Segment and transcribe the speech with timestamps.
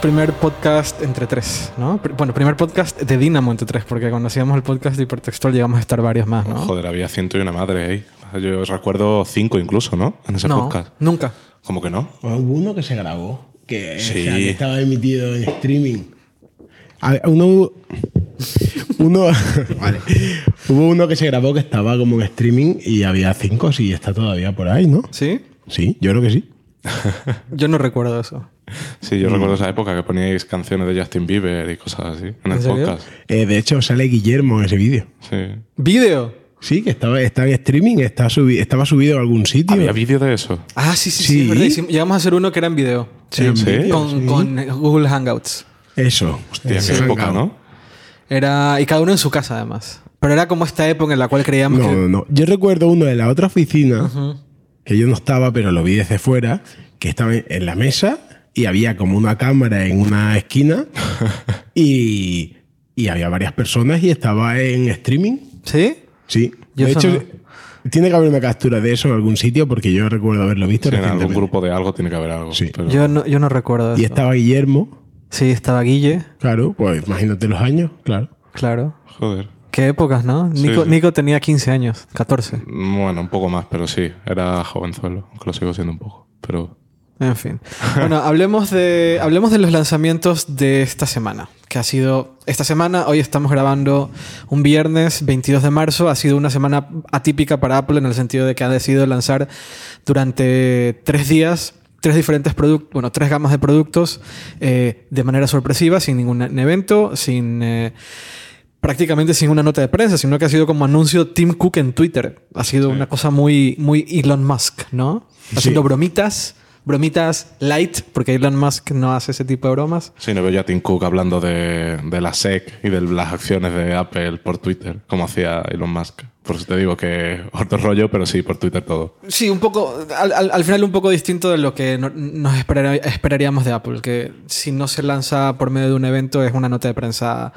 [0.00, 2.00] primer podcast entre tres, ¿no?
[2.02, 5.52] Pr- Bueno, primer podcast de Dynamo entre tres, porque cuando hacíamos el podcast de hipertextual
[5.52, 6.56] llegamos a estar varios más, ¿no?
[6.56, 8.40] Joder, había ciento y una madre ahí.
[8.40, 10.16] Yo recuerdo cinco incluso, ¿no?
[10.28, 10.92] En ese no, podcast.
[11.00, 11.32] nunca.
[11.64, 12.08] ¿Cómo que no?
[12.22, 14.20] Bueno, hubo uno que se grabó, que, Sí.
[14.20, 15.98] o sea, que estaba emitido en streaming.
[17.00, 17.70] A ver, uno,
[18.98, 19.26] uno,
[19.80, 19.98] vale.
[20.68, 24.12] Hubo uno que se grabó que estaba como en streaming y había cinco, sí, está
[24.14, 25.02] todavía por ahí, ¿no?
[25.10, 25.40] ¿Sí?
[25.66, 26.48] Sí, yo creo que sí.
[27.50, 28.46] Yo no recuerdo eso.
[29.00, 29.18] Sí, Mm.
[29.18, 32.58] yo recuerdo esa época que poníais canciones de Justin Bieber y cosas así en el
[32.58, 33.06] podcast.
[33.28, 35.06] Eh, de hecho, sale Guillermo en ese vídeo.
[35.28, 35.36] Sí.
[35.76, 36.34] ¿Vídeo?
[36.60, 39.74] Sí, que estaba, está en streaming, subi- estaba subido a algún sitio.
[39.76, 40.58] ¿Había vídeo de eso?
[40.74, 41.70] Ah, sí, sí, sí.
[41.70, 41.82] Sí.
[41.88, 43.08] Llegamos a hacer uno que era en video.
[43.30, 43.64] Sí, en Sí.
[43.64, 44.26] vídeo, Con, sí.
[44.26, 45.64] con Google Hangouts.
[45.94, 46.40] Eso.
[46.50, 47.30] Hostia, qué época.
[47.30, 47.54] ¿no?
[48.28, 50.02] Era, y cada uno en su casa, además.
[50.20, 51.94] Pero era como esta época en la cual creíamos No, que.
[51.94, 52.26] no, no.
[52.28, 54.10] Yo recuerdo uno de la otra oficina,
[54.84, 56.62] que yo no estaba, pero lo vi desde fuera,
[56.98, 58.18] que estaba en la mesa
[58.54, 60.84] y había como una cámara en una esquina
[61.74, 62.56] y,
[62.94, 65.38] y había varias personas y estaba en streaming.
[65.64, 65.96] ¿Sí?
[66.26, 66.52] Sí.
[66.74, 67.24] Yo de eso hecho,
[67.84, 67.90] no.
[67.90, 70.90] tiene que haber una captura de eso en algún sitio porque yo recuerdo haberlo visto
[70.90, 72.54] Sí, en algún grupo de algo tiene que haber algo.
[72.54, 72.70] Sí.
[72.74, 74.02] pero- Yo no, yo no recuerdo eso.
[74.02, 74.98] Y estaba Guillermo,
[75.30, 78.30] Sí, estaba Guille, claro, pues imagínate los años, claro.
[78.52, 78.94] claro.
[79.18, 79.48] Joder.
[79.70, 80.50] Qué épocas, ¿no?
[80.56, 80.90] Sí, Nico, sí.
[80.90, 82.62] Nico tenía 15 años, 14.
[82.66, 84.10] Bueno, un poco más, pero sí.
[84.24, 86.26] Era jovenzuelo, aunque lo sigo siendo un poco.
[86.40, 86.78] Pero
[87.20, 87.60] En fin.
[87.96, 91.48] Bueno, hablemos de, hablemos de los lanzamientos de esta semana.
[91.68, 94.10] Que ha sido esta semana, hoy estamos grabando
[94.48, 96.08] un viernes 22 de marzo.
[96.08, 99.48] Ha sido una semana atípica para Apple en el sentido de que ha decidido lanzar
[100.06, 104.20] durante tres días tres diferentes productos, bueno, tres gamas de productos
[104.60, 107.60] eh, de manera sorpresiva, sin ningún evento, sin.
[107.62, 107.92] eh,
[108.80, 111.92] prácticamente sin una nota de prensa, sino que ha sido como anuncio Tim Cook en
[111.92, 112.46] Twitter.
[112.54, 115.26] Ha sido una cosa muy, muy Elon Musk, ¿no?
[115.56, 116.54] Haciendo bromitas,
[116.88, 120.12] bromitas light, porque Elon Musk no hace ese tipo de bromas.
[120.18, 123.32] sí, no veo ya a Tim Cook hablando de, de la SEC y de las
[123.32, 126.22] acciones de Apple por Twitter, como hacía Elon Musk.
[126.42, 129.16] Por eso te digo que otro rollo, pero sí, por Twitter todo.
[129.28, 132.54] Sí, un poco, al, al- al final un poco distinto de lo que no- nos
[132.58, 136.68] esperaríamos de Apple, que si no se lanza por medio de un evento es una
[136.68, 137.52] nota de prensa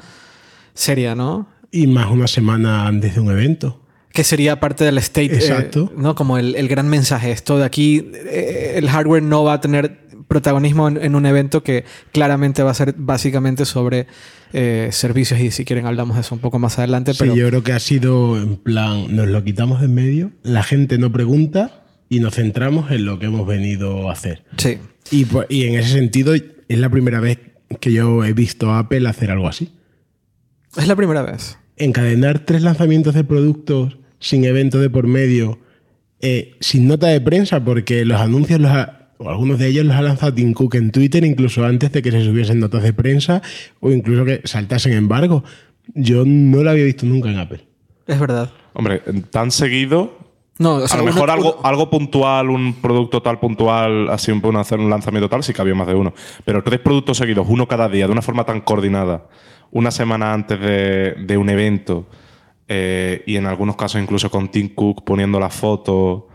[0.74, 1.48] seria, ¿no?
[1.70, 3.80] Y más una semana antes de un evento.
[4.12, 5.92] Que sería parte del state, eh, Exacto.
[5.96, 6.14] ¿no?
[6.14, 7.30] Como el, el gran mensaje.
[7.32, 11.62] Esto de aquí, eh, el hardware no va a tener protagonismo en, en un evento
[11.62, 14.06] que claramente va a ser básicamente sobre
[14.52, 17.12] eh, servicios y si quieren hablamos de eso un poco más adelante.
[17.18, 20.30] Pero Sí, yo creo que ha sido en plan, nos lo quitamos de en medio,
[20.42, 24.44] la gente no pregunta y nos centramos en lo que hemos venido a hacer.
[24.58, 24.78] sí,
[25.10, 26.44] Y, pues- y en ese sentido es
[26.78, 27.38] la primera vez
[27.80, 29.72] que yo he visto a Apple hacer algo así.
[30.76, 31.58] es la primera vez.
[31.76, 35.58] Encadenar tres lanzamientos de productos sin evento de por medio,
[36.20, 39.94] eh, sin nota de prensa, porque los anuncios los ha- o algunos de ellos los
[39.94, 43.42] ha lanzado Tim Cook en Twitter, incluso antes de que se subiesen notas de prensa
[43.80, 45.44] o incluso que saltasen embargo.
[45.94, 47.60] Yo no lo había visto nunca en Apple.
[48.06, 48.50] Es verdad.
[48.72, 49.00] Hombre,
[49.30, 50.18] tan seguido.
[50.58, 54.08] No, o sea, a lo mejor uno- algo, uno- algo puntual, un producto tal puntual,
[54.10, 56.14] así un poco hacer un lanzamiento tal, sí que había más de uno.
[56.44, 59.26] Pero tres productos seguidos, uno cada día, de una forma tan coordinada,
[59.70, 62.08] una semana antes de, de un evento,
[62.68, 66.28] eh, y en algunos casos incluso con Tim Cook poniendo la foto.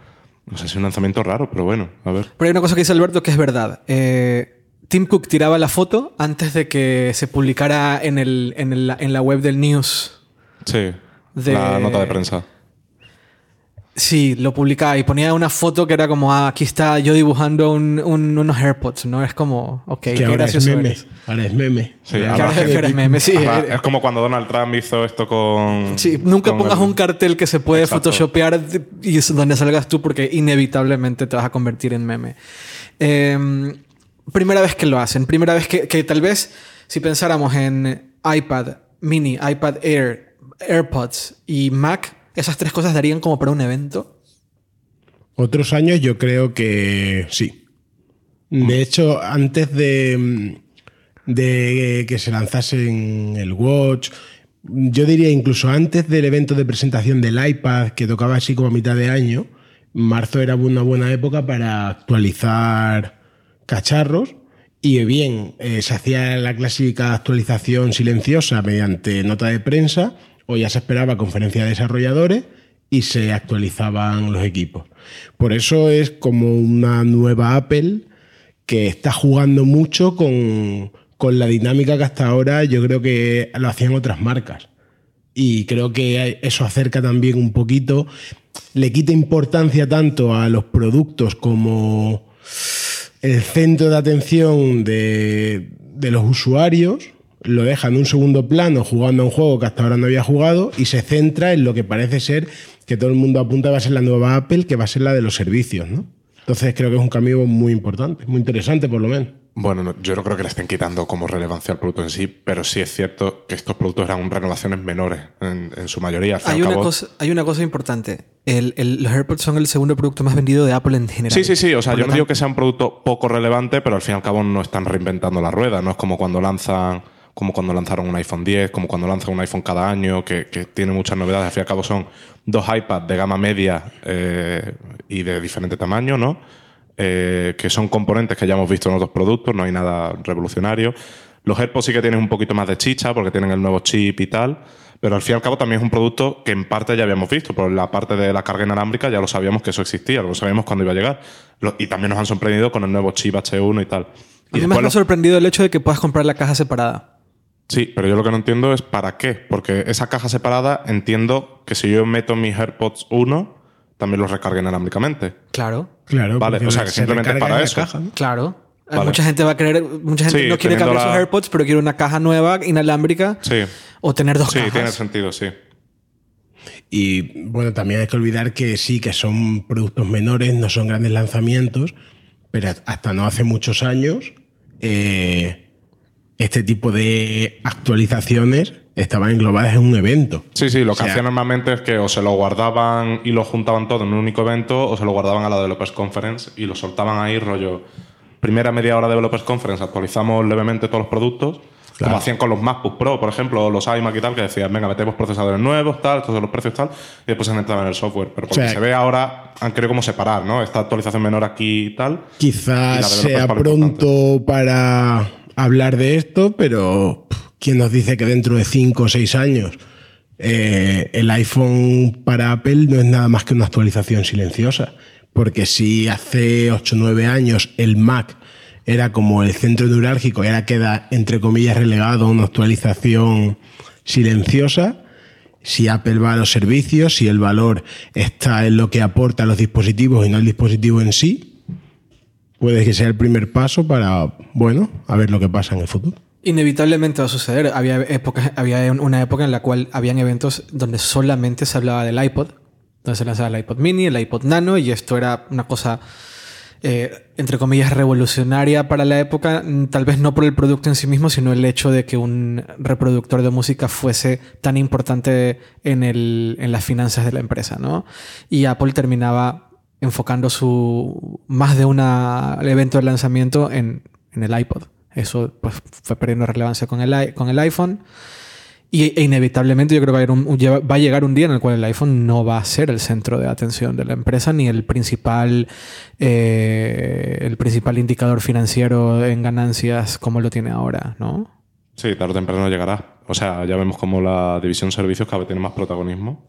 [0.49, 2.27] No sé si es un lanzamiento raro, pero bueno, a ver.
[2.37, 3.81] Pero hay una cosa que dice Alberto que es verdad.
[3.87, 8.95] Eh, Tim Cook tiraba la foto antes de que se publicara en, el, en, el-
[8.99, 10.21] en la web del news.
[10.65, 10.91] Sí.
[11.35, 12.45] De- La nota de prensa.
[13.99, 17.71] Sí, lo publicaba y ponía una foto que era como, ah, aquí está yo dibujando
[17.73, 19.23] un- un- unos AirPods, ¿no?
[19.23, 20.89] Es como, ok, que qué ahora es gracioso meme.
[20.89, 21.07] eres.
[21.25, 21.95] Ahora es meme.
[22.03, 23.33] Sí, ahora es- que eres meme, sí.
[23.69, 25.97] Es como cuando Donald Trump hizo esto con.
[25.97, 28.11] Sí, nunca con pongas el- un cartel que se puede Exacto.
[28.11, 28.61] photoshopear
[29.01, 32.35] y es donde salgas tú porque inevitablemente te vas a convertir en meme.
[32.99, 33.73] Eh,
[34.31, 36.53] primera vez que lo hacen, primera vez que, que tal vez
[36.85, 40.35] si pensáramos en iPad mini, iPad Air,
[40.67, 44.21] AirPods y Mac, esas tres cosas darían como para un evento.
[45.35, 47.65] Otros años yo creo que sí.
[48.49, 50.61] De hecho, antes de,
[51.25, 54.09] de que se lanzasen el Watch,
[54.63, 58.71] yo diría incluso antes del evento de presentación del iPad, que tocaba así como a
[58.71, 59.47] mitad de año,
[59.93, 63.19] marzo era una buena época para actualizar
[63.65, 64.35] cacharros.
[64.81, 70.15] Y bien, eh, se hacía la clásica actualización silenciosa mediante nota de prensa,
[70.47, 72.45] o ya se esperaba conferencia de desarrolladores
[72.89, 74.85] y se actualizaban los equipos.
[75.37, 78.01] Por eso es como una nueva Apple
[78.65, 83.67] que está jugando mucho con, con la dinámica que hasta ahora yo creo que lo
[83.67, 84.69] hacían otras marcas.
[85.33, 88.07] Y creo que eso acerca también un poquito,
[88.73, 92.33] le quita importancia tanto a los productos como
[93.21, 97.09] el centro de atención de, de los usuarios
[97.47, 100.23] lo deja en un segundo plano jugando a un juego que hasta ahora no había
[100.23, 102.47] jugado y se centra en lo que parece ser
[102.85, 105.01] que todo el mundo apunta va a ser la nueva Apple, que va a ser
[105.01, 106.05] la de los servicios, ¿no?
[106.39, 109.27] Entonces creo que es un cambio muy importante, muy interesante por lo menos.
[109.59, 112.27] Bueno, no, yo no creo que le estén quitando como relevancia al producto en sí,
[112.27, 116.39] pero sí es cierto que estos productos eran renovaciones menores en, en su mayoría.
[116.45, 118.19] Hay una, cabo- cosa, hay una cosa importante.
[118.45, 121.33] El- el- los AirPods son el segundo producto más vendido de Apple en general.
[121.33, 121.73] Sí, sí, sí.
[121.73, 124.13] O sea, Por yo no digo que sea un producto poco relevante, pero al fin
[124.13, 125.81] y al cabo no están reinventando la rueda.
[125.81, 127.01] No es como cuando lanzan,
[127.37, 130.65] como cuando lanzaron un iPhone 10, como cuando lanzan un iPhone cada año, que, que
[130.65, 131.45] tiene muchas novedades.
[131.45, 132.07] Al fin y al cabo son
[132.47, 134.73] dos iPads de gama media eh,
[135.07, 136.39] y de diferente tamaño, ¿no?
[136.97, 140.95] Eh, que son componentes que ya hemos visto en otros productos, no hay nada revolucionario.
[141.43, 144.19] Los AirPods sí que tienen un poquito más de chicha porque tienen el nuevo chip
[144.19, 144.57] y tal.
[144.99, 147.29] Pero al fin y al cabo también es un producto que en parte ya habíamos
[147.29, 147.53] visto.
[147.53, 150.65] Por la parte de la carga inalámbrica ya lo sabíamos que eso existía, lo sabíamos
[150.65, 151.19] cuándo iba a llegar.
[151.59, 154.07] Lo- y también nos han sorprendido con el nuevo chip H1 y tal.
[154.53, 156.55] Y A mí me ha los- sorprendido el hecho de que puedas comprar la caja
[156.55, 157.16] separada.
[157.69, 159.33] Sí, pero yo lo que no entiendo es para qué.
[159.33, 163.57] Porque esa caja separada entiendo que si yo meto mis AirPods 1,
[163.97, 165.33] también los recargue inalámbricamente.
[165.51, 166.39] Claro, Claro.
[166.39, 167.75] Vale, o sea, que se simplemente recarga para eso.
[167.75, 168.11] caja, ¿no?
[168.11, 168.63] claro.
[168.89, 169.03] Vale.
[169.03, 171.65] Mucha gente va a querer, mucha gente Sí, no quiere cambiar sus la- AirPods, pero
[171.65, 173.63] quiere una caja nueva, inalámbrica, Sí.
[173.99, 174.71] o tener dos Sí, cajas.
[174.71, 175.47] tiene sentido, sí.
[176.89, 181.11] Y bueno, también hay que olvidar que sí, que son productos menores, no son grandes
[181.11, 181.95] lanzamientos,
[182.51, 184.33] pero hasta no hace muchos años
[184.79, 185.66] eh,
[186.37, 190.43] este tipo de actualizaciones estaban englobadas en un evento.
[190.53, 193.31] Sí, sí, lo O que sea, hacían normalmente es que o se lo guardaban y
[193.31, 196.51] lo juntaban todo en un único evento o se lo guardaban a la Developers Conference
[196.57, 197.81] y lo soltaban ahí, rollo.
[198.39, 201.59] Primera media hora de Developers Conference actualizamos levemente todos los productos,
[201.97, 202.11] Claro.
[202.11, 204.71] como hacían con los MacBook Pro, por ejemplo, o los iMac y tal, que decían,
[204.71, 207.89] venga, metemos procesadores nuevos, tal, estos son los precios, tal, y después se entraban en
[207.89, 208.29] el software.
[208.35, 210.61] Pero por lo O sea, que se ve ahora, han querido como separar, ¿no?
[210.61, 212.19] Esta actualización menor aquí y tal.
[212.37, 215.27] Quizás sea pronto para
[215.57, 217.27] hablar de esto, pero
[217.59, 219.77] ¿quién nos dice que dentro de 5 o 6 años
[220.37, 224.93] eh, el iPhone para Apple no es nada más que una actualización silenciosa?
[225.33, 228.37] Porque si hace 8 o 9 años el Mac
[228.85, 233.57] era como el centro neurálgico y ahora queda, entre comillas, relegado a una actualización
[234.05, 235.03] silenciosa,
[235.63, 237.83] si Apple va a los servicios, si el valor
[238.13, 241.56] está en lo que aporta a los dispositivos y no el dispositivo en sí,
[242.59, 245.87] puede que sea el primer paso para, bueno, a ver lo que pasa en el
[245.87, 246.17] futuro.
[246.43, 247.71] Inevitablemente va a suceder.
[247.73, 252.23] Había, épocas, había una época en la cual habían eventos donde solamente se hablaba del
[252.23, 252.49] iPod.
[253.03, 255.99] Donde se lanzaba el iPod mini, el iPod nano, y esto era una cosa,
[256.83, 259.61] eh, entre comillas, revolucionaria para la época.
[259.65, 262.17] Mm, Tal vez no por el producto en sí mismo, sino el hecho de que
[262.17, 267.77] un reproductor de música fuese tan importante en, el, en las finanzas de la empresa,
[267.79, 268.05] ¿no?
[268.49, 269.66] Y Apple terminaba
[270.01, 274.83] enfocando su más de un evento de lanzamiento en, en el iPod.
[275.13, 277.99] Eso pues, fue perdiendo relevancia con el, con el iPhone.
[278.89, 280.47] Y e inevitablemente yo creo que va a, haber un-
[280.89, 283.01] va a llegar un día en el cual el iPhone no va a ser el
[283.01, 285.67] centro de atención de la empresa ni el principal,
[286.19, 291.49] eh, el principal indicador financiero en ganancias como lo tiene ahora, ¿no?
[291.95, 293.17] Sí, tarde o temprano llegará.
[293.27, 296.45] O sea, ya vemos como la división servicios cada vez tiene más protagonismo.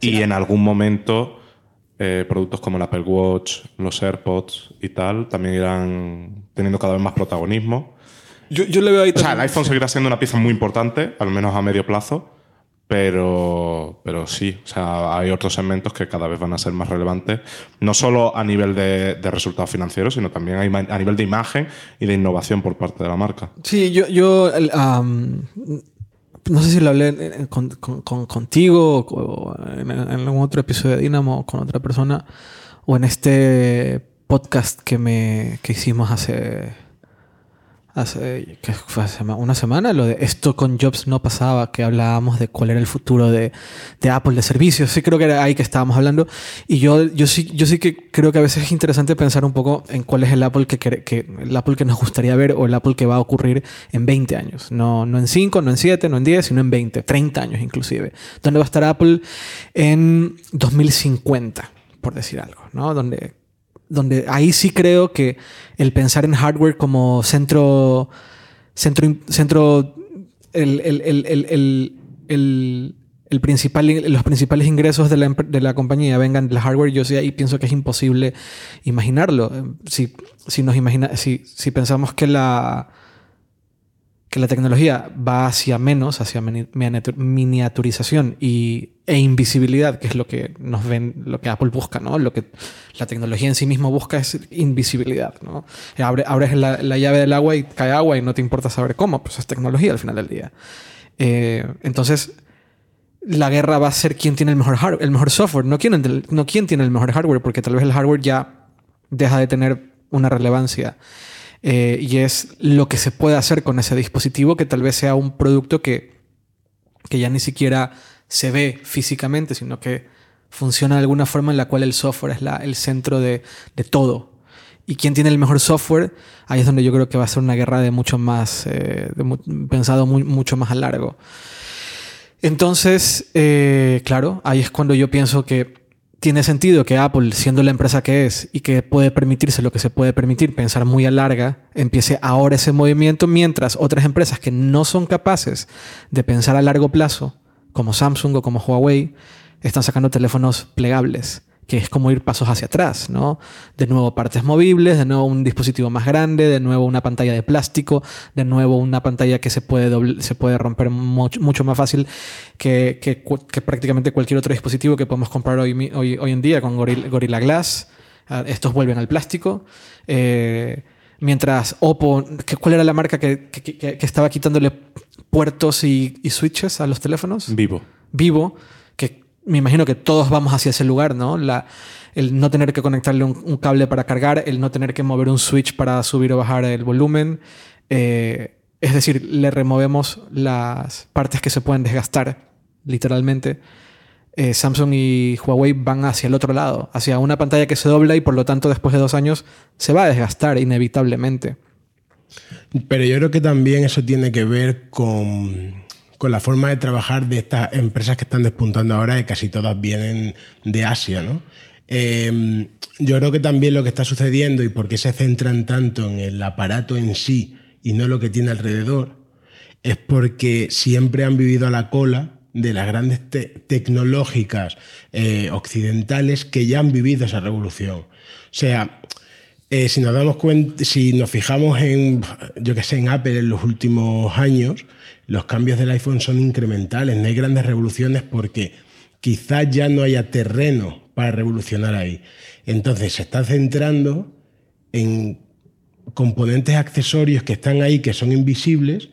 [0.00, 1.37] y en algún momento
[1.98, 7.02] eh, productos como el Apple Watch, los AirPods y tal también irán teniendo cada vez
[7.02, 7.96] más protagonismo.
[8.50, 11.14] Yo, yo le veo ahí O sea, el iPhone seguirá siendo una pieza muy importante,
[11.18, 12.30] al menos a medio plazo,
[12.86, 16.88] pero, pero sí, o sea, hay otros segmentos que cada vez van a ser más
[16.88, 17.40] relevantes,
[17.80, 21.68] no solo a nivel de, de resultados financieros, sino también a nivel de imagen
[22.00, 23.50] y de innovación por parte de la marca.
[23.62, 24.50] Sí, yo, yo
[26.50, 27.70] no sé si lo hablé con-
[28.26, 32.24] contigo o en, en algún otro episodio de Dynamo o con otra persona
[32.86, 36.72] o en este podcast que me que hicimos hace
[38.00, 42.38] hace ¿qué fue hace una semana lo de esto con Jobs no pasaba que hablábamos
[42.38, 43.52] de cuál era el futuro de,
[44.00, 44.90] de Apple de servicios.
[44.90, 46.26] Sí creo que era ahí que estábamos hablando.
[46.66, 49.52] Y yo yo sí yo sí que creo que a veces es interesante pensar un
[49.52, 52.66] poco en cuál es el Apple que, que el Apple que nos gustaría ver o
[52.66, 53.62] el Apple que va a ocurrir
[53.92, 54.70] en 20 años.
[54.72, 57.60] No no en 5 no en 7 no en 10 sino en 20 30 años
[57.60, 58.12] inclusive.
[58.42, 59.20] Dónde va a estar Apple
[59.74, 63.37] en 2050 por decir algo no donde
[63.88, 65.36] donde ahí sí creo que
[65.76, 68.10] el pensar en hardware como centro,
[68.74, 69.94] centro, centro,
[70.52, 72.94] el, el, el, el, el,
[73.30, 77.14] el- principal, los principales ingresos de la, de la compañía vengan del hardware, yo sí
[77.16, 78.32] ahí pienso que es imposible
[78.84, 79.50] imaginarlo.
[79.86, 80.14] Si,
[80.46, 82.88] si nos imagina, si, si pensamos que la
[84.30, 90.54] que la tecnología va hacia menos, hacia miniaturización y, e invisibilidad, que es lo que
[90.58, 92.18] nos ven, lo que Apple busca, ¿no?
[92.18, 92.44] Lo que
[92.98, 95.64] la tecnología en sí misma busca es invisibilidad, ¿no?
[95.98, 99.38] abres la, llave del agua y cae agua y no te importa saber cómo, pues
[99.38, 100.52] es tecnología al final del día.
[101.16, 102.32] Eh, entonces,
[103.22, 106.22] la guerra va a ser quién tiene el mejor, hardware, el mejor software, no quién,
[106.28, 108.66] no quién tiene el mejor hardware, porque tal vez el hardware ya
[109.08, 110.98] deja de tener una relevancia.
[111.62, 115.14] Eh, y es lo que se puede hacer con ese dispositivo que tal vez sea
[115.14, 116.14] un producto que,
[117.08, 117.92] que ya ni siquiera
[118.28, 120.06] se ve físicamente, sino que
[120.50, 123.42] funciona de alguna forma en la cual el software es el centro de,
[123.76, 124.32] de, todo.
[124.86, 126.14] Y quien tiene el mejor software,
[126.46, 129.10] ahí es donde yo creo que va a ser una guerra de mucho más, eh,
[129.68, 131.16] pensado mucho más a largo.
[132.40, 135.74] Entonces, eh, claro, ahí es cuando yo pienso que
[136.20, 139.78] tiene sentido que Apple, siendo la empresa que es y que puede permitirse lo que
[139.78, 144.50] se puede permitir, pensar muy a larga, empiece ahora ese movimiento, mientras otras empresas que
[144.50, 145.68] no son capaces
[146.10, 147.36] de pensar a largo plazo,
[147.72, 149.14] como Samsung o como Huawei,
[149.60, 153.38] están sacando teléfonos plegables que es como ir pasos hacia atrás, ¿no?
[153.76, 157.42] De nuevo partes movibles, de nuevo un dispositivo más grande, de nuevo una pantalla de
[157.42, 158.02] plástico,
[158.34, 162.06] de nuevo una pantalla que se puede, se puede romper mucho, más fácil
[162.56, 166.74] que, que, prácticamente cualquier otro dispositivo que podemos comprar hoy, hoy, hoy en día con
[166.74, 167.88] Gorilla, Glass.
[168.30, 169.66] Ah, estos vuelven al plástico.
[170.06, 170.84] Eh,
[171.20, 172.24] mientras Oppo,
[172.60, 174.72] ¿cuál era la marca que, que estaba quitándole
[175.28, 177.54] puertos y, y switches a los teléfonos?
[177.54, 177.82] Vivo.
[178.10, 178.56] Vivo
[179.48, 181.36] me imagino que todos vamos hacia ese lugar, ¿no?
[182.14, 185.38] El no tener que conectarle un, cable para cargar, el no tener que mover un
[185.38, 187.40] switch para subir o bajar el volumen.
[187.90, 192.50] Eh, es decir, le removemos las partes que se pueden desgastar,
[192.84, 193.60] literalmente.
[194.36, 198.14] Eh, Samsung y Huawei van hacia el otro lado, hacia una pantalla que se dobla
[198.14, 199.44] y por lo tanto después de dos años
[199.78, 201.56] se va a desgastar inevitablemente.
[202.86, 205.87] Pero yo creo que también eso tiene que ver con
[206.18, 209.80] con la forma de trabajar de estas empresas que están despuntando ahora, que casi todas
[209.80, 210.34] vienen
[210.64, 211.42] de Asia, ¿no?
[211.86, 216.10] Eh, yo creo que también lo que está sucediendo y por qué se centran tanto
[216.10, 219.16] en el aparato en sí y no lo que tiene alrededor,
[219.82, 223.20] es porque siempre han vivido a la cola de las grandes
[223.68, 224.76] tecnológicas
[225.12, 227.98] eh, occidentales que ya han vivido esa revolución.
[227.98, 228.06] O
[228.50, 229.00] sea,
[229.70, 232.22] eh, si nos damos cuenta, si nos fijamos en,
[232.56, 234.84] yo que sé, en Apple en los últimos años,
[235.28, 238.72] los cambios del iPhone son incrementales, no hay grandes revoluciones porque
[239.20, 242.22] quizás ya no haya terreno para revolucionar ahí.
[242.64, 244.34] Entonces se está centrando
[244.90, 245.40] en
[246.14, 249.10] componentes accesorios que están ahí, que son invisibles,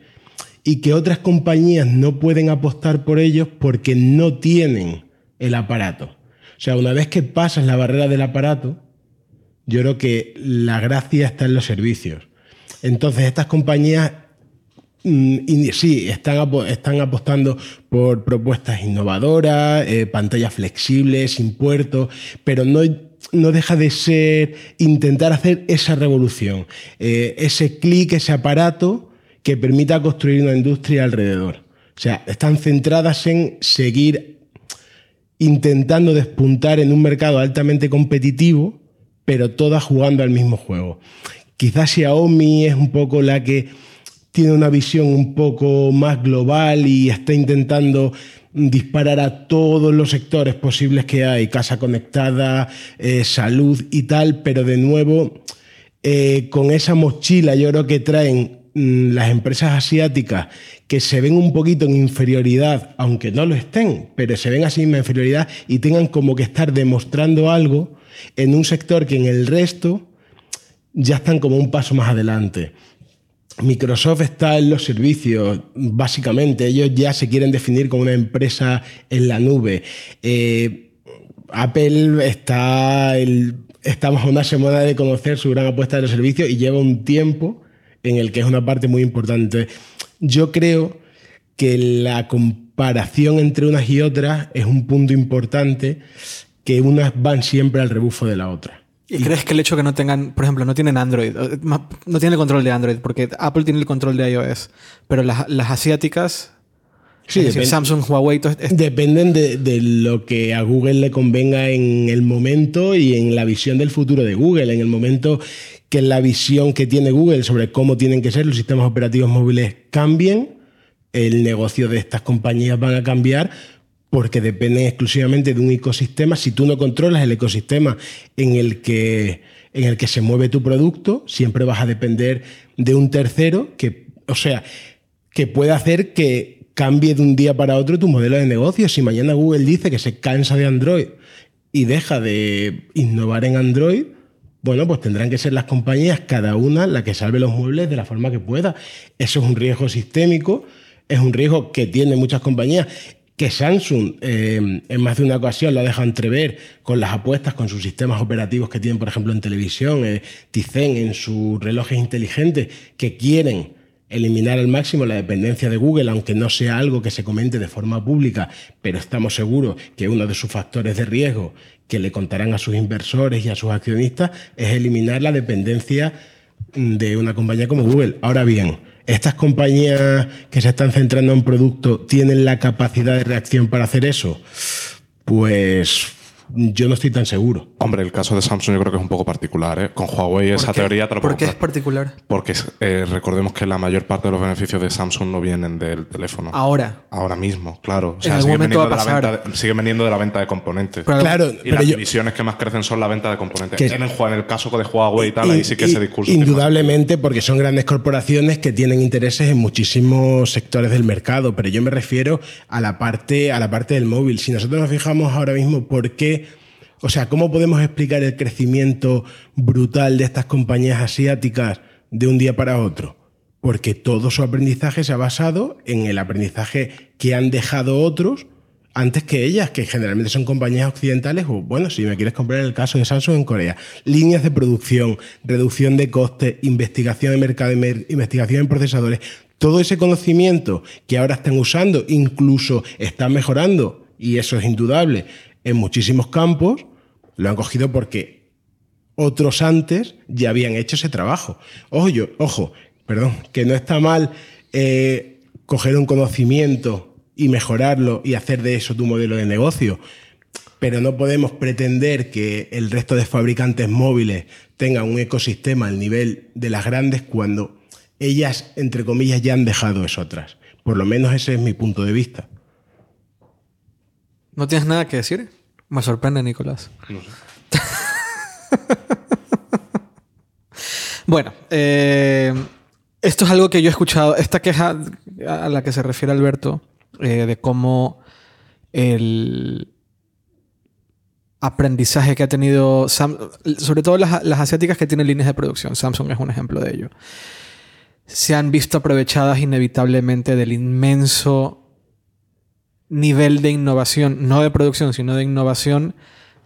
[0.64, 5.04] y que otras compañías no pueden apostar por ellos porque no tienen
[5.38, 6.06] el aparato.
[6.06, 8.82] O sea, una vez que pasas la barrera del aparato,
[9.66, 12.26] yo creo que la gracia está en los servicios.
[12.82, 14.12] Entonces, estas compañías
[15.72, 17.56] sí, están, están apostando
[17.88, 22.08] por propuestas innovadoras, eh, pantallas flexibles, sin puertos,
[22.42, 22.80] pero no,
[23.32, 26.66] no deja de ser intentar hacer esa revolución,
[26.98, 31.64] eh, ese clic, ese aparato que permita construir una industria alrededor.
[31.96, 34.40] O sea, están centradas en seguir
[35.38, 38.80] intentando despuntar en un mercado altamente competitivo,
[39.24, 40.98] pero todas jugando al mismo juego.
[41.56, 43.68] Quizás Xiaomi es un poco la que
[44.36, 48.12] tiene una visión un poco más global y está intentando
[48.52, 54.62] disparar a todos los sectores posibles que hay, casa conectada, eh, salud y tal, pero
[54.62, 55.42] de nuevo,
[56.02, 60.48] eh, con esa mochila yo creo que traen mm, las empresas asiáticas
[60.86, 64.82] que se ven un poquito en inferioridad, aunque no lo estén, pero se ven así
[64.82, 67.96] en inferioridad y tengan como que estar demostrando algo
[68.36, 70.06] en un sector que en el resto
[70.92, 72.72] ya están como un paso más adelante.
[73.62, 76.66] Microsoft está en los servicios, básicamente.
[76.66, 79.82] Ellos ya se quieren definir como una empresa en la nube.
[80.22, 80.90] Eh,
[81.48, 83.18] Apple está,
[83.82, 87.04] estamos a una semana de conocer su gran apuesta de los servicios y lleva un
[87.04, 87.62] tiempo
[88.02, 89.68] en el que es una parte muy importante.
[90.20, 90.98] Yo creo
[91.56, 96.00] que la comparación entre unas y otras es un punto importante,
[96.64, 98.85] que unas van siempre al rebufo de la otra.
[99.08, 101.32] ¿Y crees que el hecho que no tengan, por ejemplo, no tienen Android,
[101.62, 104.70] no tienen el control de Android, porque Apple tiene el control de iOS,
[105.06, 106.50] pero las, asiáticas,
[107.28, 112.96] sí, Samsung, Huawei, dependen de, de, lo que a Google le convenga en el momento
[112.96, 115.38] y en la visión del futuro de Google, en el momento
[115.88, 119.76] que la visión que tiene Google sobre cómo tienen que ser los sistemas operativos móviles
[119.90, 120.56] cambien,
[121.12, 123.50] el negocio de estas compañías van a cambiar
[124.16, 126.36] porque dependen exclusivamente de un ecosistema.
[126.36, 127.98] Si tú no controlas el ecosistema
[128.38, 129.42] en el que,
[129.74, 132.42] en el que se mueve tu producto, siempre vas a depender
[132.78, 134.64] de un tercero que, o sea,
[135.34, 138.88] que puede hacer que cambie de un día para otro tu modelo de negocio.
[138.88, 141.08] Si mañana Google dice que se cansa de Android
[141.70, 144.04] y deja de innovar en Android,
[144.62, 147.96] bueno, pues tendrán que ser las compañías, cada una, la que salve los muebles de
[147.96, 148.76] la forma que pueda.
[149.18, 150.64] Eso es un riesgo sistémico,
[151.06, 152.86] es un riesgo que tienen muchas compañías
[153.36, 157.54] que Samsung eh, en más de una ocasión lo ha dejado entrever con las apuestas,
[157.54, 161.98] con sus sistemas operativos que tienen, por ejemplo, en televisión, eh, Tizen en sus relojes
[161.98, 163.74] inteligentes, que quieren
[164.08, 167.68] eliminar al máximo la dependencia de Google, aunque no sea algo que se comente de
[167.68, 168.48] forma pública,
[168.80, 171.54] pero estamos seguros que uno de sus factores de riesgo
[171.88, 176.12] que le contarán a sus inversores y a sus accionistas es eliminar la dependencia
[176.74, 178.16] de una compañía como Google.
[178.22, 183.68] Ahora bien, ¿estas compañías que se están centrando en producto tienen la capacidad de reacción
[183.68, 184.40] para hacer eso?
[185.24, 186.15] Pues
[186.54, 187.68] yo no estoy tan seguro.
[187.78, 189.78] Hombre, el caso de Samsung yo creo que es un poco particular.
[189.78, 189.90] ¿eh?
[189.94, 192.14] Con Huawei esa teoría te lo ¿Por qué es particular?
[192.26, 196.06] Porque eh, recordemos que la mayor parte de los beneficios de Samsung no vienen del
[196.06, 196.50] teléfono.
[196.52, 197.02] Ahora.
[197.10, 198.16] Ahora mismo, claro.
[198.18, 199.22] O sea, En algún siguen va a de la pasar.
[199.22, 201.04] venta de- siguen vendiendo de la venta de componentes.
[201.04, 203.76] Pero- Claro, y pero las yo, divisiones que más crecen son la venta de componentes.
[203.78, 206.30] Que- en, el, en el caso de Huawei y tal, ahí sí que ese discurso.
[206.30, 211.82] Indudablemente, porque son grandes corporaciones que tienen intereses en muchísimos sectores del mercado, pero yo
[211.82, 214.38] me refiero a la parte, a la parte del móvil.
[214.38, 216.35] Si nosotros nos fijamos ahora mismo por qué,
[217.00, 219.24] o sea, cómo podemos explicar el crecimiento
[219.54, 223.16] brutal de estas compañías asiáticas de un día para otro.
[223.60, 228.46] Porque todo su aprendizaje se ha basado en el aprendizaje que han dejado otros
[228.96, 232.72] antes que ellas, que generalmente son compañías occidentales, o bueno, si me quieres comprar el
[232.72, 238.62] caso de Samsung en Corea, líneas de producción, reducción de costes, investigación de mercado, investigación
[238.62, 239.20] en procesadores,
[239.58, 245.26] todo ese conocimiento que ahora están usando, incluso están mejorando, y eso es indudable,
[245.66, 246.86] en muchísimos campos,
[247.36, 248.52] lo han cogido porque
[249.16, 251.58] otros antes ya habían hecho ese trabajo.
[251.90, 252.08] Ojo,
[252.38, 252.72] ojo
[253.04, 254.30] perdón, que no está mal
[254.72, 259.98] eh, coger un conocimiento y mejorarlo y hacer de eso tu modelo de negocio.
[260.78, 264.44] Pero no podemos pretender que el resto de fabricantes móviles
[264.76, 267.76] tengan un ecosistema al nivel de las grandes cuando
[268.20, 270.58] ellas, entre comillas, ya han dejado eso atrás.
[270.84, 272.48] Por lo menos ese es mi punto de vista.
[274.54, 275.55] ¿No tienes nada que decir?
[275.88, 276.90] Me sorprende, Nicolás.
[277.08, 277.28] No sé.
[281.28, 282.54] Bueno, eh,
[283.20, 284.36] esto es algo que yo he escuchado.
[284.36, 284.96] Esta queja
[285.48, 286.82] a la que se refiere Alberto,
[287.20, 288.20] eh, de cómo
[288.92, 289.92] el
[291.60, 293.38] aprendizaje que ha tenido, Sam-
[293.78, 296.94] sobre todo las, las asiáticas que tienen líneas de producción, Samsung es un ejemplo de
[296.94, 297.10] ello,
[298.26, 301.85] se han visto aprovechadas inevitablemente del inmenso
[303.08, 306.14] nivel de innovación, no de producción, sino de innovación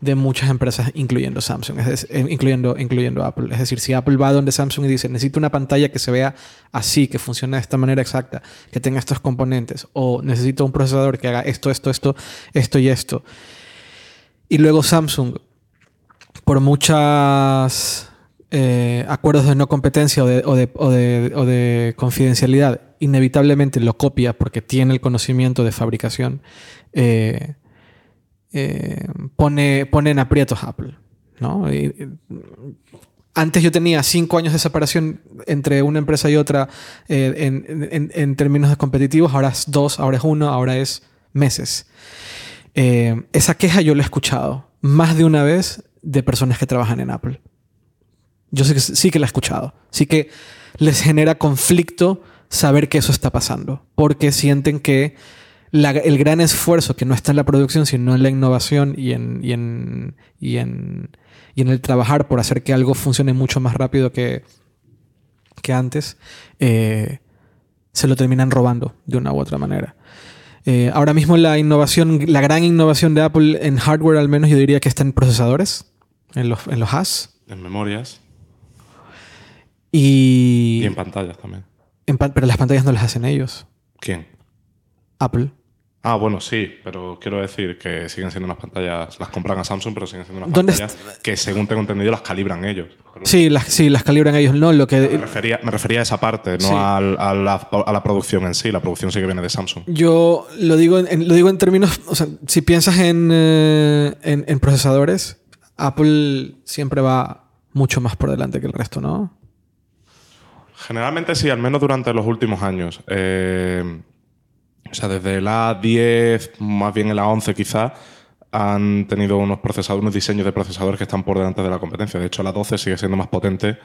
[0.00, 3.48] de muchas empresas, incluyendo Samsung, eh, incluyendo, incluyendo Apple.
[3.53, 6.35] Es decir, si Apple va donde Samsung y dice, necesito una pantalla que se vea
[6.72, 11.18] así, que funcione de esta manera exacta, que tenga estos componentes, o necesito un procesador
[11.18, 12.16] que haga esto, esto, esto,
[12.55, 13.22] esto y esto.
[14.48, 15.37] Y luego Samsung,
[16.44, 16.61] por
[18.50, 25.64] muchos acuerdos de no competencia o de, confidencialidad, inevitablemente lo copia porque tiene el conocimiento
[25.64, 26.42] de fabricación.
[26.92, 27.54] eh,
[28.52, 30.94] eh, pone, en aprietos Apple.
[31.38, 31.66] ¿no?
[33.34, 36.68] Antes yo tenía cinco años de separación entre una empresa y otra
[37.08, 37.32] eh,
[38.12, 41.86] en, términos de competitivos, ahora es dos, ahora es uno, ahora es meses.
[42.74, 46.98] Eh, esa queja yo la he escuchado más de una vez de personas que trabajan
[46.98, 47.40] en Apple.
[48.50, 49.74] Yo sé que, sí que la he escuchado.
[49.90, 50.30] Sí que
[50.78, 55.14] les genera conflicto saber que eso está pasando, porque sienten que
[55.72, 60.16] el gran esfuerzo que no está en la producción, sino en la innovación y en,
[61.54, 64.42] el trabajar por hacer que algo funcione mucho más rápido que,
[65.62, 66.16] que antes,
[66.58, 67.20] eh,
[67.92, 69.94] se lo terminan robando de una u otra manera.
[70.66, 74.56] Eh, ahora mismo la innovación, la gran innovación de Apple en hardware al menos yo
[74.56, 75.92] diría que está en procesadores,
[76.34, 77.40] en los, en los HAS.
[77.48, 78.20] En memorias
[79.92, 81.64] Y, y en pantallas también.
[82.07, 83.66] en pero las pantallas no las hacen ellos.
[83.98, 84.26] ¿Quién?
[85.18, 85.50] Apple.
[86.03, 89.92] Ah, bueno, sí, pero quiero decir que siguen siendo unas pantallas, las compran a Samsung,
[89.92, 92.87] pero siguen siendo unas ¿Dónde pantallas que según tengo entendido las calibran ellos.
[93.24, 94.55] Sí, las, sí, las calibran ellos.
[94.55, 96.72] No, lo Me que refería, me refería a esa parte, no Sí.
[96.74, 98.72] al- a, la, a la producción en sí.
[98.72, 99.83] La producción sí que viene de Samsung.
[99.88, 104.46] yo lo digo en, lo digo en términos, o sea, si piensas en, eh, en,
[104.48, 105.42] en procesadores,
[105.76, 109.37] Apple siempre va mucho más por delante que el resto, ¿no?
[110.86, 113.00] Generalmente sí, al menos durante los últimos años.
[113.06, 114.00] Eh,
[114.90, 117.92] o sea, desde la 10, más bien en la 11 quizá,
[118.50, 122.18] han tenido unos procesadores, unos diseños de procesadores que están por delante de la competencia.
[122.18, 123.78] De hecho, la 12 sigue siendo más potente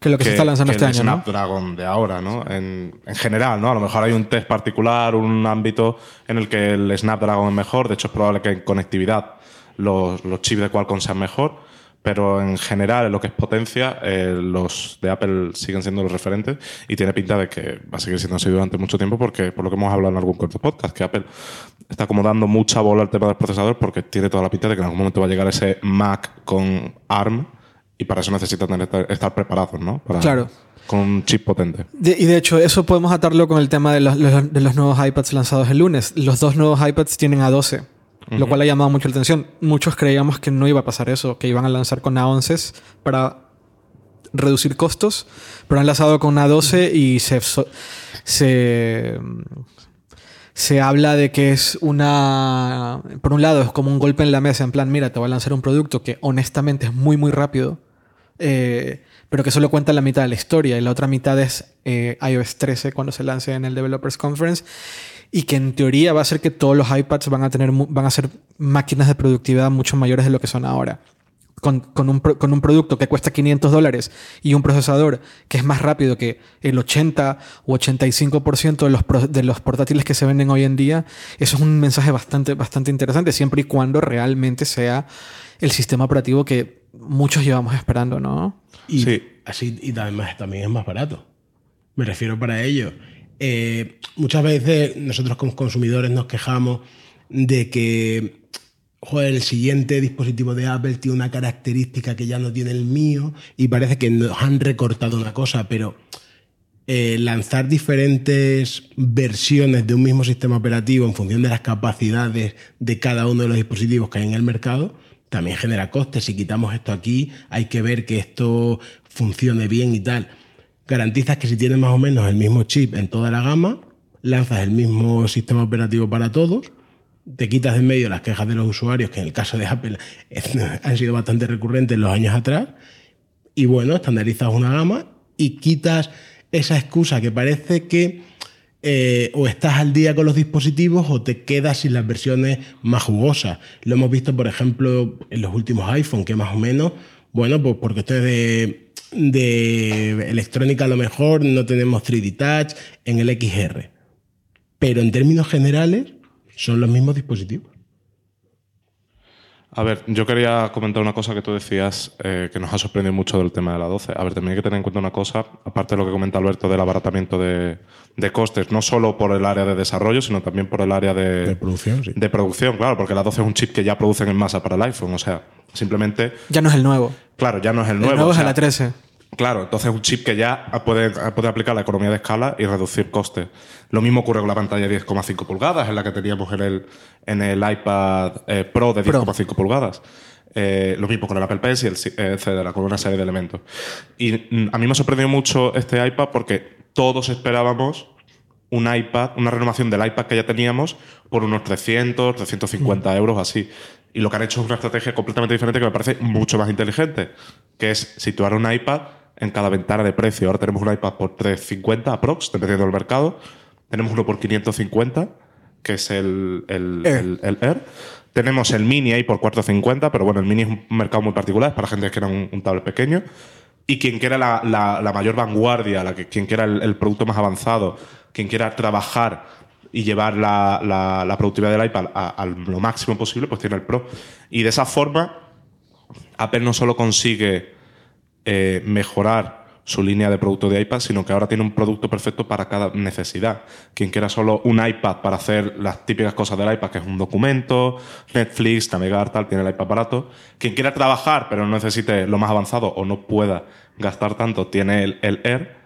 [0.00, 1.12] Que lo que se está lanzando este el año, ¿no?
[1.12, 2.44] Snapdragon de ahora, ¿no?
[2.48, 3.70] En, en general, ¿no?
[3.70, 7.54] A lo mejor hay un test particular, un ámbito en el que el Snapdragon es
[7.54, 7.88] mejor.
[7.88, 9.36] De hecho, es probable que en conectividad
[9.76, 11.71] los, los chips de Qualcomm sean mejor.
[12.02, 16.10] Pero en general, en lo que es potencia, eh, los de Apple siguen siendo los
[16.10, 16.56] referentes
[16.88, 19.62] y tiene pinta de que va a seguir siendo así durante mucho tiempo porque, por
[19.64, 21.22] lo que hemos hablado en algún corto podcast, que Apple
[21.88, 24.74] está como dando mucha bola al tema del procesador porque tiene toda la pinta de
[24.74, 27.46] que en algún momento va a llegar ese Mac con ARM
[27.98, 29.98] y para eso necesitan tener- estar preparados, ¿no?
[30.00, 30.48] Para- Claro.
[30.88, 31.86] Con un chip potente.
[31.92, 34.74] De- y de hecho, eso podemos atarlo con el tema de los, los- de los
[34.74, 36.12] nuevos iPads lanzados el lunes.
[36.16, 37.84] Los dos nuevos iPads tienen A12,
[38.38, 39.46] lo cual ha llamado mucho la atención.
[39.60, 43.38] Muchos creíamos que no iba a pasar eso, que iban a lanzar con A11 para
[44.32, 45.26] reducir costos,
[45.68, 47.40] pero han lanzado con A12 y se,
[48.24, 49.20] se,
[50.54, 53.02] se habla de que es una...
[53.20, 55.26] Por un lado, es como un golpe en la mesa, en plan, mira, te voy
[55.26, 57.78] a lanzar un producto que honestamente es muy, muy rápido,
[58.38, 61.74] eh, pero que solo cuenta la mitad de la historia y la otra mitad es
[61.84, 64.64] eh, iOS 13 cuando se lance en el Developers Conference
[65.32, 68.04] y que en teoría va a hacer que todos los iPads van a tener van
[68.06, 71.00] a ser máquinas de productividad mucho mayores de lo que son ahora.
[71.60, 74.10] Con, con un, con un producto que cuesta 500 dólares
[74.42, 79.28] y un procesador que es más rápido que el 80 o 85% de los, pro-
[79.28, 81.04] de los portátiles que se venden hoy en día,
[81.38, 85.06] eso es un mensaje bastante, bastante interesante, siempre y cuando realmente sea
[85.60, 88.60] el sistema operativo que muchos llevamos esperando, ¿no?
[88.88, 89.22] Y Sí.
[89.44, 91.24] así y además también es más barato.
[91.94, 92.92] Me refiero para ello.
[93.38, 96.80] Eh, muchas veces nosotros como consumidores nos quejamos
[97.28, 98.42] de que
[99.20, 103.68] el siguiente dispositivo de Apple tiene una característica que ya no tiene el mío y
[103.68, 105.96] parece que nos han recortado una cosa, pero
[106.86, 112.98] eh, lanzar diferentes versiones de un mismo sistema operativo en función de las capacidades de
[113.00, 114.94] cada uno de los dispositivos que hay en el mercado
[115.32, 116.24] también genera costes.
[116.24, 120.28] Si quitamos esto aquí, hay que ver que esto funcione bien y tal.
[120.86, 123.80] Garantizas que si tienes más o menos el mismo chip en toda la gama,
[124.22, 126.72] lanzas el mismo sistema operativo para todos,
[127.36, 129.66] te quitas de en medio las quejas de los usuarios, que en el caso de
[129.66, 129.98] Apple
[130.82, 132.68] han sido bastante recurrentes en los años atrás,
[133.54, 136.10] y bueno, estandarizas una gama y quitas
[136.52, 138.22] esa excusa que parece que
[138.84, 143.04] eh, o estás al día con los dispositivos o te quedas sin las versiones más
[143.04, 143.58] jugosas.
[143.84, 146.92] Lo hemos visto, por ejemplo, en los últimos iPhone, que más o menos,
[147.32, 152.78] bueno, pues porque esto es de, de electrónica a lo mejor no tenemos 3D Touch
[153.04, 153.90] en el XR.
[154.78, 156.12] Pero en términos generales
[156.56, 157.71] son los mismos dispositivos.
[159.74, 163.14] A ver, yo quería comentar una cosa que tú decías eh, que nos ha sorprendido
[163.14, 164.12] mucho del tema de la 12.
[164.14, 166.38] A ver, también hay que tener en cuenta una cosa, aparte de lo que comenta
[166.38, 167.78] Alberto del abaratamiento de,
[168.16, 171.46] de costes, no solo por el área de desarrollo, sino también por el área de,
[171.46, 172.12] De producción, sí.
[172.14, 174.76] de producción, claro, porque la 12 es un chip que ya producen en masa para
[174.76, 175.14] el iPhone.
[175.14, 175.40] O sea,
[175.72, 177.10] simplemente, Ya no es el nuevo.
[177.38, 178.10] claro, ya no es el nuevo.
[178.12, 178.92] el nuevo o es sea, el A13.
[179.36, 182.66] Claro, entonces es un chip que ya puede, puede aplicar la economía de escala y
[182.66, 183.48] reducir costes.
[183.88, 186.86] Lo mismo ocurre con la pantalla de 10,5 pulgadas, en la que teníamos en el,
[187.24, 189.24] en el iPad eh, Pro de Pro.
[189.24, 190.02] 10,5 pulgadas.
[190.54, 193.62] Eh, lo mismo con el Apple Pencil, sí, eh, etcétera, con una serie de elementos.
[194.18, 198.08] Y mm, a mí me sorprendió mucho este iPad porque todos esperábamos
[198.68, 200.96] un iPad, una renovación del iPad que ya teníamos
[201.30, 203.70] por unos 300, 350 euros así.
[204.12, 206.68] Y lo que han hecho es una estrategia completamente diferente que me parece mucho más
[206.68, 207.30] inteligente,
[207.78, 210.48] que es situar un iPad en cada ventana de precio.
[210.48, 213.38] Ahora tenemos un iPad por 350 aprox, dependiendo del mercado.
[213.88, 215.28] Tenemos uno por 550,
[215.82, 217.16] que es el, el, Air.
[217.18, 217.84] el- el Air.
[218.32, 221.70] Tenemos el Mini ahí por 450, pero bueno, el Mini es un mercado muy particular,
[221.70, 223.22] es para gente que quiera un, un tablet pequeño.
[223.86, 227.36] Y quien quiera la, la- la mayor vanguardia, la que, quien quiera el, producto más
[227.36, 227.98] avanzado,
[228.32, 229.44] quien quiera trabajar
[229.92, 233.76] y llevar la, la- la productividad del iPad a, a lo máximo posible, pues tiene
[233.76, 234.06] el Pro.
[234.48, 235.36] Y de esa forma,
[236.38, 237.74] Apple no solo consigue
[238.44, 242.46] eh, mejorar su línea de producto de iPad, sino que ahora tiene un producto perfecto
[242.46, 243.62] para cada necesidad.
[243.94, 247.18] Quien quiera solo un iPad para hacer las típicas cosas del iPad, que es un
[247.18, 247.98] documento,
[248.32, 250.30] Netflix, navegar, tal, tiene el iPad barato.
[250.58, 253.64] Quien quiera trabajar, pero no necesite lo más avanzado o no pueda
[253.98, 255.82] gastar tanto, tiene el, Air.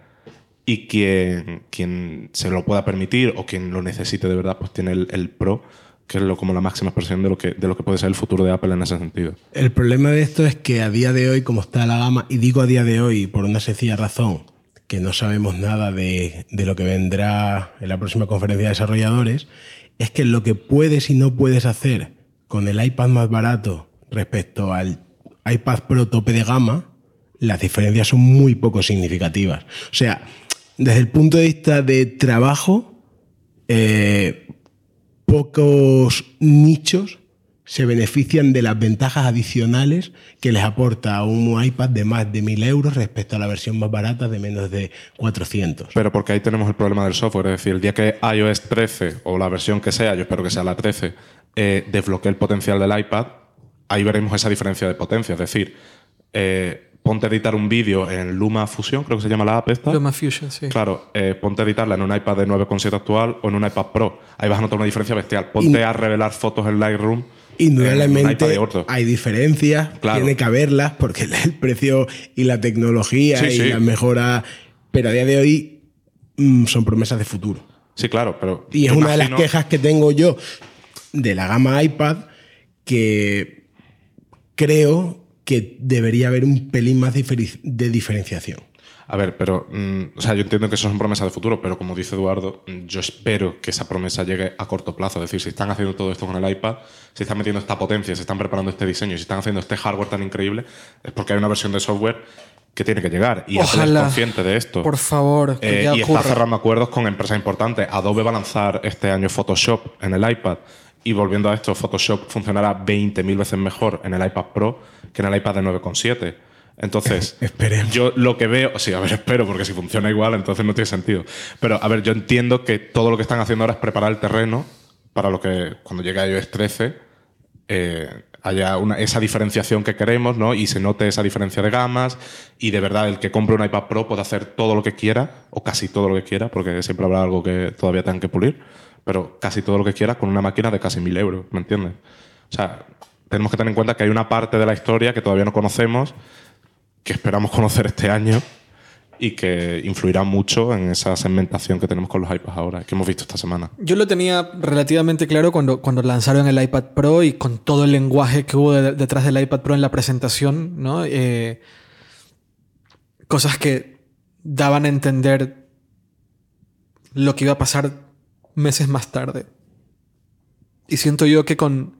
[0.65, 4.91] Y quien, quien se lo pueda permitir o quien lo necesite de verdad, pues tiene
[4.91, 5.63] el Pro,
[6.07, 8.15] que es como la máxima expresión de lo, que, de lo que puede ser el
[8.15, 9.35] futuro de Apple en ese sentido.
[9.51, 12.37] El problema de esto es que a día de hoy, como está la gama, y
[12.37, 14.43] digo a día de hoy por una sencilla razón,
[14.87, 19.47] que no sabemos nada de, de lo que vendrá en la próxima conferencia de desarrolladores,
[19.99, 22.13] es que lo que puedes y no puedes hacer
[22.47, 25.03] con el iPad más barato respecto al
[25.45, 26.89] iPad Pro tope de gama,
[27.39, 29.63] las diferencias son muy poco significativas.
[29.91, 30.21] O sea,
[30.77, 33.03] desde el punto de vista de trabajo,
[33.67, 34.47] eh,
[35.27, 37.19] pocos nichos
[37.65, 42.63] se benefician de las ventajas adicionales que les aporta un iPad de más de 1000
[42.63, 45.89] euros respecto a la versión más barata de menos de 400.
[45.93, 47.47] Pero porque ahí tenemos el problema del software.
[47.47, 50.49] Es decir, el día que iOS 13 o la versión que sea, yo espero que
[50.49, 51.13] sea la 13,
[51.57, 53.27] eh, desbloquee el potencial del iPad,
[53.89, 55.33] ahí veremos esa diferencia de potencia.
[55.33, 55.75] Es decir,
[56.31, 59.69] eh, ponte a editar un vídeo en Luma Fusion, creo que se llama la app
[59.69, 59.93] esta.
[59.93, 60.67] Luma Fusion, sí.
[60.67, 63.87] Claro, eh, ponte a editarla en un iPad de 9,7 actual o en un iPad
[63.87, 64.19] Pro.
[64.37, 65.51] Ahí vas a notar una diferencia bestial.
[65.51, 67.23] Ponte a revelar fotos en Lightroom.
[67.59, 68.45] Indudablemente
[68.87, 74.43] hay diferencias, tiene que haberlas porque el precio y la tecnología y las mejoras,
[74.91, 75.79] pero a día de hoy
[76.35, 77.61] mm, son promesas de futuro.
[77.95, 78.67] Sí, claro, pero...
[78.71, 80.37] Y es una de las quejas que tengo yo
[81.13, 82.17] de la gama iPad
[82.83, 83.69] que
[84.55, 88.59] creo que debería haber un pelín más de diferenciación.
[89.07, 91.77] A ver, pero, mm, o sea, yo entiendo que eso son promesas de futuro, pero
[91.77, 95.23] como dice Eduardo, mm, yo espero que esa promesa llegue a corto plazo.
[95.23, 96.79] Es decir, si están haciendo todo esto con el iPad,
[97.13, 100.09] si están metiendo esta potencia, si están preparando este diseño, si están haciendo este hardware
[100.09, 100.65] tan increíble,
[101.01, 102.25] es porque hay una versión de software
[102.73, 103.45] que tiene que llegar.
[103.47, 104.83] Y Apple es consciente de esto.
[104.83, 105.57] Por favor.
[105.61, 107.87] Eh, y está cerrando acuerdos con empresas importantes.
[107.89, 110.57] Adobe va a lanzar este año Photoshop en el iPad.
[111.03, 114.79] Y volviendo a esto, Photoshop funcionará 20.000 veces mejor en el iPad Pro
[115.13, 116.35] que en el iPad de 9,7.
[116.77, 117.37] Entonces,
[117.91, 120.85] yo lo que veo, sí, a ver, espero, porque si funciona igual, entonces no tiene
[120.85, 121.25] sentido.
[121.59, 124.19] Pero, a ver, yo entiendo que todo lo que están haciendo ahora es preparar el
[124.19, 124.65] terreno
[125.13, 127.07] para lo que cuando llegue a iOS 13
[127.67, 130.53] eh, haya una, esa diferenciación que queremos, ¿no?
[130.53, 132.17] Y se note esa diferencia de gamas
[132.59, 135.47] y de verdad el que compre un iPad Pro puede hacer todo lo que quiera,
[135.49, 138.59] o casi todo lo que quiera, porque siempre habrá algo que todavía tengan que pulir,
[139.07, 141.93] pero casi todo lo que quiera con una máquina de casi mil euros, ¿me entiendes?
[142.51, 142.85] O sea,
[143.29, 145.53] tenemos que tener en cuenta que hay una parte de la historia que todavía no
[145.53, 146.13] conocemos
[147.03, 148.41] que esperamos conocer este año
[149.17, 153.07] y que influirá mucho en esa segmentación que tenemos con los iPads ahora, que hemos
[153.07, 153.71] visto esta semana.
[153.77, 157.93] Yo lo tenía relativamente claro cuando, cuando lanzaron el iPad Pro y con todo el
[157.93, 161.05] lenguaje que hubo detrás del iPad Pro en la presentación, ¿no?
[161.05, 161.61] Eh,
[163.29, 164.01] cosas que
[164.43, 165.69] daban a entender
[167.13, 168.06] lo que iba a pasar
[168.57, 169.45] meses más tarde.
[170.87, 171.95] Y siento yo que con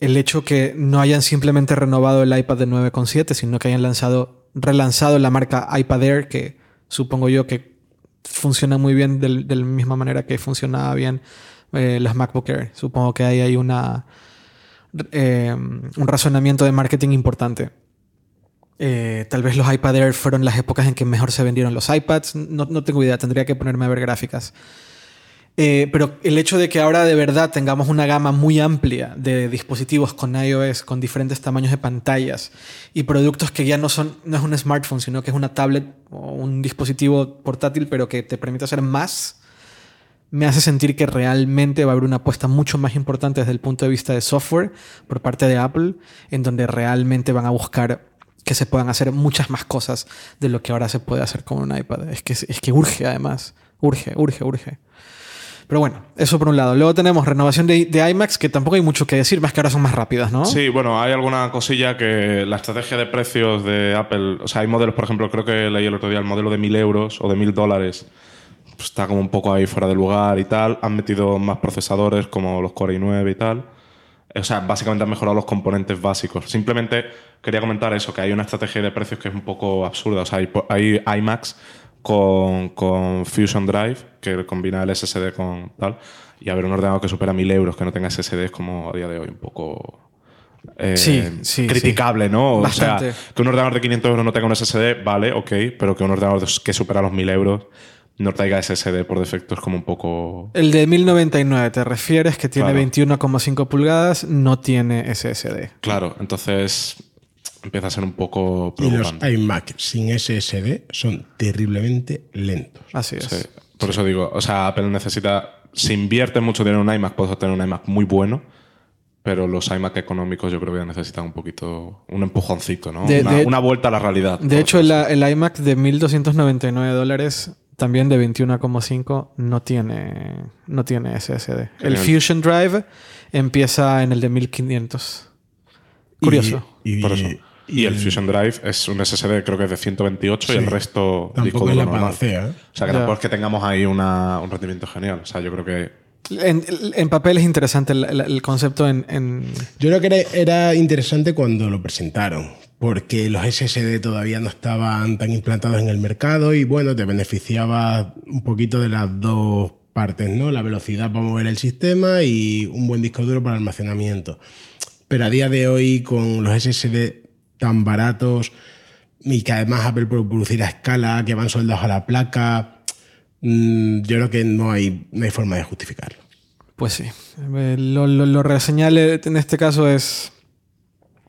[0.00, 4.48] el hecho que no hayan simplemente renovado el iPad de 9,7, sino que hayan lanzado,
[4.54, 7.76] relanzado la marca iPad Air, que supongo yo que
[8.24, 11.20] funciona muy bien de, la misma manera que funcionaba bien
[11.72, 12.70] eh, las MacBook Air.
[12.74, 14.06] Supongo que ahí hay una,
[15.10, 17.70] eh, un razonamiento de marketing importante.
[18.78, 21.88] Eh, tal vez los iPad Air fueron las épocas en que mejor se vendieron los
[21.88, 22.34] iPads.
[22.36, 24.52] No, no tengo idea, tendría que ponerme a ver gráficas.
[25.58, 29.48] Eh, pero el hecho de que ahora de verdad tengamos una gama muy amplia de
[29.48, 32.52] dispositivos con iOS, con diferentes tamaños de pantallas
[32.92, 35.86] y productos que ya no son, no es un smartphone, sino que es una tablet
[36.10, 39.40] o un dispositivo portátil, pero que te permite hacer más,
[40.30, 43.60] me hace sentir que realmente va a haber una apuesta mucho más importante desde el
[43.60, 44.72] punto de vista de software
[45.06, 45.94] por parte de Apple,
[46.30, 48.15] en donde realmente van a buscar
[48.46, 50.06] que se puedan hacer muchas más cosas
[50.38, 52.08] de lo que ahora se puede hacer con un iPad.
[52.08, 54.78] Es que, es que urge además, urge, urge, urge.
[55.66, 56.76] Pero bueno, eso por un lado.
[56.76, 59.70] Luego tenemos renovación de, de, IMAX, que tampoco hay mucho que decir, más que ahora
[59.70, 60.44] son más rápidas, ¿no?
[60.44, 64.68] Sí, bueno, hay alguna cosilla que la estrategia de precios de Apple, o sea, hay
[64.68, 67.28] modelos, por ejemplo, creo que leí el otro día el modelo de 1000 euros o
[67.28, 68.06] de 1000 dólares,
[68.76, 70.78] pues está como un poco ahí fuera de lugar y tal.
[70.82, 73.75] Han metido más procesadores como los Core i9 y tal.
[74.34, 76.50] O sea, básicamente han mejorado los componentes básicos.
[76.50, 77.04] Simplemente
[77.40, 80.22] quería comentar eso, que hay una estrategia de precios que es un poco absurda.
[80.22, 81.56] O sea, hay, hay IMAX
[82.06, 85.98] con, Fusion Drive, que combina el SSD con tal,
[86.38, 88.90] y a ver un ordenador que supera 1000 euros que no tenga SSD es como
[88.90, 90.10] a día de hoy un poco
[90.78, 92.58] eh, sí, criticable, ¿no?
[92.58, 95.96] O sea, que un ordenador de 500 euros no tenga un SSD, vale, ok, pero
[95.96, 97.66] que un ordenador que supera los 1000 euros
[98.18, 100.50] no traiga SSD por defecto es como un poco...
[100.54, 102.38] El de 1099, ¿te refieres?
[102.38, 105.70] Que tiene 21,5 pulgadas, no tiene SSD.
[105.80, 106.96] Claro, entonces
[107.62, 109.28] empieza a ser un poco preocupante.
[109.28, 112.84] Y los iMac sin SSD son terriblemente lentos.
[112.92, 113.48] Así es.
[113.76, 117.32] Por eso digo, o sea, Apple necesita, si invierte mucho dinero en un iMac, puedes
[117.32, 118.42] obtener un iMac muy bueno,
[119.26, 123.06] pero los iMac económicos yo creo que necesitan un poquito, un empujoncito, ¿no?
[123.44, 124.38] una, vuelta a la realidad.
[124.38, 131.20] De hecho, el, el, iMac de 1.299 dólares, también de 21,5, no tiene, no tiene
[131.20, 131.70] SSD.
[131.80, 132.84] El Fusion Drive
[133.32, 135.22] empieza en el de 1.500.
[136.20, 136.64] Curioso.
[136.84, 137.26] Y, Por eso.
[137.66, 141.32] Y, el Fusion Drive es un SSD, creo que es de 128 y el resto
[141.42, 142.14] disco duro normal.
[142.20, 142.38] ¿eh?
[142.48, 145.22] O sea, que tampoco es que tengamos ahí un rendimiento genial.
[145.24, 146.05] O sea, yo creo que.
[146.30, 149.44] En, papel es interesante el, concepto en,
[149.78, 155.32] Yo creo que era, interesante cuando lo presentaron, porque los SSD todavía no estaban tan
[155.32, 160.50] implantados en el mercado y bueno, te beneficiaba un poquito de las dos partes, ¿no?
[160.50, 164.38] La velocidad para mover el sistema y un buen disco duro para almacenamiento.
[165.08, 167.26] Pero a día de hoy, con los SSD
[167.58, 168.52] tan baratos
[169.20, 172.75] y que además Apple puede producir a escala, que van soldados a la placa,
[173.42, 176.18] yo creo que no hay, no hay forma de justificarlo.
[176.76, 177.04] Pues sí.
[177.56, 180.32] Eh, Lo, lo, lo reseñable en este caso es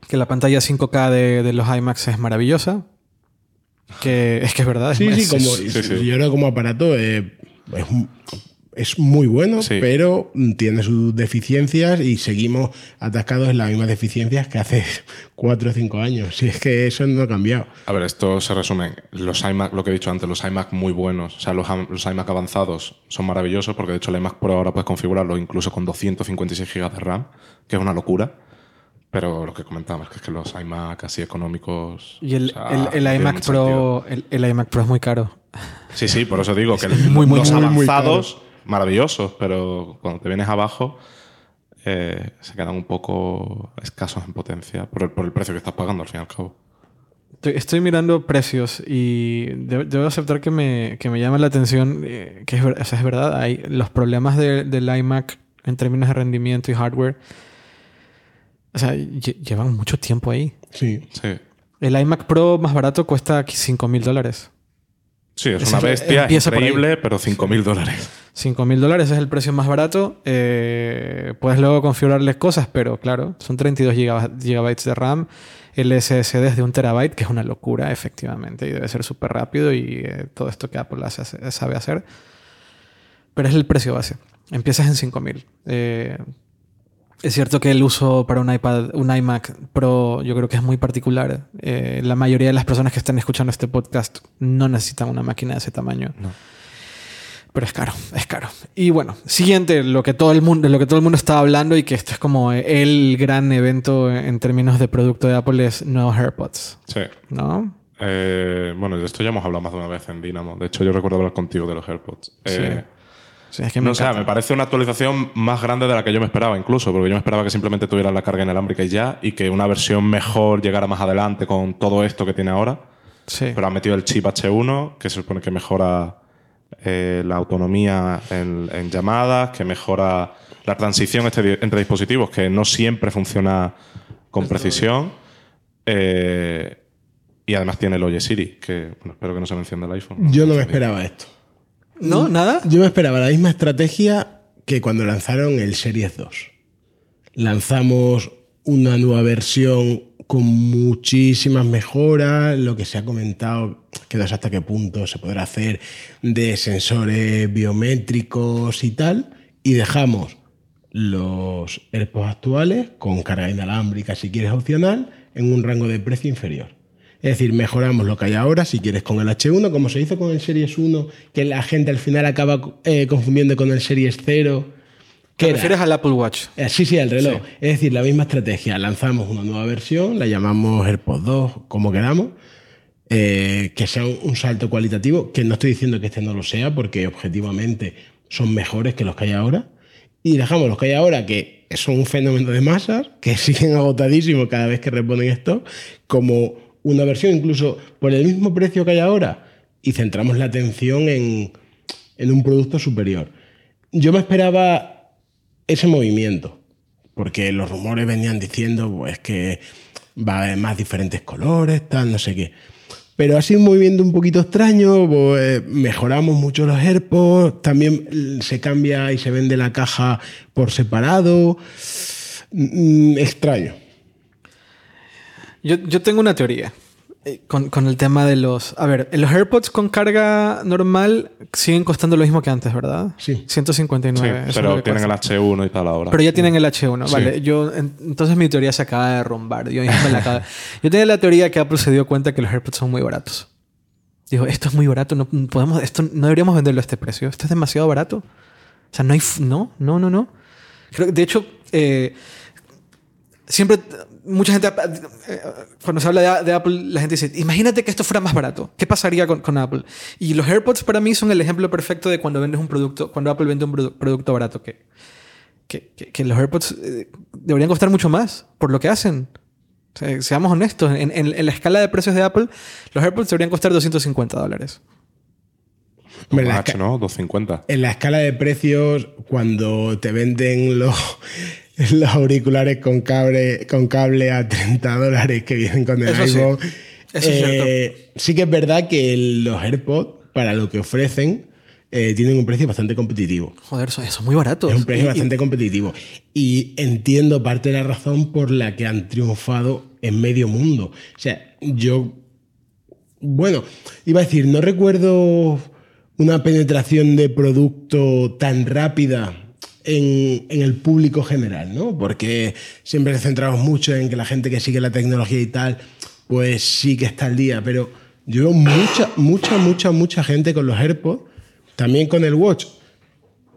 [0.08, 2.84] que la pantalla 5K de, de los iMacs es maravillosa.
[4.02, 4.92] Que es que es verdad.
[4.92, 5.82] es- Sí, sí, es- como, sí, sí.
[6.06, 7.38] yo creo que como aparato eh,
[7.74, 8.08] es, un-
[8.78, 9.78] es muy bueno, Sí.
[9.80, 14.84] pero tiene sus deficiencias y seguimos atascados en las mismas deficiencias que hace
[15.34, 16.36] 4 o 5 años.
[16.36, 17.66] Si es que eso no ha cambiado.
[17.86, 18.92] A ver, esto se resume.
[19.12, 22.06] Los iMac, lo que he dicho antes, los iMac muy buenos, o sea, los, los
[22.06, 25.84] iMac avanzados son maravillosos porque de hecho el iMac Pro ahora puedes configurarlo incluso con
[25.84, 27.26] 256 GB de RAM,
[27.66, 28.34] que es una locura.
[29.10, 32.18] Pero lo que comentábamos, que es que los iMac así económicos.
[32.20, 34.04] Y el, o sea, el- iMac Pro.
[34.06, 35.30] El, el iMac Pro es muy caro.
[35.94, 38.38] Sí, sí, por eso digo que muy, muy, los muy, muy avanzados,
[38.68, 40.98] maravillosos, pero cuando te vienes abajo,
[41.84, 45.74] eh, se quedan un poco escasos en potencia por el, por el precio que estás
[45.74, 46.54] pagando, al fin y al cabo.
[47.34, 52.02] Estoy, estoy mirando precios y de- debo aceptar que me, que me llama la atención
[52.04, 55.76] eh, que es, ver- o sea, es verdad, hay los problemas de- del iMac en
[55.76, 57.16] términos de rendimiento y hardware.
[58.74, 60.52] O sea, lle- llevan mucho tiempo ahí.
[60.70, 61.08] Sí.
[61.12, 61.36] Sí.
[61.80, 64.50] El iMac Pro más barato cuesta 5 mil dólares.
[65.38, 68.10] Sí, es una es- bestia, increíble, pero 5.000 dólares.
[68.32, 70.20] 5 mil dólares es el precio más barato.
[70.24, 75.26] Eh, puedes luego configurarles cosas, pero claro, son 32 giga- gigabytes de RAM.
[75.74, 79.32] El SSD es de un terabyte, que es una locura, efectivamente, y debe ser súper
[79.32, 82.04] rápido y eh, todo esto que Apple hace- sabe hacer.
[83.34, 84.16] Pero es el precio base.
[84.50, 85.44] Empiezas en 5000.
[85.66, 86.18] Eh,
[87.22, 90.62] es cierto que el uso para un iPad, un iMac Pro, yo creo que es
[90.62, 91.48] muy particular.
[91.60, 95.54] Eh, la mayoría de las personas que están escuchando este podcast no necesitan una máquina
[95.54, 96.14] de ese tamaño.
[96.18, 96.30] No.
[97.52, 98.48] Pero es caro, es caro.
[98.74, 101.76] Y bueno, siguiente, lo que todo el mundo, lo que todo el mundo estaba hablando
[101.76, 105.84] y que esto es como el gran evento en términos de producto de Apple es
[105.84, 107.00] nuevos AirPods, Sí.
[107.30, 107.74] ¿no?
[108.00, 110.56] Eh, bueno, de esto ya hemos hablado más de una vez en Dynamo.
[110.56, 112.32] De hecho, yo recuerdo hablar contigo de los AirPods.
[112.44, 112.84] Eh, Sí,
[113.56, 114.20] es que me no sé, encanta.
[114.20, 117.14] me parece una actualización más grande de la que yo me esperaba, incluso, porque yo
[117.14, 120.62] me esperaba que simplemente tuviera la carga inalámbrica y ya, y que una versión mejor
[120.62, 122.80] llegara más adelante con todo esto que tiene ahora.
[123.26, 123.52] Sí.
[123.54, 126.18] Pero ha metido el chip H1, que se supone que mejora
[126.84, 130.34] eh, la autonomía en, en llamadas, que mejora
[130.64, 133.74] la transición entre, entre dispositivos, que no siempre funciona
[134.30, 135.10] con precisión.
[135.86, 136.76] Eh,
[137.46, 139.92] y además tiene el Oye Siri, que bueno, espero que no se me encienda el
[139.94, 140.30] iPhone.
[140.30, 141.24] Yo no me esperaba esto.
[142.00, 142.28] ¿No?
[142.28, 142.60] ¿Nada?
[142.68, 146.28] Yo me esperaba la misma estrategia que cuando lanzaron el Series 2.
[147.34, 148.30] Lanzamos
[148.64, 154.50] una nueva versión con muchísimas mejoras, lo que se ha comentado, que no sé hasta
[154.50, 155.80] qué punto se podrá hacer
[156.20, 159.30] de sensores biométricos y tal,
[159.62, 160.36] y dejamos
[160.90, 166.77] los AirPods actuales con carga inalámbrica si quieres opcional en un rango de precio inferior.
[167.20, 170.16] Es decir, mejoramos lo que hay ahora, si quieres, con el H1, como se hizo
[170.18, 174.18] con el Series 1, que la gente al final acaba eh, confundiendo con el Series
[174.24, 174.64] 0.
[175.36, 176.44] ¿Te era- refieres al Apple Watch?
[176.56, 177.40] eh, Sí, sí, el reloj.
[177.60, 178.78] Es decir, la misma estrategia.
[178.78, 182.28] Lanzamos una nueva versión, la llamamos AirPods 2, como queramos,
[183.10, 186.42] eh, que sea un, un salto cualitativo, que no estoy diciendo que este no lo
[186.42, 187.94] sea, porque objetivamente
[188.28, 189.68] son mejores que los que hay ahora.
[190.22, 194.48] Y dejamos los que hay ahora, que son un fenómeno de masas, que siguen agotadísimos
[194.48, 195.64] cada vez que reponen esto,
[196.06, 199.46] como una versión incluso por el mismo precio que hay ahora,
[199.82, 201.52] y centramos la atención en,
[202.16, 203.30] en un producto superior.
[203.92, 205.12] Yo me esperaba
[205.66, 206.60] ese movimiento,
[207.14, 209.60] porque los rumores venían diciendo pues, que
[210.16, 212.52] va a haber más diferentes colores, tal, no sé qué.
[213.16, 218.60] Pero ha sido un movimiento un poquito extraño, pues, mejoramos mucho los AirPods, también se
[218.60, 220.20] cambia y se vende la caja
[220.54, 221.58] por separado.
[222.52, 223.74] Mm, extraño.
[225.62, 226.72] Yo, yo tengo una teoría
[227.24, 228.74] eh, con, con el tema de los...
[228.78, 233.12] A ver, los AirPods con carga normal siguen costando lo mismo que antes, ¿verdad?
[233.18, 233.44] Sí.
[233.48, 234.44] 159.
[234.46, 235.34] Sí, pero tienen el cuesta.
[235.34, 236.10] H1 y tal ahora.
[236.10, 237.06] Pero ya tienen el H1.
[237.08, 237.12] Sí.
[237.12, 239.68] Vale, yo, en- entonces mi teoría se acaba de derrumbar.
[239.68, 240.40] Yo, mismo la acabo-
[240.82, 243.48] yo tenía la teoría que Apple se dio cuenta que los AirPods son muy baratos.
[244.30, 247.28] Dijo, esto es muy barato, no podemos, esto no deberíamos venderlo a este precio.
[247.28, 248.18] Esto es demasiado barato.
[248.18, 248.22] O
[248.94, 250.28] sea, no hay, no, no, no, no.
[250.92, 252.14] Creo que, de hecho, eh,
[253.48, 253.78] siempre
[254.24, 254.68] mucha gente
[255.28, 255.40] eh,
[255.82, 258.70] cuando se habla de, de Apple la gente dice imagínate que esto fuera más barato
[258.76, 259.84] qué pasaría con, con Apple
[260.18, 263.30] y los AirPods para mí son el ejemplo perfecto de cuando vendes un producto cuando
[263.30, 264.84] Apple vende un produ- producto barato que
[265.66, 269.28] que, que- que los AirPods eh, deberían costar mucho más por lo que hacen
[269.94, 272.48] O sea, seamos honestos en, en- en la escala de precios de Apple
[272.92, 274.80] los AirPods deberían costar 250 dólares
[276.30, 276.98] Hombre, la Más, esca- ¿no?
[276.98, 277.64] 250.
[277.68, 280.94] En la escala de precios, cuando te venden los,
[281.92, 286.68] los auriculares con cable, con cable a 30 dólares que vienen con el Eso sí.
[287.12, 291.46] Eso es eh, sí que es verdad que los AirPods, para lo que ofrecen,
[291.90, 293.54] eh, tienen un precio bastante competitivo.
[293.62, 294.70] Joder, son, son muy baratos.
[294.72, 295.94] Es un precio Y- y- bastante competitivo.
[296.34, 300.86] Y entiendo parte de la razón por la que han triunfado en medio mundo.
[300.92, 302.12] O sea, yo.
[303.20, 303.64] Bueno,
[304.04, 305.58] iba a decir, no recuerdo
[306.18, 309.47] una penetración de producto tan rápida
[309.88, 311.96] en, en el público general, ¿no?
[311.96, 315.78] Porque siempre nos centramos mucho en que la gente que sigue la tecnología y tal,
[316.26, 317.62] pues sí que está al día.
[317.64, 317.90] Pero
[318.26, 321.22] yo veo mucha, mucha, mucha, mucha gente con los AirPods,
[321.74, 322.66] también con el Watch,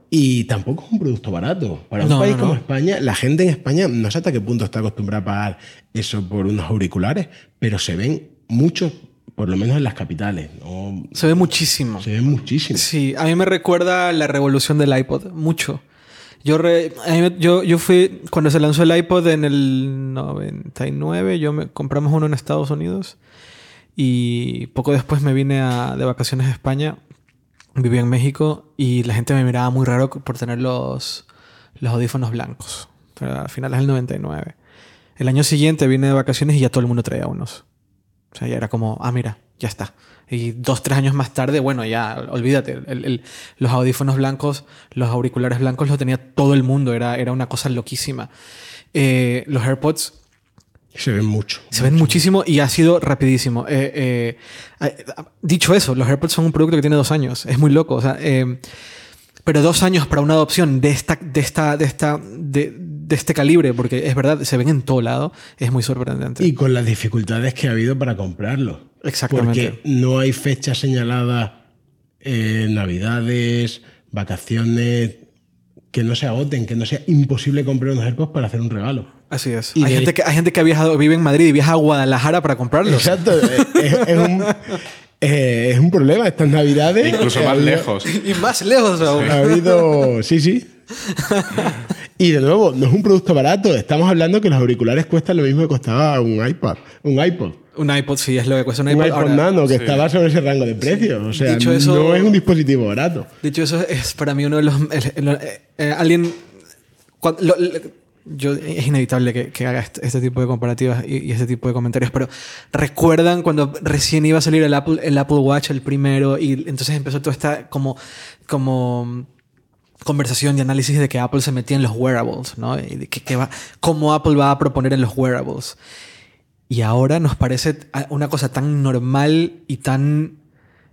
[0.09, 1.85] y tampoco es un producto barato.
[1.89, 2.59] Para un No, país no, como no.
[2.59, 5.57] España, la gente en España no sé hasta qué punto está acostumbrada a pagar
[5.93, 7.27] eso por unos auriculares,
[7.59, 8.91] pero se ven muchos,
[9.35, 10.49] por lo menos en las capitales.
[10.61, 11.03] ¿no?
[11.13, 12.01] Se ve muchísimo.
[12.01, 12.81] Se ven muchísimos.
[12.81, 15.81] Sí, a mí me recuerda la revolución del iPod, mucho.
[16.43, 21.53] Yo, re- a yo, yo fui, cuando se lanzó el iPod en el 99, yo
[21.73, 23.17] compramos uno en Estados Unidos
[23.95, 26.97] y poco después me vine a- de vacaciones a España,
[27.75, 31.27] viví en México y la gente me miraba muy raro por tener los,
[31.79, 32.89] los audífonos blancos.
[33.19, 34.55] Al final es el 99.
[35.17, 37.65] El año siguiente vine de vacaciones y ya todo el mundo traía unos.
[38.33, 39.93] O sea, ya era como, ah, mira, ya está.
[40.31, 42.79] Y dos, tres años más tarde, bueno, ya, olvídate.
[42.87, 43.23] el- el-
[43.57, 44.63] los audífonos blancos,
[44.93, 46.93] los auriculares blancos los tenía todo el mundo.
[46.93, 48.29] Era, era una cosa loquísima.
[48.93, 50.13] Eh, los AirPods
[50.95, 51.61] Se ven mucho.
[51.69, 53.65] se ven muchísimo y ha sido rapidísimo.
[53.67, 54.37] Eh,
[54.81, 55.05] eh,
[55.41, 57.45] dicho eso, los AirPods son un producto que tiene dos años.
[57.45, 57.95] Es muy loco.
[57.95, 58.17] O sea,
[59.43, 62.73] pero dos años para una adopción de esta, de esta, de esta, de,
[63.15, 66.45] de este calibre, porque es verdad, se ven en todo lado, es muy sorprendente.
[66.45, 68.89] Y con las dificultades que ha habido para comprarlo.
[69.03, 69.71] Exactamente.
[69.71, 71.65] Porque no hay fecha señalada
[72.21, 73.81] en Navidades,
[74.11, 75.15] vacaciones,
[75.91, 79.07] que no se agoten, que no sea imposible comprar unos AirPods para hacer un regalo.
[79.29, 79.73] Así es.
[79.75, 81.73] Y Hay de- gente, que, hay gente que ha viajado, vive en Madrid y viaja
[81.73, 82.93] a Guadalajara para comprarlos.
[82.93, 83.31] Exacto.
[83.33, 84.43] es, es un,
[85.19, 87.13] eh, es un problema estas Navidades.
[87.13, 88.05] Incluso más lejos.
[88.25, 89.29] Y más lejos aún.
[89.29, 90.23] Ha habido.
[90.23, 90.65] Sí, sí.
[92.17, 93.75] Y de nuevo, no es un producto barato.
[93.75, 97.53] Estamos hablando que los auriculares cuestan lo mismo que costaba un iPad, un iPod.
[97.77, 99.05] Un iPod sí es lo que cuesta un Un iPod.
[99.07, 101.19] iPod Ahora, Nano que estaba sobre ese rango de precios.
[101.25, 103.25] O sea, Dicho eso- no es un dispositivo barato.
[103.41, 104.75] Dicho eso, es para mí uno de los...
[104.91, 106.31] el- el- eh, eh, alguien...
[107.19, 107.55] cuan- lo-
[108.23, 111.67] yo, es inevitable que, que haga este, este tipo de comparativas y, y este tipo
[111.69, 112.29] de comentarios, pero
[112.71, 116.89] ¿recuerdan cuando recién iba a salir el Apple, el Apple Watch, el primero, y entonces
[116.91, 117.97] empezó toda esta como,
[118.47, 119.25] como
[120.03, 122.79] conversación y análisis de que Apple se metía en los wearables, ¿no?
[122.79, 123.49] Y de que, va,
[123.79, 125.77] cómo Apple va a proponer en los wearables.
[126.69, 127.79] Y ahora nos parece
[128.09, 130.39] una cosa tan normal y tan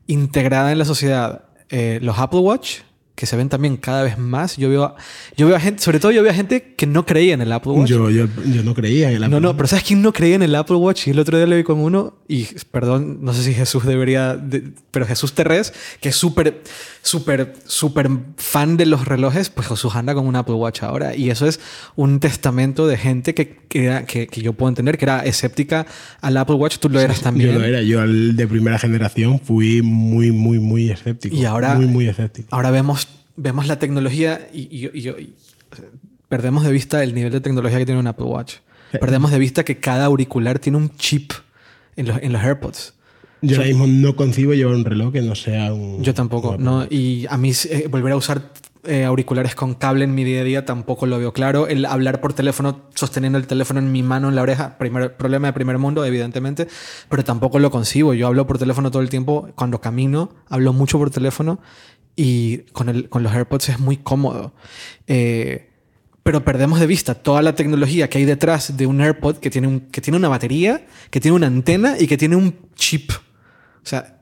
[0.06, 1.44] integrada en la sociedad.
[1.68, 2.80] Eh, los Apple Watch,
[3.18, 4.56] que se ven también cada vez más.
[4.56, 4.94] Yo veo, a-
[5.36, 7.50] yo veo a gente, sobre todo yo veo a gente que no creía en el
[7.50, 7.88] Apple Watch.
[7.88, 9.56] Yo, yo, yo no creía en el no, Apple no, Watch.
[9.56, 11.08] pero ¿sabes quién no creía en el Apple Watch?
[11.08, 14.36] Y el otro día le vi con uno, y perdón, no sé si Jesús debería,
[14.36, 16.62] de- pero Jesús Terrés, que es súper,
[17.02, 21.16] súper, súper fan de los relojes, pues Jesús anda con un Apple Watch ahora.
[21.16, 21.58] Y eso es
[21.96, 25.86] un testamento de gente que, que, era- que, que yo puedo entender que era escéptica
[26.20, 26.78] al Apple Watch.
[26.78, 27.52] Tú lo eras también.
[27.52, 27.82] Yo lo era.
[27.82, 31.34] Yo de primera generación fui muy, muy, muy escéptico.
[31.36, 32.48] Y ahora- Muy, muy escéptico.
[32.50, 33.07] Ahora vemos,
[33.38, 35.34] vemos la tecnología y, y- y- y-
[36.28, 38.56] perdemos de vista el nivel de tecnología que tiene un Apple Watch.
[39.00, 41.32] Perdemos de vista que cada auricular tiene un chip
[41.96, 42.94] en los, en los AirPods.
[43.40, 46.02] Yo ahora mismo no concibo llevar un reloj que no sea un.
[46.02, 46.86] Yo tampoco, un ¿no?
[46.90, 48.50] Y a mí eh, volver a usar
[48.84, 51.68] eh, auriculares con cable en mi día a día tampoco lo veo claro.
[51.68, 55.48] El hablar por teléfono, sosteniendo el teléfono en mi mano, en la oreja, primer, problema
[55.48, 56.66] de primer mundo, evidentemente,
[57.08, 58.12] pero tampoco lo concibo.
[58.14, 59.48] Yo hablo por teléfono todo el tiempo.
[59.54, 61.60] Cuando camino, hablo mucho por teléfono
[62.20, 64.52] y con, el, con los AirPods es muy cómodo.
[65.06, 65.70] Eh,
[66.24, 69.68] pero perdemos de vista toda la tecnología que hay detrás de un AirPod que tiene,
[69.68, 73.12] un, que tiene una batería, que tiene una antena y que tiene un chip.
[73.12, 74.17] O sea,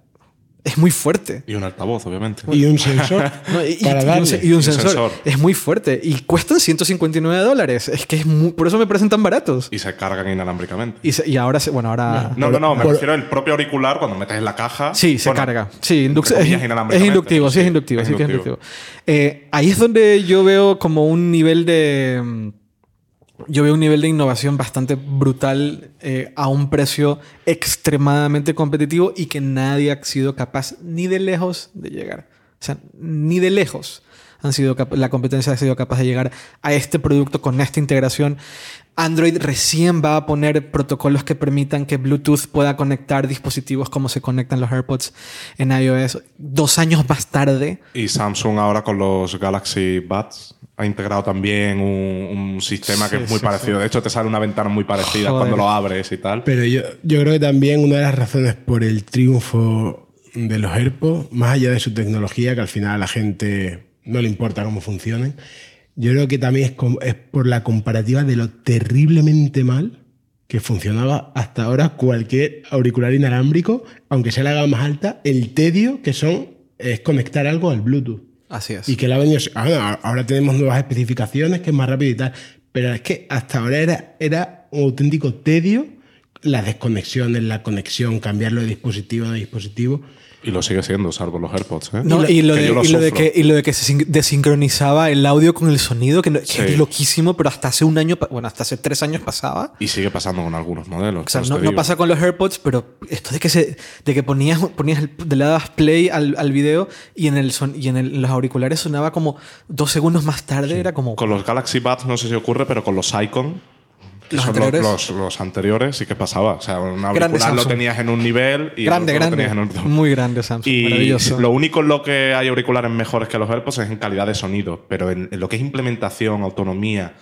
[0.66, 1.42] es muy fuerte.
[1.46, 2.42] Y un altavoz, obviamente.
[2.52, 4.40] Y un sensor No, y, para y darle.
[4.42, 4.82] y un un sensor.
[4.82, 5.12] sensor.
[5.24, 5.98] Es muy fuerte.
[6.02, 7.88] Y cuestan 159 dólares.
[7.88, 9.68] Es que es muy- por eso me parecen tan baratos.
[9.70, 10.98] Y se cargan inalámbricamente.
[11.02, 12.32] Y, se- y ahora, se- bueno, ahora...
[12.36, 14.94] No, no, no, me por- refiero al propio auricular cuando metes en la caja.
[14.94, 15.68] Sí, se bueno, carga.
[15.80, 18.54] Sí, es, es inductivo, sí es inductivo, sí que es inductivo.
[18.56, 18.58] inductivo.
[19.06, 22.52] Eh, ahí es donde yo veo como un nivel de...
[23.49, 29.26] Yo veo un nivel de innovación bastante brutal eh, a un precio extremadamente competitivo y
[29.26, 32.28] que nadie ha sido capaz ni de lejos de llegar.
[32.61, 34.03] O sea, ni de lejos
[34.47, 36.30] han sido la competencia ha sido capaz de llegar
[36.62, 38.38] a este producto con esta integración.
[38.97, 44.22] Android recién va a poner protocolos que permitan que Bluetooth pueda conectar dispositivos como se
[44.22, 45.12] conectan los AirPods
[45.59, 47.80] en iOS dos años más tarde.
[47.92, 53.28] Y Samsung ahora con los Galaxy Buds ha integrado también un, un sistema que es
[53.28, 53.78] muy sí, parecido.
[53.78, 55.40] De hecho, te sale una ventana muy parecida Joder.
[55.40, 56.42] cuando lo abres y tal.
[56.44, 60.72] Pero yo, yo creo que también una de las razones por el triunfo de los
[60.72, 64.80] AirPods, más allá de su tecnología, que al final la gente no le importa cómo
[64.80, 65.34] funcionen,
[65.94, 69.98] yo creo que también es, es por la comparativa de lo terriblemente mal
[70.46, 76.02] que funcionaba hasta ahora cualquier auricular inalámbrico, aunque sea la gama más alta, el tedio
[76.02, 76.48] que son
[76.78, 78.22] es conectar algo al Bluetooth.
[78.48, 78.88] Así es.
[78.88, 79.40] Y que la venido.
[79.54, 82.32] Ahora, ahora tenemos nuevas especificaciones que es más rápido y tal.
[82.70, 85.86] Pero es que hasta ahora era, era un auténtico tedio
[86.42, 90.02] las desconexiones, la conexión, cambiarlo de dispositivo a dispositivo.
[90.47, 91.90] Y lo sigue siendo, salvo los AirPods.
[91.94, 92.01] ¿eh?
[92.05, 93.84] No, y lo, Que de, lo y lo de que, y lo de que se
[93.84, 96.62] sin- desincronizaba el audio con el sonido, que, Sí.
[96.62, 99.74] es loquísimo, pero hasta hace un año, bueno, hasta hace tres años pasaba.
[99.80, 101.24] Y sigue pasando con algunos modelos.
[101.26, 104.14] O sea, por no, no pasa con los AirPods, pero esto de que se, de
[104.14, 107.88] que ponías, ponías el, le dabas play al, al video y en el son, y
[107.88, 109.36] en, el- los auriculares sonaba como
[109.68, 112.84] dos segundos más tarde, era como Con los Galaxy Buds no sé si ocurre, pero
[112.84, 113.61] con los Icon,
[114.28, 114.82] que Los son anteriores.
[114.82, 116.54] Los, los anteriores, sí que pasaba.
[116.54, 119.58] O sea, un auricular lo tenías en un nivel y el grande, lo tenías en
[119.60, 119.82] otro.
[119.82, 121.40] muy grande Samsung, Y maravilloso.
[121.40, 124.34] lo único en lo que hay auriculares mejores que los AirPods es en calidad de
[124.34, 127.14] sonido, pero en, en lo que es implementación, autonomía,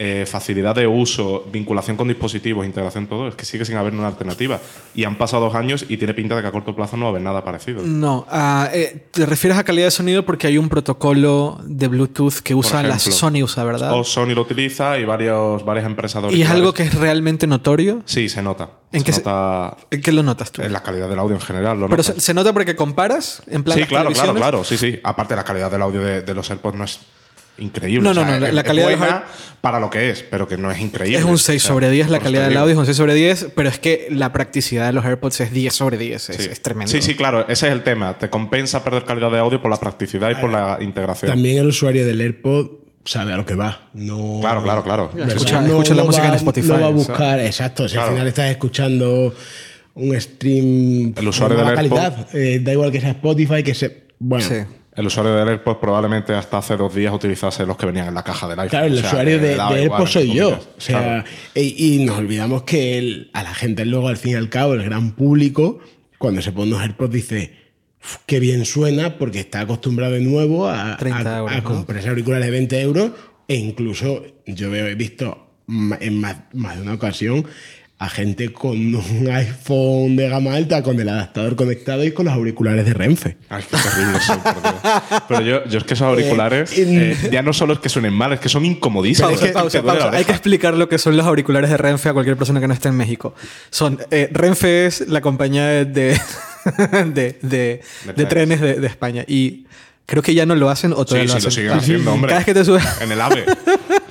[0.00, 4.06] eh, facilidad de uso, vinculación con dispositivos, integración, todo, es que sigue sin haber una
[4.06, 4.60] alternativa.
[4.94, 7.08] Y han pasado dos años y tiene pinta de que a corto plazo no va
[7.08, 7.82] a haber nada parecido.
[7.82, 12.34] No, ah, eh, te refieres a calidad de sonido porque hay un protocolo de Bluetooth
[12.44, 13.12] que usa la ejemplo.
[13.12, 13.92] Sony usa, ¿verdad?
[13.92, 18.02] O Sony lo utiliza y varios, varias empresas y es algo que es realmente notorio.
[18.04, 18.70] Sí, se nota.
[18.92, 20.62] ¿En se qué se- nota ¿En qué lo notas tú?
[20.62, 21.78] en la calidad del audio en general.
[21.80, 24.64] Lo Pero se, se nota porque comparas en plan Sí, claro, claro, claro.
[24.64, 24.98] Sí, sí.
[25.02, 27.00] Aparte, la calidad del audio de, de los AirPods no es
[27.58, 28.02] increíble.
[28.04, 29.24] No, O sea, no, no, la- es- la es calidad de los buena Air-
[29.60, 31.18] para lo que es, pero que no es increíble.
[31.18, 33.14] Es un 6 O sea, sobre 10 la calidad del audio, es un 6 sobre
[33.14, 36.48] 10, pero es que la practicidad de los AirPods es 10 sobre 10, es, Sí.
[36.50, 36.90] es tremendo.
[36.92, 37.46] Sí, sí, claro.
[37.48, 38.16] Ese es el tema.
[38.18, 41.30] Te compensa perder calidad de audio por la practicidad y por la integración.
[41.32, 42.68] También el usuario del AirPod
[43.04, 43.88] sabe a lo que va.
[43.94, 45.10] No, Claro, claro, claro.
[45.16, 47.08] Escucha- No- escucha la no música va- en Spotify, No va a o sea.
[47.08, 47.88] buscar, exacto.
[47.88, 48.08] Si Claro.
[48.08, 49.34] al final estás escuchando
[49.94, 54.06] un stream El usuario de AirPod- calidad, eh, da igual que sea Spotify, que se.
[54.20, 54.54] Bueno, Sí.
[54.98, 58.24] El usuario del AirPods probablemente hasta hace dos días utilizase los que venían en la
[58.24, 58.70] caja del iPhone.
[58.70, 60.48] Claro, el O sea, usuario de, AirPods soy yo.
[60.50, 61.24] O sea, Claro.
[61.54, 64.74] y, y nos olvidamos que el- a la gente luego, al fin y al cabo,
[64.74, 65.78] el gran público,
[66.18, 67.52] cuando se pone unos AirPods, dice
[68.02, 71.64] "Uf, qué bien suena porque está acostumbrado de nuevo a, 30 a- euros, a ¿no?
[71.64, 73.10] comprarse auriculares de 20 euros
[73.46, 75.46] e incluso yo he visto
[76.00, 77.46] en más, más de una ocasión
[78.00, 82.34] a gente con un iPhone de gama alta con el adaptador conectado y con los
[82.34, 83.36] auriculares de Renfe.
[83.48, 84.40] Ay, qué terrible son.
[85.26, 87.88] Pero yo, yo es que esos auriculares Eh, en- eh, ya no solo es que
[87.88, 89.32] suenen mal, es que son incomodísimos.
[89.32, 90.10] Pausa, pausa, pausa.
[90.16, 92.74] Hay que explicar lo que son los auriculares de Renfe a cualquier persona que no
[92.74, 93.34] esté en México.
[93.70, 96.20] Son, eh, Renfe es la compañía de, de,
[97.12, 97.80] de, de-
[98.14, 99.24] de trenes de, de España.
[99.26, 99.66] Y
[100.06, 101.50] creo que ya no lo hacen o Sí, todavía sí, lo lo hacen.
[101.50, 102.28] siguen haciendo, hombre.
[102.28, 102.84] Cada vez que te subes.
[103.00, 103.44] En el AVE.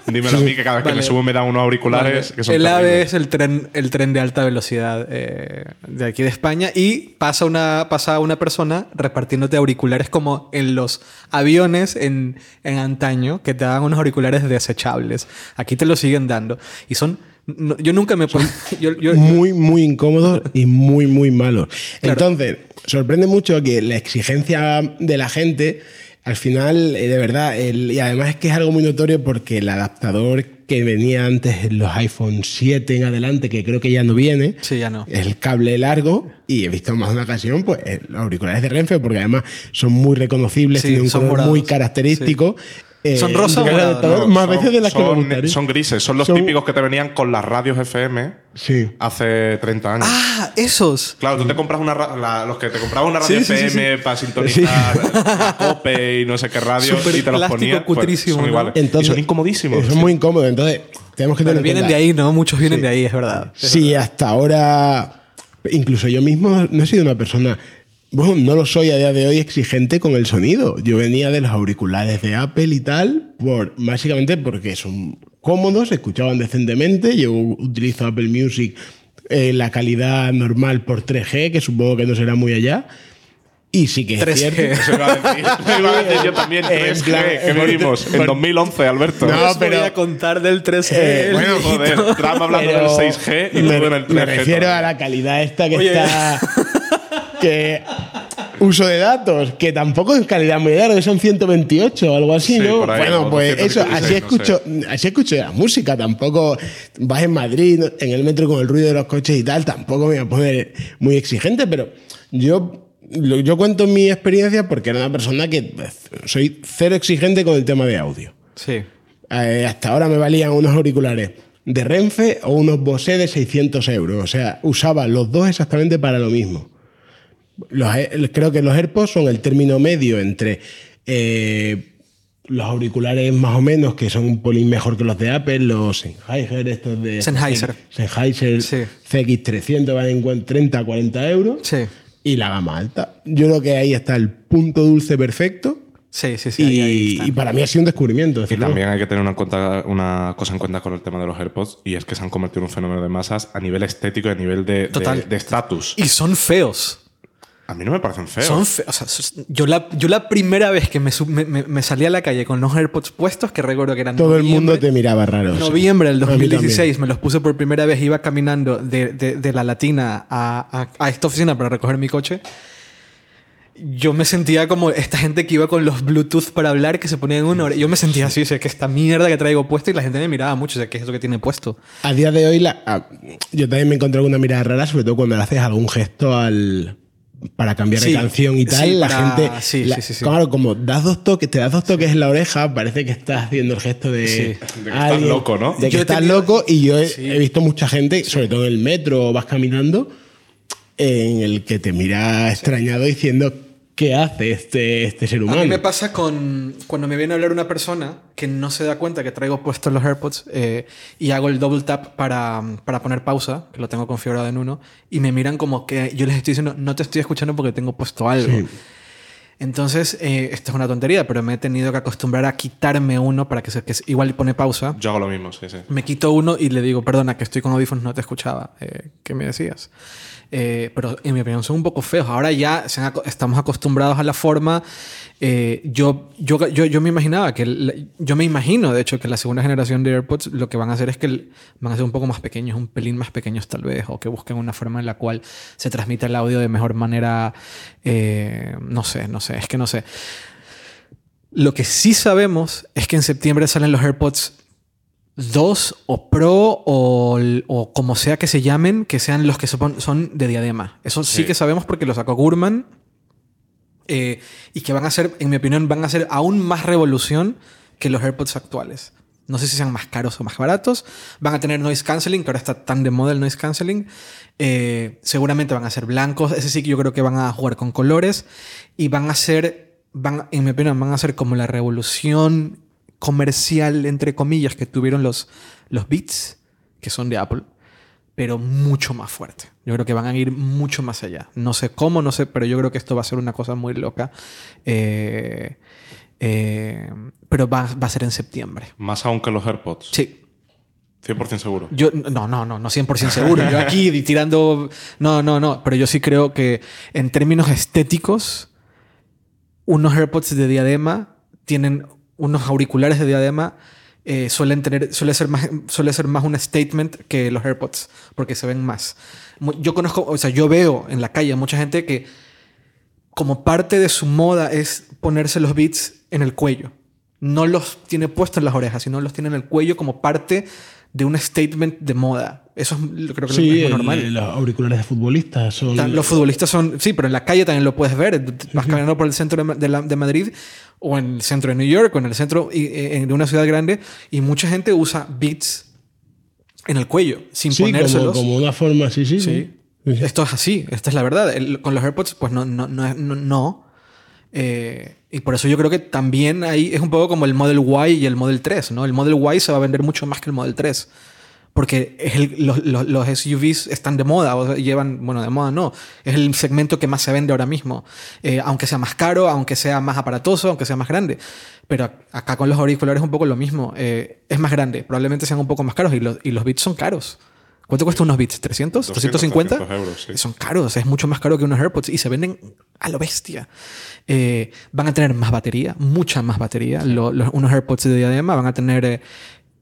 [0.07, 2.55] Dímelo a mí que cada vez que me subo me dan unos auriculares que son
[2.55, 6.71] el AVE es el tren, el tren de alta velocidad eh, de aquí de España
[6.73, 11.01] y pasa una, pasa una persona repartiéndote auriculares como en los
[11.31, 15.27] aviones en, en antaño que te daban unos auriculares desechables.
[15.55, 16.57] Aquí te los siguen dando.
[16.87, 17.19] Y son...
[17.45, 18.27] no- yo nunca me...
[18.27, 18.47] pon-
[18.79, 21.67] yo- yo- muy, muy incómodos y muy, muy malos.
[22.01, 22.13] Claro.
[22.19, 25.81] Entonces, sorprende mucho que la exigencia de la gente,
[26.27, 29.59] al final, eh, de verdad, el- y además es que es algo muy notorio porque
[29.59, 34.03] el adaptador que venía antes en los iPhone 7 en adelante, que creo que ya
[34.03, 35.05] no viene, Sí, ya no.
[35.09, 38.67] el cable largo, y he visto más de una ocasión, pues eh, los auriculares de
[38.67, 41.49] Renfe, porque además son muy reconocibles, Sí, tienen un color morados.
[41.51, 42.57] muy característico.
[43.03, 45.49] Eh, ¿Son rosa o No, más son- veces de las que me son, gustaría.
[45.51, 48.89] son grises, son los Son- típicos que te venían con las radios FM Sí.
[48.99, 50.07] hace 30 años.
[50.09, 51.15] Ah, esos.
[51.19, 53.65] Claro, tú te compras una la- los que te comprabas una radio Sí, sí, sí,
[53.65, 54.03] FM sí.
[54.03, 57.83] para sintonizar Cope y no sé qué radio Súper y te los ponías.
[57.85, 58.47] pues, son ¿no?
[58.47, 58.73] iguales.
[58.75, 59.85] Entonces- y son incomodísimos.
[59.85, 60.49] Son muy incómodos.
[60.49, 60.81] Entonces,
[61.15, 62.33] tenemos que Pero tener en vienen cuenta- de ahí, ¿no?
[62.33, 63.51] Muchos vienen de ahí, es verdad.
[63.55, 65.23] Sí, hasta ahora,
[65.69, 67.57] incluso yo mismo no he sido una persona,
[68.11, 70.77] bueno, no lo soy a día de hoy exigente con el sonido.
[70.83, 75.95] Yo venía de los auriculares de Apple y tal, por, básicamente porque son cómodos, se
[75.95, 77.15] escuchaban decentemente.
[77.17, 78.75] Yo utilizo Apple Music
[79.29, 82.87] en la calidad normal por 3G, que supongo que no será muy allá.
[83.69, 84.35] Y sí que es 3G.
[84.37, 84.61] cierto.
[84.81, 86.63] Eso iba a decir, eso iba a decir yo también.
[86.65, 89.27] En 3G, plan, que por- vivimos en por- 2011, Alberto.
[89.27, 90.91] No, No, pero- voy a contar del 3G.
[90.93, 91.55] Eh, bueno.
[91.61, 94.13] Joder, Trump hablando del 6G y me, luego en el 3G.
[94.13, 94.77] me refiero todavía.
[94.79, 95.89] a la calidad esta que Oye.
[95.89, 96.39] está.
[97.39, 97.81] que
[98.59, 102.53] uso de datos, que tampoco es calidad muy larga, que son 128 o algo así,
[102.53, 102.79] Sí, ¿no?
[102.79, 106.57] por ahí, bueno, pues 216, eso, así no escucho, así escucho la música, tampoco
[106.99, 110.07] vas en Madrid, en el metro con el ruido de los coches y tal, tampoco
[110.07, 111.89] me voy a poner muy exigente, pero
[112.31, 117.55] yo, yo cuento mi experiencia porque era una persona que pues, soy cero exigente con
[117.55, 118.33] el tema de audio.
[118.55, 118.81] Sí.
[119.29, 121.31] Eh, hasta ahora me valían unos auriculares
[121.65, 124.23] de Renfe o unos Bose de 600 euros.
[124.23, 126.69] O sea, usaba los dos exactamente para lo mismo.
[127.69, 127.89] Los
[128.33, 130.59] creo que los AirPods son el término medio entre
[131.05, 131.93] eh,
[132.45, 135.99] los auriculares más o menos, que son un polín mejor que los de Apple, los
[135.99, 137.21] Sennheiser, estos de...
[137.21, 137.75] Sennheiser.
[137.89, 138.77] Sennheiser Sí.
[139.09, 141.59] CX300 valen en 30, 40 euros.
[141.63, 141.77] Sí.
[142.23, 143.15] Y la gama alta.
[143.25, 145.79] Yo creo que ahí está el punto dulce perfecto.
[146.09, 146.63] Sí, sí, sí.
[146.63, 148.45] ahí- ahí Y, para mí ha sido un descubrimiento.
[148.49, 151.27] Y también hay que tener una, cuenta- una cosa en cuenta con el tema de
[151.27, 153.83] los AirPods y es que se han convertido en un fenómeno de masas a nivel
[153.83, 155.27] estético y a nivel de de- Total.
[155.27, 155.93] de estatus.
[155.97, 156.99] Y son feos.
[157.69, 158.47] A mí no me parecen feos.
[158.47, 158.87] Son feos.
[159.01, 162.05] O sea, yo, la, yo la primera vez que me, sub- me, me- me salí
[162.05, 164.91] a la calle con los AirPods puestos, que recuerdo que eran Todo el mundo te
[164.93, 165.53] miraba raro.
[165.55, 166.49] Noviembre del A mí también.
[166.51, 170.67] 2016 me los puse por primera vez, iba caminando de, de- de la Latina a,
[170.71, 172.39] a- a esta oficina para recoger mi coche.
[173.79, 177.17] Yo me sentía como esta gente que iba con los Bluetooth para hablar que se
[177.17, 177.75] ponían en una hora.
[177.75, 180.17] Yo me sentía así, o sea, que esta mierda que traigo puesto y la gente
[180.17, 181.77] me miraba mucho, o sea, ¿qué es eso que tiene puesto?
[182.01, 183.07] A día de hoy, la- ah,
[183.51, 186.35] yo también me encontré con una mirada rara, sobre todo cuando le haces algún gesto
[186.35, 186.97] al
[187.55, 190.13] para cambiar Sí, de canción y tal, sí, la para- gente, sí, la- sí, sí,
[190.15, 190.23] sí.
[190.25, 193.45] claro, como das dos toques, te das dos toques en la oreja, parece que estás
[193.45, 194.37] haciendo el gesto de, Sí.
[194.43, 195.73] De que estás loco, ¿no?
[195.79, 197.29] De que Yo estás tenido- loco y yo he, Sí.
[197.29, 200.11] he visto mucha gente, sobre todo en el metro vas caminando,
[200.97, 203.53] en el que te mira extrañado diciendo
[203.97, 205.61] ¿qué hace este, este ser A humano?
[205.63, 208.97] mí me pasa con cuando me viene a hablar una persona que no se da
[208.97, 210.85] cuenta que traigo puestos los AirPods eh,
[211.19, 214.79] y hago el double tap para, para poner pausa, que lo tengo configurado en uno,
[215.09, 217.91] y me miran como que yo les estoy diciendo, no te estoy escuchando porque tengo
[217.97, 218.47] puesto algo.
[218.55, 218.65] Sí.
[219.59, 223.49] Entonces, eh, esto es una tontería, pero me he tenido que acostumbrar a quitarme uno
[223.49, 224.95] para que, se, que se- igual pone pausa.
[224.99, 225.77] Yo hago lo mismo, sí, sí.
[225.89, 228.75] Me quito uno y le digo, perdona, que estoy con audífonos, no te escuchaba.
[228.79, 229.89] Eh, ¿Qué me decías?
[230.51, 232.27] Eh, pero en mi opinión son un poco feos.
[232.27, 232.85] Ahora ya
[233.25, 234.83] estamos acostumbrados a la forma.
[235.39, 239.37] Eh, yo, yo, yo, yo me imaginaba que, yo me imagino, de hecho, que la
[239.37, 242.11] segunda generación de AirPods lo que van a hacer es que van a ser un
[242.11, 245.05] poco más pequeños, un pelín más pequeños tal vez, o que busquen una forma en
[245.05, 245.41] la cual
[245.75, 247.53] se transmita el audio de mejor manera.
[248.03, 250.03] eh, no sé, no sé, es que no sé.
[251.51, 254.53] Lo que sí sabemos es que en septiembre salen los AirPods
[255.37, 260.01] 2 o Pro o, o como sea que se llamen, que sean los que son,
[260.01, 260.99] son de diadema.
[261.03, 261.37] Eso sí.
[261.37, 261.45] Sí.
[261.45, 262.85] que sabemos porque lo sacó Gurman.
[264.07, 264.39] eh,
[264.73, 267.57] y que van a ser, en mi opinión, van a ser aún más revolución
[267.99, 269.13] que los AirPods actuales.
[269.47, 271.05] No sé si sean más caros o más baratos.
[271.39, 274.07] Van a tener noise canceling, que ahora está tan de moda el noise canceling.
[274.59, 276.51] Eh, seguramente van a ser blancos.
[276.51, 278.45] Ese sí que yo creo que van a jugar con colores.
[278.97, 282.79] Y van a ser, van, en mi opinión, van a ser como la revolución
[283.19, 285.47] comercial, entre comillas, que tuvieron los,
[285.89, 286.59] los Beats,
[286.99, 287.63] que son de Apple,
[288.35, 289.65] pero mucho más fuerte.
[289.85, 291.49] Yo creo que van a ir mucho más allá.
[291.55, 293.75] No sé cómo, no sé, pero yo creo que esto va a ser una cosa
[293.75, 294.31] muy loca.
[294.85, 295.77] Eh,
[296.39, 297.11] eh,
[297.49, 298.87] pero va, va a ser en septiembre.
[298.97, 300.09] Más aún que los AirPods.
[300.11, 300.43] Sí.
[301.25, 301.87] 100% seguro.
[301.91, 303.69] Yo, no, no, no, no 100% seguro.
[303.69, 304.89] Yo aquí tirando.
[305.19, 305.83] No, no, no.
[305.83, 306.81] Pero yo sí creo que
[307.13, 308.71] en términos estéticos,
[309.85, 312.05] unos AirPods de diadema tienen
[312.37, 313.75] unos auriculares de diadema.
[314.29, 318.55] eh, suelen tener, suele ser, más, suele ser más un statement que los AirPods, porque
[318.55, 319.15] se ven más.
[319.79, 322.25] Yo conozco, o sea, yo veo en la calle mucha gente que,
[323.31, 326.91] como parte de su moda, es ponerse los beats en el cuello.
[327.39, 330.65] No los tiene puestos en las orejas, sino los tiene en el cuello como parte
[331.13, 332.63] de un statement de moda.
[332.75, 334.33] Eso es, creo que Sí, es lo el- normal.
[334.33, 336.13] los auriculares de futbolistas son.
[336.13, 338.43] Los futbolistas son, sí, pero en la calle también lo puedes ver.
[338.73, 340.49] Vas caminando por el centro de, de la- de Madrid
[340.99, 343.65] o en el centro de New York o en el centro eh, de una ciudad
[343.67, 343.99] grande
[344.31, 345.85] y mucha gente usa beats
[346.87, 348.35] en el cuello sin Sí, como, ponérselos.
[348.37, 349.39] como una forma, sí, sí.
[349.39, 349.71] Sí.
[350.05, 350.11] sí.
[350.23, 351.53] Esto es así, esta es la verdad.
[351.55, 353.85] El- con los AirPods, pues no, no, no, no.
[354.53, 357.79] Eh, y por eso yo creo que también ahí es un poco como el Model
[358.09, 359.03] Y y el Model 3, ¿no?
[359.05, 361.09] El Model Y se va a vender mucho más que el Model 3.
[361.77, 365.93] Porque es el- los, los- SUVs están de moda, o llevan, bueno, de moda no,
[366.23, 368.03] es el segmento que más se vende ahora mismo.
[368.41, 371.37] Eh, aunque sea más caro, aunque sea más aparatoso, aunque sea más grande.
[371.87, 373.93] Pero acá con los auriculares es un poco lo mismo.
[373.95, 376.81] Eh, es más grande, probablemente sean un poco más caros y los, y los bits
[376.81, 377.37] son caros.
[377.85, 378.59] ¿Cuánto cuesta unos bits?
[378.61, 378.91] ¿300?
[378.91, 379.67] 200, ¿350?
[379.77, 380.37] 300 euros, sí.
[380.37, 382.59] Son caros, es mucho más caro que unos AirPods y se venden
[382.99, 383.69] a lo bestia.
[384.27, 387.05] Eh, van a tener más batería, mucha más batería.
[387.05, 389.21] Lo- los- unos AirPods de diadema van a tener eh,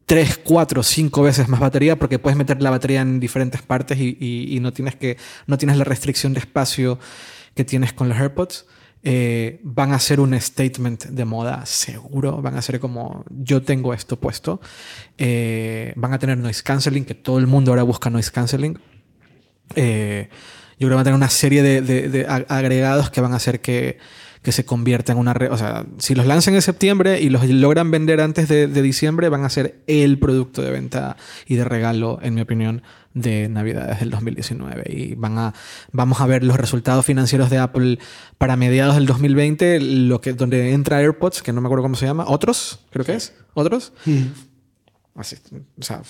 [0.05, 4.57] 3, 4, 5 veces más batería porque puedes meter la batería en diferentes partes y,
[4.61, 6.99] no, tienes que, no tienes la restricción de espacio
[7.55, 8.65] que tienes con los AirPods.
[9.07, 12.41] eh, van a ser un statement de moda seguro.
[12.41, 14.59] Van a ser como yo tengo esto puesto.
[15.17, 18.79] Eh, van a tener noise cancelling, que todo el mundo ahora busca noise cancelling.
[19.75, 20.27] Eh,
[20.79, 23.33] yo creo que van a tener una serie de, de- de ag- agregados que van
[23.33, 23.97] a hacer que,
[24.45, 25.51] que se convierta en una red.
[25.51, 29.27] O sea, si los lanzan en septiembre y los logran vender antes de, de diciembre,
[29.27, 31.17] van a ser el producto de venta
[31.47, 32.83] y de regalo, en mi opinión,
[33.15, 34.83] de Navidades del 2019.
[34.87, 35.53] Y van a,
[35.91, 37.97] vamos a ver los resultados financieros de Apple
[38.37, 42.05] para mediados del 2020, lo que, donde entra AirPods, que no me acuerdo cómo se
[42.05, 43.93] llama, otros, creo que es, otros.
[45.15, 45.37] Así,
[45.79, 46.03] o sea,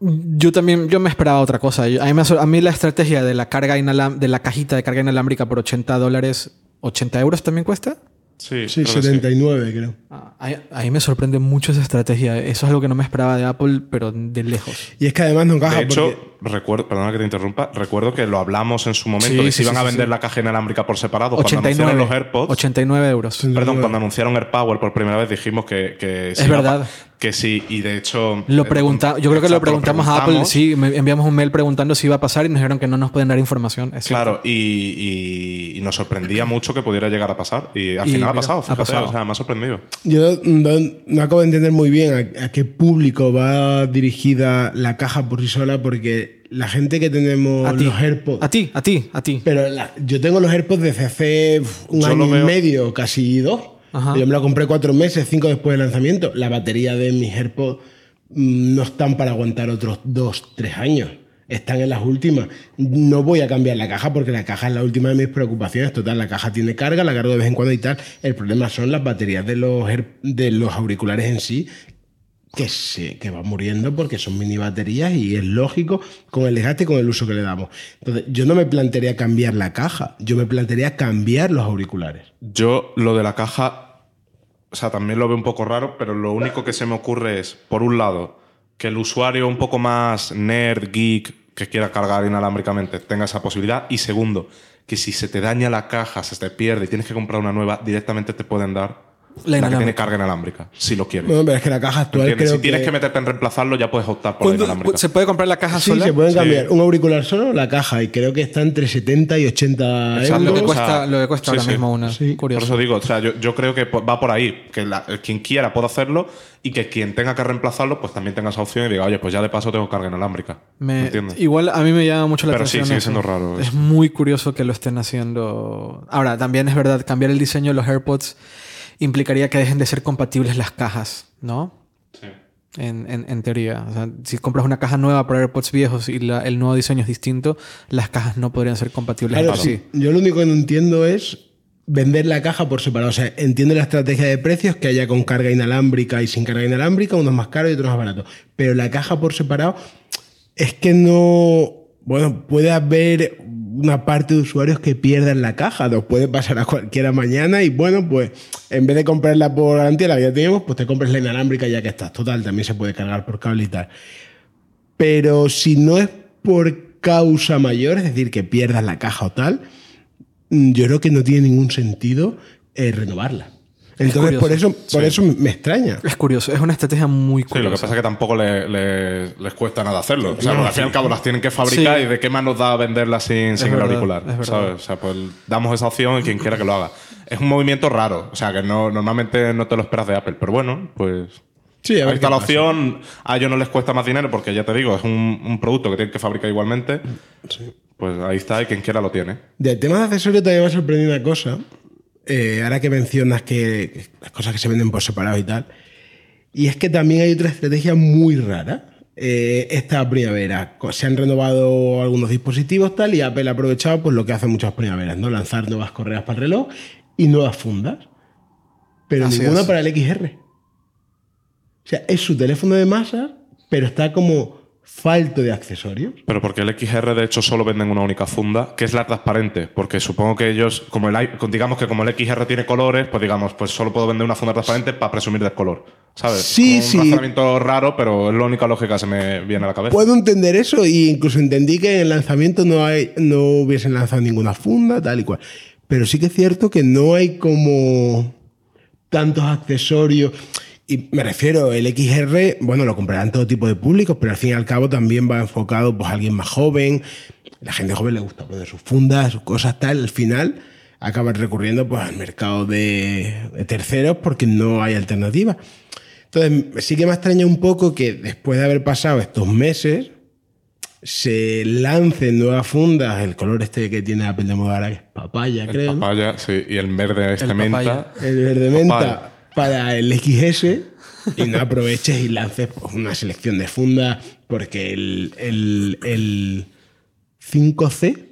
[0.00, 1.88] yo también yo me esperaba otra cosa.
[1.88, 4.76] Yo- A mí, me aso- a mí la estrategia de la carga de la cajita
[4.76, 7.96] de carga inalámbrica por 80 dólares, 80 euros también cuesta.
[8.38, 9.94] Sí, Sí, creo que 79 creo.
[10.08, 12.38] Ah, A, a mí me sorprende mucho esa estrategia.
[12.38, 14.74] Eso es algo que no me esperaba de Apple, pero de lejos.
[14.98, 18.14] Y es que además no encaja De hecho, porque recuerdo, perdona que te interrumpa, recuerdo
[18.14, 20.10] que lo hablamos en su momento, Sí, que sí, se iban sí, a vender sí.
[20.10, 21.36] la caja inalámbrica por separado.
[21.36, 23.46] Cuando 89, anunciaron los AirPods, 89 euros.
[23.54, 26.86] perdón, cuando anunciaron AirPower por primera vez dijimos que, que sí Es verdad.
[27.18, 28.44] que sí, y de hecho...
[28.48, 31.50] Lo eh, pregunta, yo creo que lo preguntamos a Apple, sí, me- enviamos un mail
[31.50, 33.92] preguntando si iba a pasar y nos dijeron que no nos pueden dar información.
[33.94, 34.06] Es.
[34.06, 37.70] Claro, y, y- y nos sorprendía mucho que pudiera llegar a pasar.
[37.74, 39.08] Y al Y final ha pasado, ha pasado.
[39.08, 39.80] o sea, me ha sorprendido.
[40.04, 40.70] Yo no,
[41.06, 45.40] no acabo de entender muy bien a, a qué público va dirigida la caja por
[45.40, 48.42] sí sola, porque la gente que tenemos a ti, los AirPods.
[48.42, 49.40] a ti, a ti, a ti.
[49.44, 53.60] Pero la- yo tengo los AirPods desde hace un Yo año y medio, casi dos.
[53.92, 54.16] Ajá.
[54.16, 56.32] Yo me lo compré cuatro meses, cinco después del lanzamiento.
[56.34, 57.78] La batería de mis AirPods
[58.30, 61.08] mm, no están para aguantar otros dos, tres años.
[61.48, 62.46] Están en las últimas.
[62.76, 65.92] No voy a cambiar la caja porque la caja es la última de mis preocupaciones.
[65.92, 67.96] Total, la caja tiene carga, la cargo de vez en cuando y tal.
[68.22, 69.88] El problema son las baterías de los,
[70.22, 71.66] de los auriculares en sí,
[72.54, 76.84] que, se, que va muriendo porque son mini baterías y es lógico con el desgaste
[76.84, 77.68] y con el uso que le damos.
[78.00, 82.32] Entonces, yo no me plantearía cambiar la caja, yo me plantearía cambiar los auriculares.
[82.40, 84.02] Yo lo de la caja,
[84.70, 87.38] o sea, también lo veo un poco raro, pero lo único que se me ocurre
[87.38, 88.40] es, por un lado,
[88.76, 93.86] que el usuario un poco más nerd, geek, que quiera cargar inalámbricamente, tenga esa posibilidad.
[93.90, 94.48] Y segundo,
[94.86, 97.52] que si se te daña la caja, se te pierde y tienes que comprar una
[97.52, 99.09] nueva, directamente te pueden dar
[99.46, 101.28] La la, que tiene carga inalámbrica, si lo quieres.
[101.28, 102.92] Bueno, pero es que la caja actual creo Si tienes que...
[102.92, 104.98] meterte en reemplazarlo, ya puedes optar por la ¿Cuándo- inalámbrica.
[104.98, 106.04] ¿Se puede comprar la caja Sí, sola?
[106.04, 106.38] se pueden Sí.
[106.38, 110.20] cambiar un auricular solo o la caja y creo que está entre 70 y 80
[110.20, 110.44] Exacto.
[110.44, 110.70] Lo que euros.
[110.72, 111.68] O sea, cuesta, lo que cuesta sí, ahora sí.
[111.70, 112.10] mismo una.
[112.12, 112.36] Sí.
[112.36, 112.60] Curioso.
[112.66, 115.38] Por eso digo, o sea, yo, yo creo que va por ahí, que la- quien
[115.38, 116.28] quiera pueda hacerlo
[116.62, 119.32] y que quien tenga que reemplazarlo, pues también tenga esa opción y diga, oye, pues
[119.32, 120.58] ya de paso tengo carga inalámbrica.
[120.80, 121.40] Me- ¿Entiendes?
[121.40, 122.86] igual a mí me llama mucho la Pero sí, atención.
[122.86, 123.04] sigue eso.
[123.10, 123.76] siendo raro Es eso.
[123.78, 126.04] muy curioso que lo estén haciendo.
[126.10, 128.36] Ahora, también es verdad, cambiar el diseño de los AirPods
[129.00, 131.74] implicaría que dejen de ser compatibles las cajas, ¿no?
[132.20, 132.28] Sí.
[132.76, 133.84] En, en- en teoría.
[133.88, 137.00] O sea, si compras una caja nueva para AirPods viejos y la- el nuevo diseño
[137.02, 139.40] es distinto, las cajas no podrían ser compatibles.
[139.40, 139.82] Claro, sí.
[139.92, 141.46] Yo lo único que no entiendo es
[141.86, 143.10] vender la caja por separado.
[143.10, 146.64] O sea, entiendo la estrategia de precios que haya con carga inalámbrica y sin carga
[146.64, 148.26] inalámbrica, unos más caros y otros más baratos.
[148.54, 149.74] Pero la caja por separado
[150.54, 151.72] es que no.
[152.02, 153.38] Bueno, puede haber
[153.72, 155.88] una parte de usuarios que pierdan la caja.
[155.88, 158.30] Nos puede pasar a cualquiera mañana y bueno, pues
[158.70, 161.68] en vez de comprarla por garantía, la que ya teníamos, pues te compras la inalámbrica
[161.68, 162.12] ya que estás.
[162.12, 163.88] Total, también se puede cargar por cable y tal.
[164.96, 166.08] Pero si no es
[166.42, 169.62] por causa mayor, es decir, que pierdas la caja o tal,
[170.50, 172.36] mm, yo creo que no tiene ningún sentido
[172.74, 173.59] eh, renovarla.
[174.00, 175.98] Entonces, por eso, por eso me extraña.
[176.02, 177.64] Es curioso, es una estrategia muy Sí, curiosa.
[177.70, 180.36] lo que pasa es que tampoco le- le- les cuesta nada hacerlo.
[180.38, 182.04] O sea, al fin y al cabo las tienen que fabricar Sí.
[182.04, 184.22] y de qué más nos da venderlas sin, sin el auricular.
[184.42, 184.74] ¿sabes?
[184.74, 186.90] O sea, pues damos esa opción y quien quiera que lo haga.
[187.26, 188.28] Es un movimiento raro.
[188.32, 190.34] O sea, que no, normalmente no te lo esperas de Apple.
[190.40, 191.28] Pero bueno, pues.
[191.82, 192.44] Sí, a ver Ahí está la pasa.
[192.46, 193.00] opción.
[193.24, 195.90] A ellos no les cuesta más dinero porque ya te digo, es un, un producto
[195.90, 197.00] que tienen que fabricar igualmente.
[197.96, 199.36] Pues ahí está y quien quiera lo tiene.
[199.58, 201.58] Del tema de accesorios también me ha sorprendido una cosa.
[202.30, 205.66] Eh, ahora que mencionas que las cosas que se venden por separado y tal.
[206.52, 208.86] Y es que también hay otra estrategia muy rara.
[209.16, 214.24] Eh, esta primavera se han renovado algunos dispositivos tal y Apple ha aprovechado pues lo
[214.24, 215.28] que hacen muchas primaveras, ¿no?
[215.28, 216.68] Lanzar nuevas correas para el reloj
[217.16, 217.98] y nuevas fundas.
[219.08, 219.66] Pero Así ninguna es.
[219.66, 220.38] para el XR.
[221.84, 223.36] O sea, es su teléfono de masa,
[223.68, 226.12] pero está como falto de accesorios.
[226.26, 229.66] Pero porque el XR de hecho solo venden una única funda, que es la transparente,
[229.66, 233.54] porque supongo que ellos, como el, digamos que como el XR tiene colores, pues digamos,
[233.54, 236.42] pues solo puedo vender una funda transparente para presumir del color, ¿sabes?
[236.42, 236.80] Sí.
[236.94, 239.92] Un razonamiento raro, pero es la única lógica que se me viene a la cabeza.
[239.92, 244.20] Puedo entender eso e incluso entendí que en el lanzamiento no, hay, no hubiesen lanzado
[244.20, 245.40] ninguna funda, tal y cual.
[245.88, 248.34] Pero sí que es cierto que no hay como
[249.08, 250.32] tantos accesorios.
[250.90, 254.50] Y me refiero, el XR, bueno, lo comprarán todo tipo de públicos, pero al fin
[254.50, 257.02] y al cabo también va enfocado pues, a alguien más joven.
[257.60, 259.98] La gente joven le gusta poner sus fundas, sus cosas tal.
[260.02, 260.56] Al final
[260.98, 265.56] acaban recurriendo pues, al mercado de, de terceros porque no hay alternativa.
[266.24, 270.10] Entonces, sí que me extraña un poco que después de haber pasado estos meses,
[271.02, 275.02] se lancen nuevas fundas, el color este que tiene Apple de moda ahora, que es
[275.14, 275.94] papaya, el creo.
[275.94, 276.00] ¿no?
[276.00, 277.78] papaya, sí, y el verde este El menta.
[277.78, 278.06] papaya.
[278.22, 279.29] El verde menta Papaya.
[279.54, 280.64] Para el XS
[281.36, 286.66] y no aproveches y lances pues, una selección de fundas porque el, el, el
[287.52, 288.26] 5C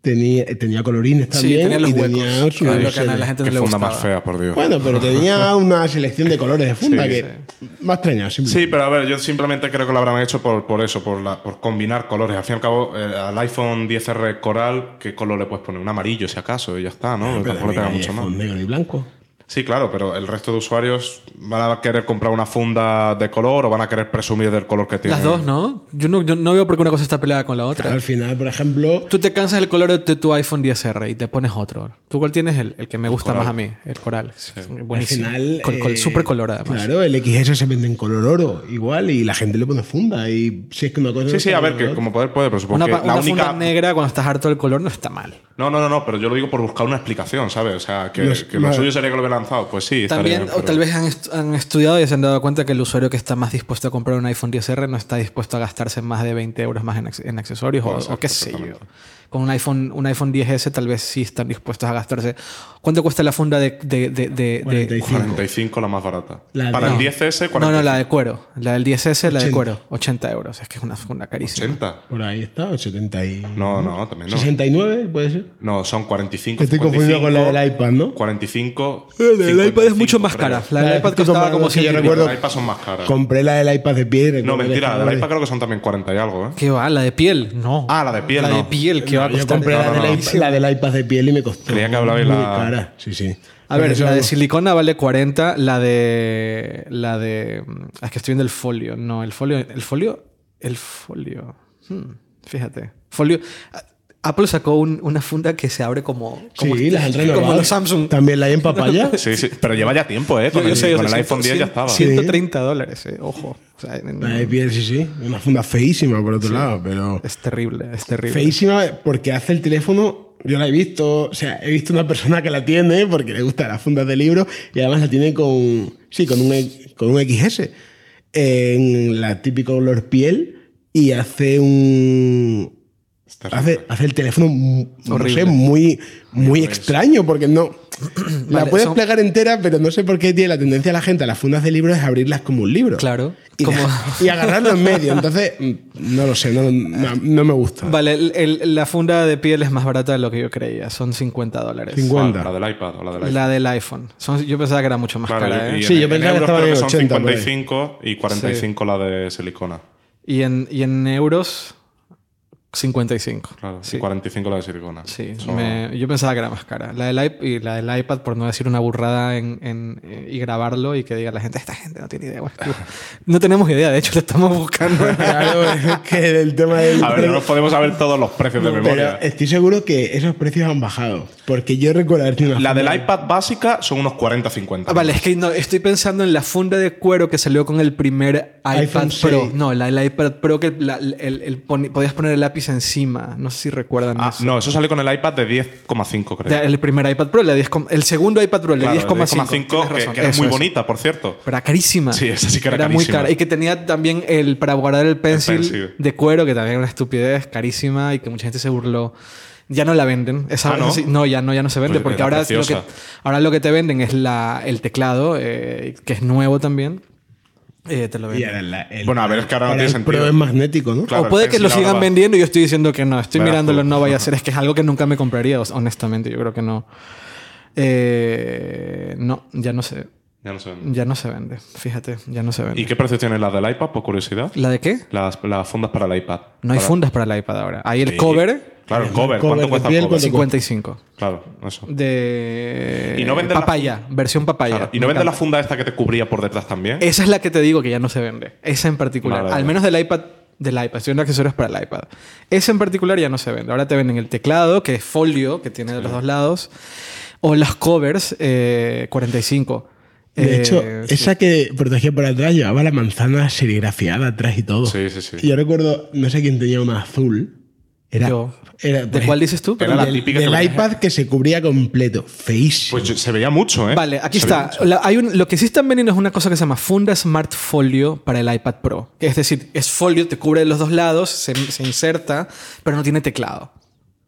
[0.00, 2.08] tenía, tenía colorines Sí, también tenía los y huecos.
[2.58, 4.54] tenía que que la gente no Qué le funda más fea, por Dios.
[4.54, 7.18] Bueno, pero tenía una selección de colores de funda Sí, que
[7.92, 8.30] extrañado.
[8.30, 8.60] simplemente.
[8.60, 11.20] Sí, pero a ver, yo simplemente creo que lo habrán hecho por, por eso, por,
[11.20, 12.36] la- por combinar colores.
[12.36, 15.80] Al fin y al cabo, eh, al iPhone 10R Coral, ¿qué color le puedes poner?
[15.80, 17.26] Un amarillo, si acaso, y ya está, ¿no?
[17.42, 18.24] Pero Tampoco le pega mucho más.
[18.24, 19.06] iPhone negro y blanco.
[19.50, 23.66] Sí, claro, pero el resto de usuarios van a querer comprar una funda de color
[23.66, 25.18] o van a querer presumir del color que tienen.
[25.18, 25.86] Las dos, ¿no?
[25.90, 27.92] Yo no, yo no veo por qué una cosa está peleada con la otra.
[27.92, 31.26] Al final, por ejemplo, Tú te cansas del color de tu iPhone 10R y te
[31.26, 31.90] pones otro.
[32.08, 32.56] ¿Tú cuál tienes?
[32.58, 33.38] El, el que me gusta Coral.
[33.42, 34.32] más a mí, el coral.
[34.36, 35.26] Es al Buenísimo.
[35.26, 35.60] final.
[35.64, 36.84] Col- col- eh, súper color además.
[36.84, 40.30] Claro, el XS se vende en color oro, igual, y la gente le pone funda.
[40.30, 41.26] Y si es que una cosa.
[41.26, 43.04] Sí, no sí, a ver, que como poder puede, pero supongo Una, que pa- la
[43.14, 43.44] una única.
[43.46, 45.34] funda negra cuando estás harto del color no está mal.
[45.56, 47.74] No, no, no, no, pero yo lo digo por buscar una explicación, ¿sabes?
[47.74, 49.39] O sea, que, Los- que lo suyo sería que lo hubieran
[49.70, 52.20] Pues sí, También, bien, o pero- tal vez han, est- han estudiado y se han
[52.20, 54.96] dado cuenta que el usuario que está más dispuesto a comprar un iPhone 10R no
[54.96, 58.52] está dispuesto a gastarse más de 20 euros más en, en accesorios o qué sé
[58.52, 58.74] yo.
[59.30, 62.34] Con un iPhone, un iPhone 10S tal vez sí están dispuestos a gastarse.
[62.82, 63.78] ¿Cuánto cuesta la funda de...
[63.82, 65.06] de, de, de- de- 45.
[65.08, 66.40] 45 la más barata.
[66.52, 66.98] La de- Para el No.
[66.98, 67.60] 10S, 45.
[67.60, 68.46] No, no, la de cuero.
[68.56, 69.52] La del 10S, la de 80.
[69.54, 69.80] cuero.
[69.90, 70.60] 80 euros.
[70.60, 71.64] Es que es una funda carísima.
[71.66, 72.00] 80.
[72.08, 73.46] Por ahí está, o 70 y...
[73.56, 74.36] No, no, también no.
[74.36, 75.46] 69, puede ser.
[75.60, 76.64] No, son 45.
[76.64, 78.14] Estoy confundido con la 55, del iPad, ¿no?
[78.14, 79.08] 45.
[79.18, 80.62] La del iPad es mucho 55, más cara.
[80.70, 82.00] La La del de iPad costaba como que yo 100 y pico.
[82.02, 83.06] recuerdo- Las iPad son más caras.
[83.06, 84.40] Compré la del iPad de piedra.
[84.42, 86.50] No, mentira, la del iPad creo que son también 40 y algo, ¿eh?
[86.56, 86.88] ¿Qué va?
[86.90, 87.50] ¿La de piel?
[87.54, 87.86] No.
[87.88, 88.68] Ah, la de piel, La de no.
[88.70, 90.18] piel, que yo compré la, No, no, del no.
[90.18, 91.64] iPad, la del iPad de piel y me costó.
[91.72, 92.94] Creía que hablabais muy la- cara.
[92.96, 93.36] Sí, sí.
[93.68, 96.86] A ver, la de silicona vale 40, la de.
[96.90, 97.62] La de.
[97.66, 98.96] mm, Es que estoy viendo el folio.
[98.96, 99.58] No, el folio.
[99.58, 100.24] El folio.
[100.58, 101.54] El folio.
[101.88, 102.12] Hmm,
[102.46, 102.90] fíjate.
[103.10, 103.38] Folio.
[104.22, 106.42] Apple sacó un- una funda que se abre como.
[106.56, 107.40] como Sí, las han renovado.
[107.42, 108.08] Como los Samsung.
[108.08, 109.10] También la hay en papaya.
[109.16, 110.50] Sí, sí, pero lleva ya tiempo, ¿eh?
[110.50, 111.88] Con Yo- yo el, sé, yo con sé, el iPhone 10 ya estaba.
[111.88, 113.56] 130 dólares, eh, ojo.
[113.76, 115.06] O sea, en- La de piel, sí, sí.
[115.24, 117.20] Una funda feísima, por otro lado, pero...
[117.24, 118.32] es terrible, es terrible.
[118.34, 120.28] Feísima porque hace el teléfono...
[120.42, 123.42] Yo la he visto, o sea, he visto una persona que la tiene porque le
[123.42, 126.52] gustan las fundas de libros y además la tiene con, sí, con un,
[126.96, 127.68] con un XS
[128.32, 130.56] en la típico color piel
[130.94, 132.72] y hace un,
[133.42, 134.48] hace, el teléfono,
[135.06, 135.98] no sé, muy,
[136.32, 137.70] muy extraño porque no.
[138.48, 140.94] la Vale, puedes son- plegar entera, pero no sé por qué tiene la tendencia a
[140.94, 142.96] la gente a las fundas de libros es abrirlas como un libro.
[142.96, 143.34] Claro.
[143.58, 143.78] Y, Como-
[144.22, 145.12] y agarrarlo en medio.
[145.12, 145.72] Entonces, mm,
[146.16, 147.86] no lo sé, no, no, no me gusta.
[147.88, 150.88] Vale, el- el- la funda de piel es más barata de lo que yo creía.
[150.88, 151.94] Son 50 dólares.
[151.94, 152.42] 50.
[152.42, 152.54] ¿Cuál?
[152.54, 153.34] La del iPad o la del iPhone.
[153.34, 154.08] La del iPhone.
[154.16, 155.82] Son- yo pensaba que era mucho más Claro, cara, ¿eh?
[155.82, 157.36] Sí, en- yo en pensaba que creo en son 80 por ahí.
[157.36, 159.80] 55 y 45 la de silicona.
[160.26, 161.74] Y en, y en euros,
[162.72, 163.50] 55.
[163.58, 163.96] Claro, Sí.
[163.96, 165.02] y 45 la de silicona.
[165.04, 166.92] Sí, Son- me- yo pensaba que era más cara.
[166.92, 170.28] La del, iP- y la del iPad, por no decir una burrada en, en- eh,
[170.30, 172.40] y grabarlo y que diga la gente, esta gente no tiene idea.
[172.40, 172.54] Bueno,
[173.26, 175.04] no tenemos idea, de hecho, le estamos buscando.
[175.16, 177.02] Claro, es que el tema del.
[177.02, 179.18] A ver, no nos podemos saber todos los precios de pero memoria.
[179.20, 181.26] estoy seguro que esos precios han bajado.
[181.46, 184.84] Porque yo recuerdo haber La del iPad básica son unos 40-50.
[184.86, 187.80] Ah, vale, es que no, estoy pensando en la funda de cuero que salió con
[187.80, 189.40] el primer iPad iPhone Pro.
[189.42, 189.54] 6.
[189.54, 193.34] No, la, el iPad Pro que la- el- el poni- podías poner el lápiz encima.
[193.38, 194.44] No sé si recuerdan Ah, eso.
[194.44, 196.60] no, eso sale con el iPad de 10,5, creo.
[196.60, 198.86] De- El primer iPad Pro, el, de 10 com- el segundo iPad Pro, el de
[198.86, 199.46] Claro, 10,5.
[199.46, 200.56] 10,5, Tienes que, que era eso, muy eso.
[200.58, 201.38] bonita, por cierto.
[201.44, 202.12] Pero era carísima.
[202.12, 203.18] Sí, esa sí que era muy carísima.
[203.18, 203.30] cara.
[203.30, 205.94] Y que tenía también el para guardar el pencil, pencil.
[205.98, 209.14] de cuero, que también era una estupidez carísima y que mucha gente se burló.
[209.72, 210.46] Ya no la venden.
[210.50, 210.88] Esa, Ah, ¿no?
[210.88, 212.00] esa no, ya no, ya no se vende.
[212.00, 212.76] Pues porque era ahora lo, que,
[213.22, 217.02] ahora lo que te venden es la, el teclado, eh, que es nuevo también.
[217.90, 218.72] Eh, te lo venden.
[218.90, 220.26] el- Bueno, a ver, es que ahora no tiene el sentido.
[220.26, 221.04] es magnético, ¿no?
[221.06, 223.18] Claro, o puede que lo sigan va- vendiendo y yo estoy diciendo que no.
[223.18, 223.88] Estoy Verás mirándolo, tú.
[223.88, 224.34] no vaya a ser.
[224.34, 226.30] Es que es algo que nunca me compraría, honestamente.
[226.30, 226.86] Yo creo que no.
[227.76, 230.06] Eh, no, ya no se,
[230.42, 230.72] Ya no sé.
[230.86, 231.58] ya no se vende.
[231.58, 232.80] Fíjate, ya no se vende.
[232.80, 234.50] ¿Y qué precios tiene la del iPad, por curiosidad?
[234.54, 235.00] ¿La de qué?
[235.10, 236.40] Las, las fundas para el iPad.
[236.62, 237.82] No hay Para- fundas para el iPad ahora.
[237.84, 238.16] Hay el Sí.
[238.16, 239.38] cover, Claro, el cover.
[239.40, 240.08] ¿Cuánto cuesta el cover?
[240.08, 240.98] ¿cuánto 55.
[241.16, 241.86] Claro, eso.
[241.88, 244.76] De ¿Y no la papaya, versión papaya.
[244.76, 246.98] Claro, ¿Y no vende la funda esta que te cubría por detrás también?
[247.00, 248.54] Esa es la que te digo que ya no se vende.
[248.62, 249.42] Esa en particular.
[249.42, 249.66] Vale, Al vale.
[249.66, 250.20] menos del iPad.
[250.58, 250.96] Del iPad.
[250.96, 252.00] Estoy viendo accesorios para el iPad.
[252.50, 253.70] Esa en particular ya no se vende.
[253.72, 256.70] Ahora te venden el teclado, que es folio, que tiene de los dos lados.
[257.40, 259.88] O las covers, eh, 45.
[260.40, 261.14] De Eh, hecho, sí.
[261.14, 264.86] esa que protegía por atrás llevaba la manzana serigrafiada atrás y todo.
[264.86, 265.36] Sí, sí, sí.
[265.42, 267.56] Y yo recuerdo, no sé quién tenía una azul.
[268.12, 268.52] Era, Yo.
[268.80, 269.76] era- ¿De cuál dices tú?
[269.78, 272.24] Era la del, típica que del venía- iPad que se cubría completo.
[272.26, 272.98] Feísimo.
[272.98, 273.94] Pues yo- se veía mucho, ¿eh?
[273.94, 274.68] Vale, aquí Se está.
[274.84, 277.14] La- hay un- lo que sí están vendiendo es una cosa que se llama funda
[277.14, 279.12] Smart Folio para el iPad Pro.
[279.20, 282.48] Es decir, es folio, te cubre los dos lados, se, se inserta,
[282.82, 283.72] pero no tiene teclado.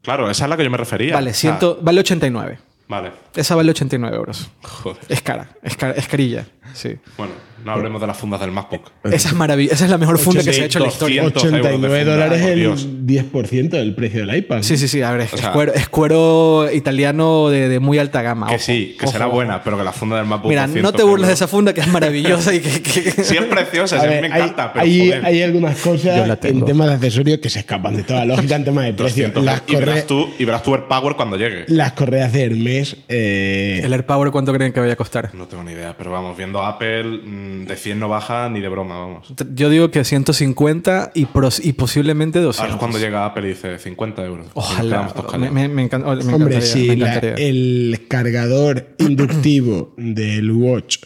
[0.02, 1.14] Claro, esa es la que yo me refería.
[1.14, 2.58] Vale, O sea, ciento, vale 89.
[2.92, 3.10] Vale.
[3.34, 4.50] Esa vale 89 euros.
[4.62, 5.00] Joder.
[5.08, 6.44] Es cara, es, cara- es carilla.
[6.74, 6.98] Sí.
[7.16, 7.32] Bueno,
[7.64, 8.90] No hablemos de las fundas del MacBook.
[9.04, 9.72] Esa es maravilla.
[9.72, 11.22] Esa es la mejor funda que se ha hecho en la historia.
[11.22, 12.88] 200 euros de 89 funda, dólares por el Dios.
[13.06, 14.62] 10% del precio del iPad.
[14.62, 15.02] Sí, sí, sí.
[15.02, 18.48] A ver, es, O sea- es cuero, es cuero italiano de, de muy alta gama.
[18.48, 19.36] Que ojo, sí, que ojo, será ojo.
[19.36, 20.48] buena, pero que la funda del MacBook.
[20.48, 22.82] Mira, no 200 te burles de esa funda que es maravillosa y que.
[22.82, 25.24] que- Sí, es preciosa, sí, a mí ver, me hay, encanta, pero hay, joder.
[25.26, 28.84] hay algunas cosas en temas de accesorios que se escapan de toda lógica en temas
[28.84, 29.28] de precio.
[29.28, 31.64] 200 Las, y, verás tú, y verás tú el Power cuando llegue.
[31.68, 32.96] las correas de Hermes.
[33.08, 35.30] eh, ¿El AirPower cuánto creen que vaya a costar?
[35.34, 38.68] No tengo ni idea, pero vamos, viendo Apple, mm, de 100 no baja ni de
[38.68, 39.32] broma, vamos.
[39.54, 42.74] Yo digo que 150 y, pros- y posiblemente Ahora 200.
[42.74, 44.46] es cuando llega Apple y dice 50 euros.
[44.54, 45.02] Ojalá.
[45.02, 45.52] Me, callados.
[45.52, 47.46] me, me encanta- me Hombre, si me la- encantaría.
[47.46, 50.98] el cargador inductivo del Watch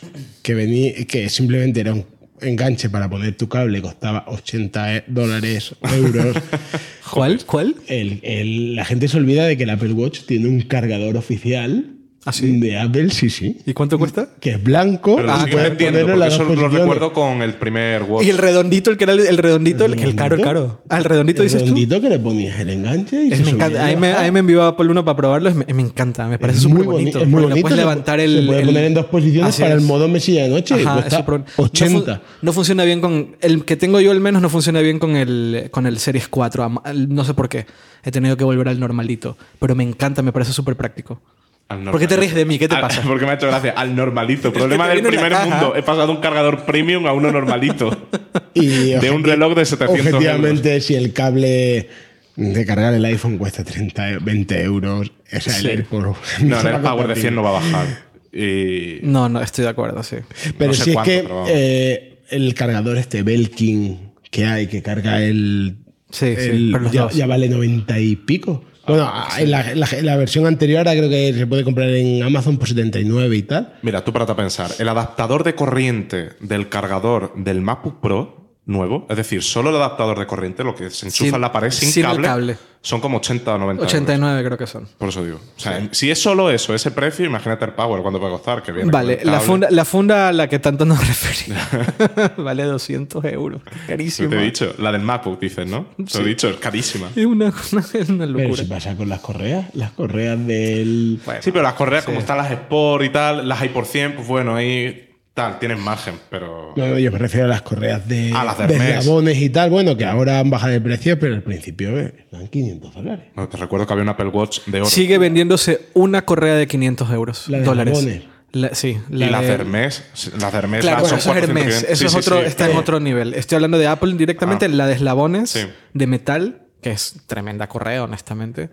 [0.42, 2.04] que venía, que simplemente era un
[2.40, 6.36] enganche para poner tu cable, costaba 80 dólares o euros.
[7.10, 7.44] ¿Cuál?
[7.46, 7.76] ¿Cuál?
[7.88, 11.92] El- el- la gente se olvida de que el Apple Watch tiene un cargador oficial
[12.26, 12.58] ¿Ah, sí?
[12.58, 13.58] de Apple, sí, sí.
[13.64, 14.28] ¿Y cuánto cuesta?
[14.40, 15.16] Que es blanco.
[15.16, 18.26] Pero y lo sigo puedes entiendo, porque eso lo recuerdo con el primer Watch.
[18.26, 20.44] Y el redondito, el que era el, el redondito, el, que el caro, redondito?
[20.44, 20.82] caro.
[20.88, 21.66] Ah, el redondito El dices tú.
[21.66, 23.78] redondito que le ponías el enganche y Es- se me encanta.
[23.78, 24.22] y A mí me, bajaba.
[24.22, 25.54] a mí me envió Apple uno para probarlo.
[25.54, 26.26] me, me encanta.
[26.28, 27.20] Me parece súper bonito.
[27.20, 27.60] Es muy bonito.
[27.60, 28.40] puedes se levantar el.
[28.40, 29.80] Se puede el- poner en dos posiciones para es.
[29.80, 30.74] el modo mesilla de noche.
[30.74, 32.22] Ajá, cuesta eso, pero no fun- 80.
[32.42, 33.36] No, funciona bien con.
[33.40, 36.64] El que tengo yo al menos no funciona bien con el, con el Series 4.
[36.64, 37.66] am- al- No sé por qué.
[38.02, 39.36] He tenido que volver al normalito.
[39.60, 41.20] Pero me encanta, me parece súper práctico.
[41.68, 42.58] ¿Por qué te ríes de mí?
[42.58, 43.02] ¿Qué te Al- pasa?
[43.06, 43.72] Porque me ha hecho gracia.
[43.76, 44.52] Al normalito.
[44.52, 45.74] Problema del primer mundo.
[45.76, 48.08] He pasado un cargador premium a uno normalito.
[48.58, 51.90] Y de un reloj de 700 Objetivamente, si el cable
[52.36, 55.66] de cargar el iPhone cuesta 30, e- 20 euros, o sea, Sí.
[55.66, 57.16] el AirPod No, el Power de compartir.
[57.18, 57.86] 100 no va a bajar.
[58.32, 60.16] Y No, no, estoy de acuerdo, sí.
[60.56, 64.68] Pero no sé si cuánto, es que pero eh, el cargador este Belkin que hay,
[64.68, 65.76] que carga el.
[66.10, 68.64] Sí, sí, el- ya vale 90 y pico.
[68.86, 72.22] Bueno, en la, en la- la versión anterior ahora creo que se puede comprar en
[72.22, 73.74] Amazon por 79 y tal.
[73.82, 74.70] Mira, tú párate a pensar.
[74.78, 80.18] El adaptador de corriente del cargador del MacBook Pro nuevo, es decir, solo el adaptador
[80.18, 82.56] de corriente, lo que se enchufa Sin- en la pared sin, sin cable, cable.
[82.80, 83.92] son como 80 o 90 euros.
[83.94, 84.88] 89 creo que son.
[84.98, 85.36] Por eso digo.
[85.56, 88.64] O sea, si es solo eso, ese precio, imagínate el Power, ¿cuánto puede costar?
[88.64, 91.62] Que viene Vale, la funda, la funda a la que tanto nos referimos
[92.38, 93.62] vale 200 euros.
[93.86, 94.30] Carísimo.
[94.30, 95.86] te he dicho, la del MacBook, dices, ¿no?
[96.10, 97.08] Te lo he dicho, es carísima.
[97.14, 98.62] Es una, una, una Pero locura.
[98.62, 101.20] si pasa con las correas, las correas del.
[101.40, 104.26] Sí, pero las correas, como están las Sport y tal, las hay por 100, pues
[104.26, 105.05] bueno, ahí
[105.36, 106.72] tal, tienes margen, pero.
[106.76, 108.98] No, no, yo me refiero a las correas de, las de de Hermes.
[108.98, 109.70] eslabones y tal.
[109.70, 113.26] Bueno, que ahora han bajado de precio, pero al principio eh, eran 500 dólares.
[113.36, 114.90] No, te recuerdo que había un Apple Watch de oro.
[114.90, 117.48] Sigue vendiéndose una correa de 500 euros.
[117.48, 117.96] La de dólares.
[117.96, 118.22] jabones.
[118.52, 120.04] La- sí, y la las de- de Hermes,
[120.38, 121.64] las de Hermes Claro, las bueno, eso es 400, Hermes.
[121.74, 121.90] 500.
[121.90, 123.34] Eso Sí, es otro, sí, está en pero- otro nivel.
[123.34, 124.64] Estoy hablando de Apple directamente.
[124.64, 124.68] Ah.
[124.68, 125.66] La de eslabones Sí.
[125.92, 128.70] de metal, que es tremenda correa, honestamente,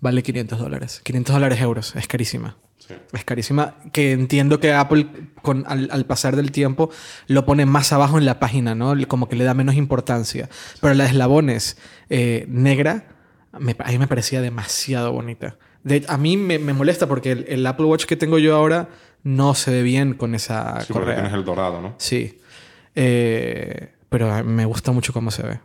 [0.00, 1.00] vale 500 dólares.
[1.02, 1.96] 500 dólares euros.
[1.96, 2.58] Es carísima.
[3.12, 3.76] Es carísima.
[3.92, 5.06] Que entiendo que Apple,
[5.42, 6.90] con, al, al pasar del tiempo,
[7.26, 8.94] lo pone más abajo en la página, ¿no?
[9.08, 10.48] Como que le da menos importancia.
[10.80, 11.76] Pero la de eslabones
[12.10, 13.08] eh, negra,
[13.58, 15.56] me, a mí me parecía demasiado bonita.
[15.82, 18.88] De- a mí me, me molesta porque el, el Apple Watch que tengo yo ahora
[19.22, 21.14] no se ve bien con esa Sí, correa.
[21.16, 21.94] tienes el dorado, ¿no?
[21.98, 22.38] Sí.
[22.94, 25.60] Eh, pero me gusta mucho cómo se ve.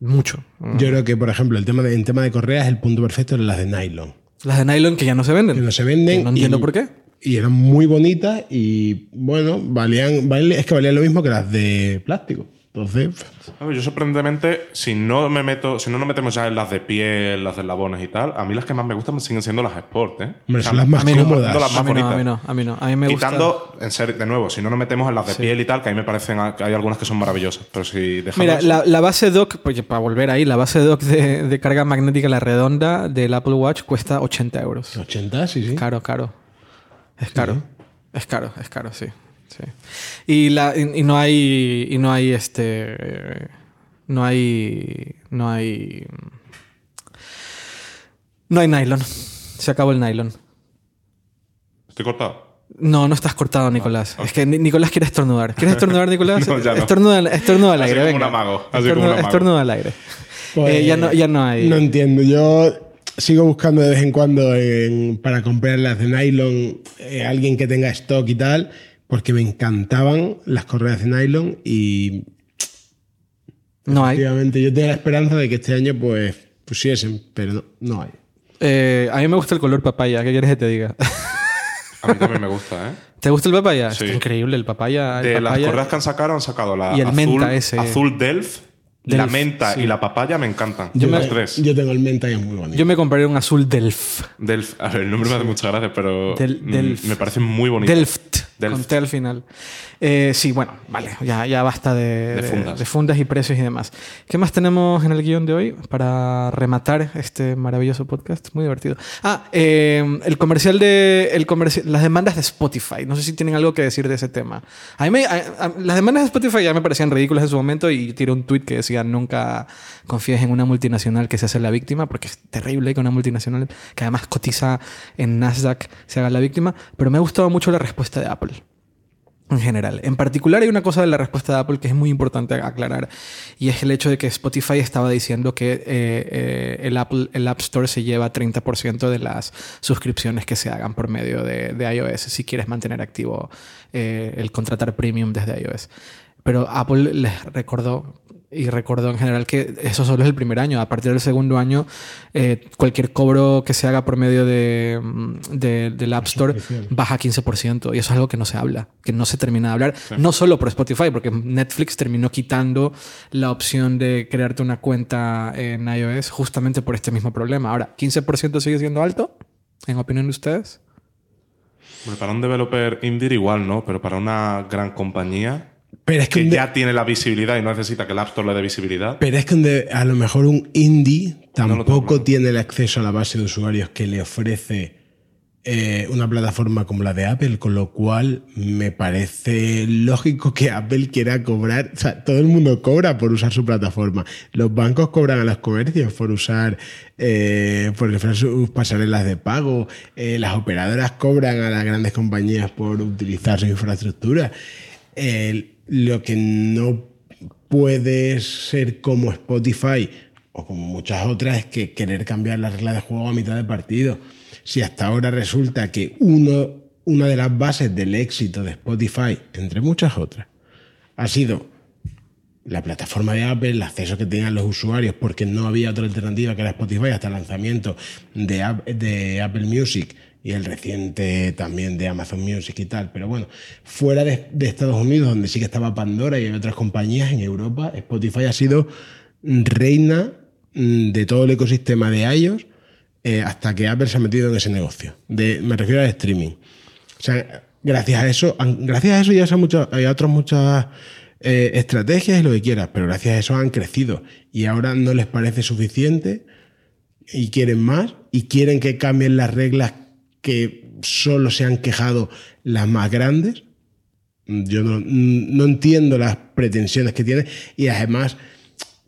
[0.00, 0.42] Mucho.
[0.58, 3.36] Yo creo que, por ejemplo, el tema de, en tema de correas, el punto perfecto
[3.36, 4.14] eran las de nylon.
[4.44, 5.56] Las de nylon que ya no se venden.
[5.56, 6.18] Que no se venden.
[6.18, 6.88] Que no entiendo y- por qué.
[7.20, 11.50] Y eran muy bonitas y, bueno, valían, vale- es que valían lo mismo que las
[11.52, 12.48] de plástico.
[12.74, 13.10] Entonces,
[13.60, 17.44] yo sorprendentemente, si no me meto, si no nos metemos ya en las de piel,
[17.44, 19.76] las de labones y tal, a mí las que más me gustan siguen siendo las
[19.76, 20.34] Sport, ¿eh?
[20.48, 21.54] hombre, O sea, son las más a mí no, cómodas.
[21.54, 22.16] las más A mí no, a bonitas.
[22.16, 22.78] mí no, a mí no.
[22.80, 23.26] A mí me gusta.
[23.26, 25.82] Quitando, en serio, de nuevo, si no nos metemos en las de piel y tal,
[25.82, 27.66] que a mí me parecen que hay algunas que son maravillosas.
[27.70, 28.38] Pero si dejamos.
[28.38, 31.84] Mira, la, la base dock, porque para volver ahí, la base dock de, de carga
[31.84, 34.96] magnética, la redonda del Apple Watch cuesta 80 euros.
[34.96, 35.74] 80, sí, sí.
[35.74, 36.32] Caro, caro.
[37.18, 37.62] Es caro.
[38.14, 39.06] Es caro, es caro, sí.
[39.56, 39.64] Sí.
[40.26, 41.88] Y, la, y, y no hay.
[41.90, 43.48] Y no hay este.
[44.06, 45.14] No hay.
[45.30, 46.06] No hay.
[48.48, 49.00] No hay nylon.
[49.00, 50.32] Se acabó el nylon.
[51.88, 52.52] Estoy cortado.
[52.78, 54.16] No, no estás cortado, Nicolás.
[54.24, 55.54] Es que Ni- Nicolás quiere estornudar.
[55.54, 56.46] ¿Quieres estornudar, Nicolás?
[56.48, 56.78] No, ya no.
[56.78, 58.28] Estornuda, estornuda al Así aire, como venga.
[58.28, 59.28] un amago, así como un Estornuda, amago.
[59.28, 59.92] estornuda al aire.
[60.54, 61.68] Pues, Eh, ya, no, ya no hay.
[61.68, 62.22] No entiendo.
[62.22, 67.56] Yo sigo buscando de vez en cuando en- para comprar las de nylon eh, alguien
[67.58, 68.70] que tenga stock y tal,
[69.12, 72.24] porque me encantaban las correas de nylon y
[73.84, 74.14] No hay.
[74.16, 76.34] efectivamente yo tenía la esperanza de que este año pues
[76.64, 78.08] pusiesen, pero no, no hay.
[78.58, 80.24] Eh, a mí me gusta el color papaya.
[80.24, 80.96] ¿Qué quieres que te diga?
[82.00, 82.92] A mí también me gusta, ¿eh?
[83.20, 83.90] ¿Te gusta el papaya?
[83.90, 84.04] Sí.
[84.04, 85.18] Está increíble el papaya.
[85.20, 87.54] el De las papaya- correas que han sacado, han sacado la Y el azul, menta
[87.54, 87.78] ese.
[87.78, 88.60] azul Delft,
[89.04, 89.82] la menta sí.
[89.82, 90.90] y la papaya me encantan.
[90.94, 91.56] Yo, las me- tres.
[91.58, 92.78] yo tengo el menta y es muy bonito.
[92.78, 94.22] Yo me compraría un azul Delft.
[94.38, 97.04] Delft, a ver, el nombre me hace muchas gracias, pero Del- mm, Delft.
[97.04, 97.92] me parece muy bonito.
[97.92, 98.38] Delft.
[98.62, 98.76] Delft.
[98.76, 99.44] Con T al final.
[100.00, 102.78] Eh, sí, bueno, vale, ya, ya basta de, De fundas.
[102.78, 103.92] de fundas y precios y demás.
[104.28, 108.48] ¿Qué más tenemos en el guion de hoy para rematar este maravilloso podcast?
[108.54, 108.96] Muy divertido.
[109.22, 111.30] Ah, eh, el comercial de.
[111.32, 113.04] El comerci- las demandas de Spotify.
[113.06, 114.62] No sé si tienen algo que decir de ese tema.
[114.98, 117.56] A mí me- a- a- las demandas de Spotify ya me parecían ridículas en su
[117.56, 119.66] momento y tiré un tweet que decía: Nunca
[120.06, 123.68] confíes en una multinacional que se hace la víctima, porque es terrible que una multinacional
[123.94, 124.80] que además cotiza
[125.16, 126.74] en Nasdaq se haga la víctima.
[126.96, 128.51] Pero me ha gustado mucho la respuesta de Apple
[129.52, 130.00] en general.
[130.02, 133.08] En particular hay una cosa de la respuesta de Apple que es muy importante aclarar
[133.58, 137.86] y es el hecho de que Spotify estaba diciendo que eh, eh, el, App Store
[137.86, 142.44] se lleva 30% de las suscripciones que se hagan por medio de, de iOS si
[142.44, 143.50] quieres mantener activo
[143.92, 145.88] eh, el contratar premium desde iOS.
[146.42, 148.14] Pero Apple les recordó
[148.52, 150.80] y recordó en general que eso solo es el primer año.
[150.80, 151.86] A partir del segundo año,
[152.34, 156.54] eh, cualquier cobro que se haga por medio de, mm, de- del App Store
[156.90, 157.94] baja 15%.
[157.94, 159.94] Y eso es algo que no se habla, que no se termina de hablar.
[160.18, 162.92] No solo por Spotify, porque Netflix terminó quitando
[163.30, 167.70] la opción de crearte una cuenta en iOS justamente por este mismo problema.
[167.70, 169.36] Ahora, ¿15% sigue siendo alto?
[169.86, 170.80] En opinión de ustedes.
[172.04, 175.71] Bueno, para un developer indie igual no, pero para una gran compañía
[176.04, 178.18] Pero es que, que un de- ya tiene la visibilidad y no necesita que el
[178.18, 179.18] App Store le dé visibilidad.
[179.20, 183.10] pero es que de- a lo mejor un indie tampoco tiene el acceso a la
[183.10, 185.00] base de usuarios que le ofrece
[185.64, 191.08] eh, una plataforma como la de Apple, con lo cual me parece lógico que Apple
[191.08, 191.92] quiera cobrar.
[191.94, 194.24] O sea, todo el mundo cobra por usar su plataforma.
[194.52, 196.78] Los bancos cobran a los comercios por usar,
[197.16, 199.86] eh, por ofrecer sus pasarelas de pago.
[200.16, 204.50] Eh, las operadoras cobran a las grandes compañías por utilizar su infraestructura.
[205.14, 207.04] El- lo que no
[207.68, 210.08] puede ser como Spotify
[210.52, 213.64] o como muchas otras es que querer cambiar las reglas de juego a mitad de
[213.64, 214.18] partido.
[214.64, 216.70] Si hasta ahora resulta que uno,
[217.04, 220.46] una de las bases del éxito de Spotify, entre muchas otras,
[221.14, 221.66] ha sido
[222.64, 226.54] la plataforma de Apple, el acceso que tenían los usuarios, porque no había otra alternativa
[226.54, 227.98] que era Spotify hasta el lanzamiento
[228.32, 228.64] de,
[228.94, 233.12] de Apple Music y el reciente también de Amazon Music y tal.
[233.12, 233.48] Pero bueno,
[233.84, 237.92] fuera de, de Estados Unidos, donde sí que estaba Pandora y otras compañías, en Europa,
[237.94, 238.88] Spotify ha sido
[239.42, 240.32] reina
[240.74, 242.66] mm, de todo el ecosistema de iOS
[243.24, 245.16] eh, hasta que Apple se ha metido en ese negocio.
[245.28, 246.50] Me refiero al streaming.
[246.50, 250.86] O sea, gracias a eso, gracias a eso ya hay, hay otras muchas
[251.40, 255.14] eh, estrategias y lo que quieras, pero gracias a eso han crecido y ahora no
[255.14, 256.46] les parece suficiente
[257.32, 259.92] y quieren más y quieren que cambien las reglas
[260.42, 262.28] que solo se han quejado
[262.64, 263.62] las más grandes.
[264.46, 267.46] Yo no, entiendo las pretensiones que tienen
[267.76, 268.36] y además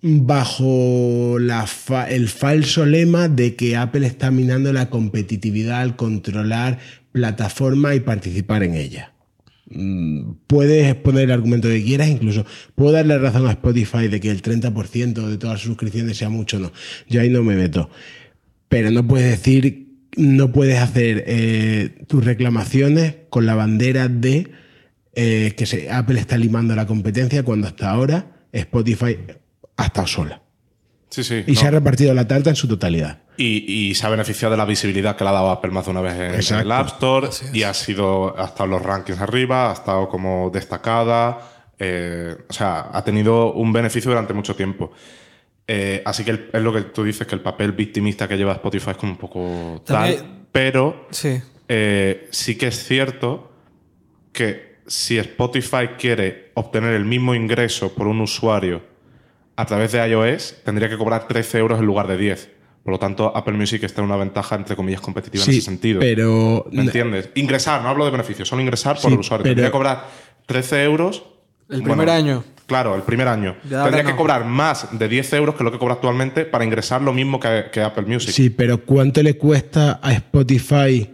[0.00, 6.78] bajo el falso lema de que Apple está minando la competitividad al controlar
[7.12, 9.12] plataformas y participar en ella.
[9.70, 14.30] Mm, Puedes poner el argumento que quieras, incluso puedo darle razón a Spotify de que
[14.30, 16.70] el 30% de todas las suscripciones sea mucho no.
[17.08, 17.90] Yo ahí no me meto.
[18.68, 19.83] Pero no puedes decir,
[20.16, 24.50] no puedes hacer eh, tus reclamaciones con la bandera de
[25.14, 29.16] eh, que se- Apple está limando la competencia cuando hasta ahora Spotify
[29.76, 30.42] ha estado sola.
[31.10, 31.44] Sí, sí.
[31.46, 31.60] Y no.
[31.60, 33.20] se ha repartido la tarta en su totalidad.
[33.36, 35.90] Y, y se ha beneficiado de la visibilidad que le ha dado Apple más de
[35.90, 36.62] una vez en Exacto.
[36.64, 40.50] el App Store y ha sido ha estado en los rankings arriba, ha estado como
[40.52, 41.38] destacada,
[41.78, 44.92] eh, o sea, ha tenido un beneficio durante mucho tiempo.
[45.66, 48.52] Eh, así que el- es lo que tú dices, que el papel victimista que lleva
[48.52, 51.40] Spotify es como un poco tal, pero Sí.
[51.68, 53.50] eh, sí que es cierto
[54.32, 58.82] que si Spotify quiere obtener el mismo ingreso por un usuario
[59.56, 62.50] a través de iOS, tendría que cobrar 13 euros en lugar de 10.
[62.82, 66.00] Por lo tanto, Apple Music está en una ventaja, entre comillas, competitiva en ese sentido.
[66.00, 67.30] pero ¿Me entiendes?
[67.36, 69.42] Ingresar, no hablo de beneficios, solo ingresar por Sí, el usuario.
[69.44, 70.04] pero- Tendría que cobrar
[70.44, 71.24] 13 euros.
[71.70, 72.44] El primer año.
[72.66, 73.56] Claro, el primer año.
[73.68, 74.16] Ya que no.
[74.16, 77.64] cobrar más de 10 euros que lo que cobra actualmente para ingresar lo mismo que,
[77.72, 78.30] que Apple Music.
[78.30, 81.10] Sí, pero ¿cuánto le cuesta a Spotify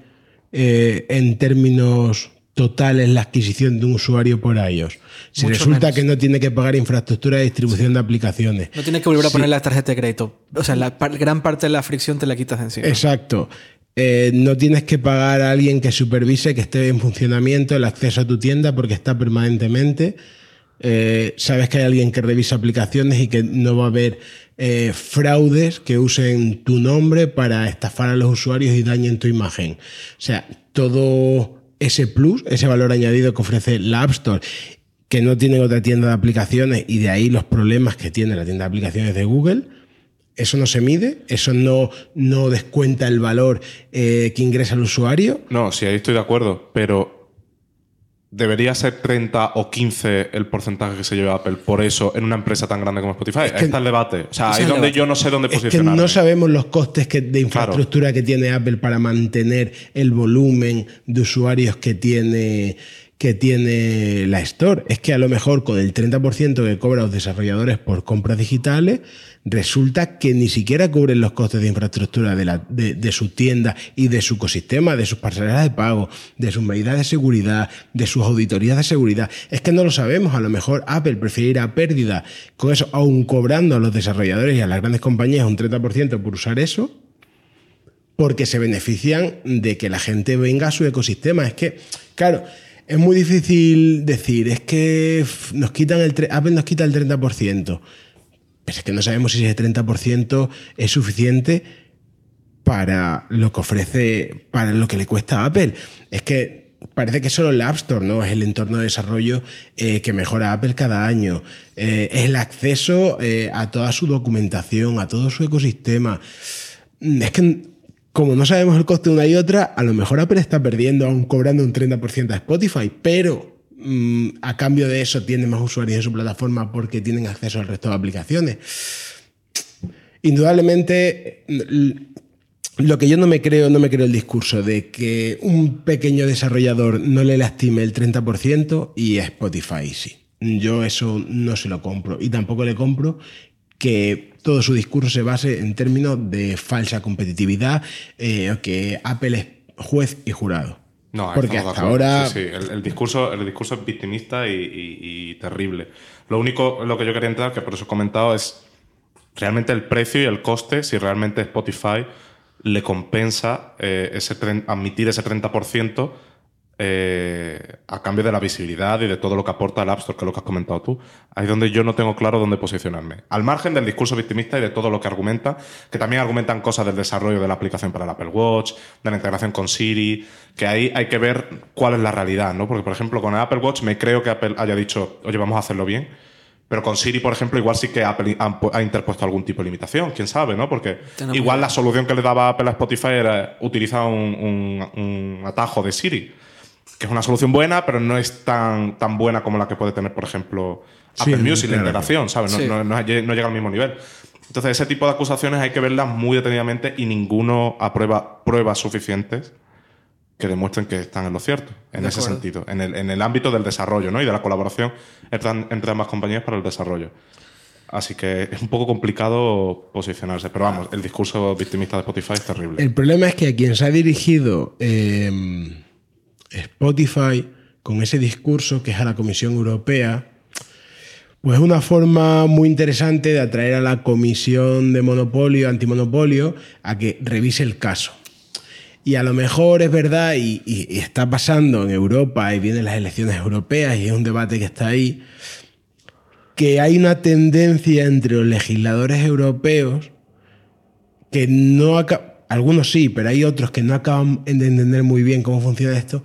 [0.52, 4.98] eh, en términos totales la adquisición de un usuario por iOS?
[5.32, 5.94] Si Mucho resulta menos.
[5.96, 8.70] que no tiene que pagar infraestructura de distribución de aplicaciones.
[8.74, 9.32] No tienes que volver a Sí.
[9.32, 10.40] poner la tarjeta de crédito.
[10.54, 12.86] O sea, la par- gran parte de la fricción te la quitas de encima.
[12.88, 13.48] Exacto.
[13.96, 18.20] Eh, no tienes que pagar a alguien que supervise que esté en funcionamiento el acceso
[18.20, 20.16] a tu tienda porque está permanentemente.
[20.80, 24.18] Eh, sabes que hay alguien que revisa aplicaciones y que no va a haber
[24.56, 29.72] eh, fraudes que usen tu nombre para estafar a los usuarios y dañen tu imagen.
[29.72, 34.40] O sea, todo ese plus, ese valor añadido que ofrece la App Store,
[35.08, 38.44] que no tiene otra tienda de aplicaciones y de ahí los problemas que tiene la
[38.44, 39.64] tienda de aplicaciones de Google.
[40.36, 43.60] Eso no se mide, eso no, no descuenta el valor
[43.92, 45.42] eh, que ingresa el usuario.
[45.50, 47.19] No, sí, ahí estoy de acuerdo, pero
[48.32, 52.36] debería ser 30 o 15 el porcentaje que se lleva Apple por eso en una
[52.36, 53.40] empresa tan grande como Spotify.
[53.40, 54.26] Ahí está el debate.
[54.30, 54.98] O sea, ahí es es donde debate.
[54.98, 58.50] yo no sé dónde Es que no sabemos los costes que- de infraestructura que tiene
[58.50, 62.76] Apple para mantener el volumen de usuarios que tiene,
[63.20, 64.82] que tiene la Store.
[64.88, 69.00] Es que a lo mejor con el 30% que cobran los desarrolladores por compras digitales,
[69.44, 74.08] resulta que ni siquiera cubren los costes de infraestructura de, la- de- su tienda y
[74.08, 78.22] de su ecosistema, de sus pasarelas de pago, de sus medidas de seguridad, de sus
[78.24, 79.30] auditorías de seguridad.
[79.50, 80.34] Es que no lo sabemos.
[80.34, 82.24] A lo mejor Apple prefiere ir a pérdida
[82.56, 86.32] con eso, aún cobrando a los desarrolladores y a las grandes compañías un 30% por
[86.32, 86.90] usar eso,
[88.16, 91.46] porque se benefician de que la gente venga a su ecosistema.
[91.46, 91.76] Es que,
[92.14, 92.44] claro,
[92.90, 97.80] es muy difícil decir, es que nos quitan el Apple nos quita el 30%.
[98.64, 101.62] Pero es que no sabemos si ese 30% es suficiente
[102.64, 105.74] para lo que ofrece, para lo que le cuesta a Apple.
[106.10, 108.24] Es que parece que solo el App Store, ¿no?
[108.24, 109.44] Es el entorno de desarrollo
[109.76, 111.44] eh, que mejora Apple cada año.
[111.76, 116.20] Eh, es el acceso eh, a toda su documentación, a todo su ecosistema.
[116.98, 117.69] Mm, Es que
[118.12, 121.06] como no sabemos el coste de una y otra, a lo mejor Apple está perdiendo,
[121.06, 125.96] aún cobrando un 30% a Spotify, pero mm, a cambio de eso tiene más usuarios
[125.98, 128.58] en su plataforma porque tienen acceso al resto de aplicaciones.
[130.22, 132.08] Indudablemente, l-
[132.78, 136.26] lo que yo no me creo, no me creo el discurso de que un pequeño
[136.26, 140.16] desarrollador no le lastime el 30% y a Spotify sí.
[140.40, 143.18] Yo eso no se lo compro y tampoco le compro
[143.76, 147.82] que todo su discurso se base en términos de falsa competitividad,
[148.18, 149.46] eh, que Apple es
[149.86, 150.78] juez y jurado.
[151.12, 155.30] No, porque hasta ahora Sí, sí, El, el discurso, el discurso es victimista y, y-
[155.30, 155.88] y terrible.
[156.28, 158.62] Lo único, lo que yo quería entrar, que por eso he comentado, es
[159.34, 162.06] realmente el precio y el coste, si realmente Spotify
[162.62, 164.36] le compensa eh, ese
[164.68, 166.12] admitir ese 30%
[166.82, 170.16] eh, a cambio de la visibilidad y de todo lo que aporta el App Store,
[170.16, 170.98] que es lo que has comentado tú.
[171.34, 173.16] Ahí es donde yo no tengo claro dónde posicionarme.
[173.28, 175.58] Al margen del discurso victimista y de todo lo que argumenta,
[175.90, 178.72] que también argumentan cosas del desarrollo de la aplicación para el Apple Watch,
[179.04, 180.26] de la integración con Siri,
[180.56, 182.66] que ahí hay que ver cuál es la realidad, ¿no?
[182.66, 185.56] Porque, por ejemplo, con el Apple Watch me creo que Apple haya dicho, oye, vamos
[185.56, 186.08] a hacerlo bien.
[186.66, 190.12] Pero con Siri, por ejemplo, igual sí que Apple ha, interpuesto algún tipo de limitación,
[190.12, 190.68] quién sabe, ¿no?
[190.68, 194.88] Porque Tenemos- igual la solución que le daba Apple a Spotify era utilizar un, un-
[195.02, 196.32] un atajo de Siri,
[196.98, 199.92] que es una solución buena, pero no es tan, tan buena como la que puede
[199.92, 200.82] tener, por ejemplo,
[201.14, 202.52] Sí, Apple Music, la integración, ¿sabes?
[202.52, 202.66] No, Sí.
[202.68, 203.94] no- no no llega al mismo nivel.
[204.46, 209.52] Entonces, ese tipo de acusaciones hay que verlas muy detenidamente y ninguno aprueba pruebas suficientes
[210.38, 212.36] que demuestren que están en lo cierto, en De ese acuerdo.
[212.36, 214.22] sentido, en el, en el ámbito del desarrollo ¿no?
[214.22, 214.92] y de la colaboración
[215.30, 217.10] entre, entre ambas compañías para el desarrollo.
[217.88, 222.46] Así que es un poco complicado posicionarse, pero vamos, el discurso victimista de Spotify es
[222.46, 222.82] terrible.
[222.82, 225.30] El problema es que a quien se ha dirigido eh,
[226.50, 227.46] Spotify
[227.82, 230.26] con ese discurso, que es a la Comisión Europea,
[231.40, 236.98] pues es una forma muy interesante de atraer a la Comisión de Monopolio, Antimonopolio, a
[236.98, 238.12] que revise el caso.
[239.02, 242.96] Y a lo mejor es verdad, y, y- está pasando en Europa, y vienen las
[242.96, 245.22] elecciones europeas, y es un debate que está ahí,
[246.54, 250.10] que hay una tendencia entre los legisladores europeos
[251.32, 255.42] que no aca- algunos sí, pero hay otros que no acaban de entender muy bien
[255.42, 256.22] cómo funciona esto,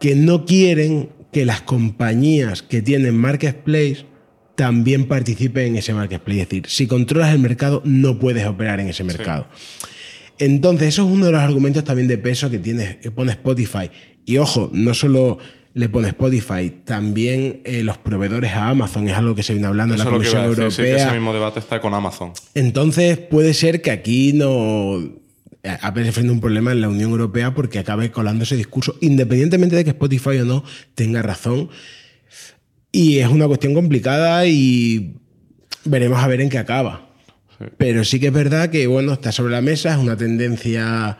[0.00, 4.06] que no quieren que las compañías que tienen marketplace
[4.54, 6.42] también participen en ese marketplace.
[6.42, 9.48] Es decir, si controlas el mercado, no puedes operar en ese mercado.
[10.38, 13.90] Entonces, eso es uno de los argumentos también de peso que, tiene, que pone Spotify.
[14.24, 15.38] Y ojo, no solo
[15.74, 19.96] le pone Spotify, también eh, los proveedores a Amazon, es algo que se viene hablando
[19.96, 21.06] Eso en la Comisión a decir, sí, que Europea.
[21.08, 22.32] ese mismo debate está con Amazon.
[22.54, 25.23] Entonces puede ser que aquí no
[25.64, 28.96] Apple se enfrente a un problema en la Unión Europea porque acabe colando ese discurso,
[29.00, 30.64] independientemente de que Spotify o no
[30.94, 31.70] tenga razón.
[32.92, 35.16] Y es una cuestión complicada y
[35.84, 37.08] veremos a ver en qué acaba.
[37.78, 41.16] Pero sí que es verdad que, bueno, está sobre la mesa, es una tendencia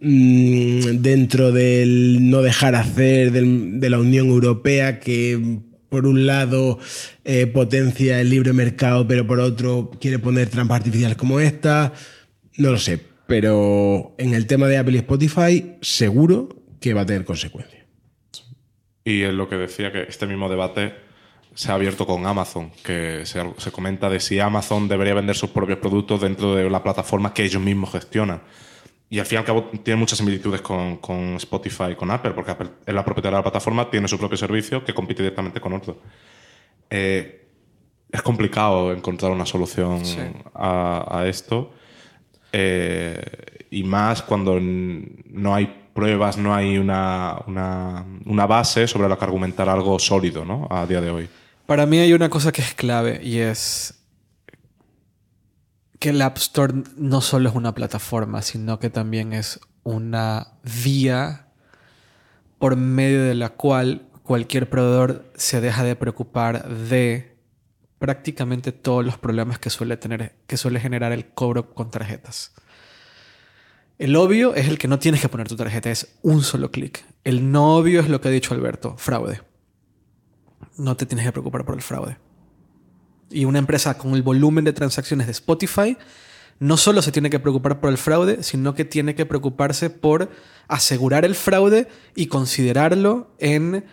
[0.00, 6.78] mm, dentro del no dejar hacer del- de la Unión Europea que por un lado
[7.24, 11.92] eh, potencia el libre mercado, pero por otro quiere poner trampas artificiales como esta.
[12.58, 16.48] No lo sé, pero en el tema de Apple y Spotify seguro
[16.80, 17.84] que va a tener consecuencias.
[19.04, 20.94] Y es lo que decía que este mismo debate
[21.54, 25.50] se ha abierto con Amazon, que se, se comenta de si Amazon debería vender sus
[25.50, 28.42] propios productos dentro de la plataforma que ellos mismos gestionan.
[29.08, 32.32] Y al fin y al cabo tiene muchas similitudes con, con Spotify y con Apple,
[32.32, 35.60] porque Apple es la propietaria de la plataforma, tiene su propio servicio que compite directamente
[35.60, 35.96] con otros.
[36.90, 37.46] Eh,
[38.10, 40.18] es complicado encontrar una solución Sí.
[40.54, 41.72] a, a esto.
[42.58, 43.20] Eh,
[43.70, 49.24] y más cuando no hay pruebas, no hay una, una, una base sobre la que
[49.26, 50.66] argumentar algo sólido ¿no?
[50.70, 51.28] a día de hoy.
[51.66, 54.02] Para mí hay una cosa que es clave y es
[55.98, 61.48] que el App Store no solo es una plataforma, sino que también es una vía
[62.58, 67.35] por medio de la cual cualquier proveedor se deja de preocupar de
[67.98, 72.52] prácticamente todos los problemas que suele tener, que suele generar el cobro con tarjetas.
[73.98, 77.04] El obvio es el que no tienes que poner tu tarjeta, es un solo clic.
[77.24, 79.40] El no obvio es lo que ha dicho Alberto, fraude.
[80.76, 82.18] No te tienes que preocupar por el fraude.
[83.30, 85.96] Y una empresa con el volumen de transacciones de Spotify
[86.58, 90.30] no solo se tiene que preocupar por el fraude, sino que tiene que preocuparse por
[90.68, 93.84] asegurar el fraude y considerarlo en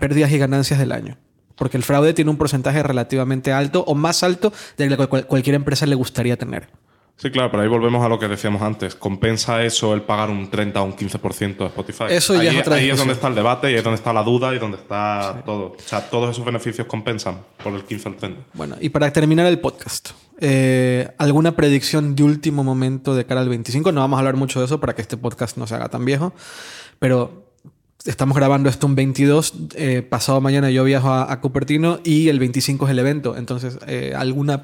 [0.00, 1.18] pérdidas y ganancias del año.
[1.58, 5.86] Porque el fraude tiene un porcentaje relativamente alto o más alto del que cualquier empresa
[5.86, 6.68] le gustaría tener.
[7.18, 8.94] Sí, claro, pero ahí volvemos a lo que decíamos antes.
[8.94, 12.04] ¿Compensa eso el pagar un 30 o un 15% de Spotify?
[12.10, 14.12] Eso ya ahí, es otra Ahí es donde está el debate y es donde está
[14.12, 15.72] la duda y donde está todo.
[15.72, 18.40] O sea, todos esos beneficios compensan por el 15 o el 30.
[18.54, 23.48] Bueno, y para terminar el podcast, eh, ¿alguna predicción de último momento de cara al
[23.48, 23.90] 25?
[23.90, 26.04] No vamos a hablar mucho de eso para que este podcast no se haga tan
[26.04, 26.32] viejo,
[27.00, 27.47] pero
[28.04, 32.86] estamos grabando esto un 22, eh, pasado mañana yo viajo a, Cupertino y el 25
[32.86, 33.36] es el evento.
[33.36, 34.62] Entonces, eh, ¿alguna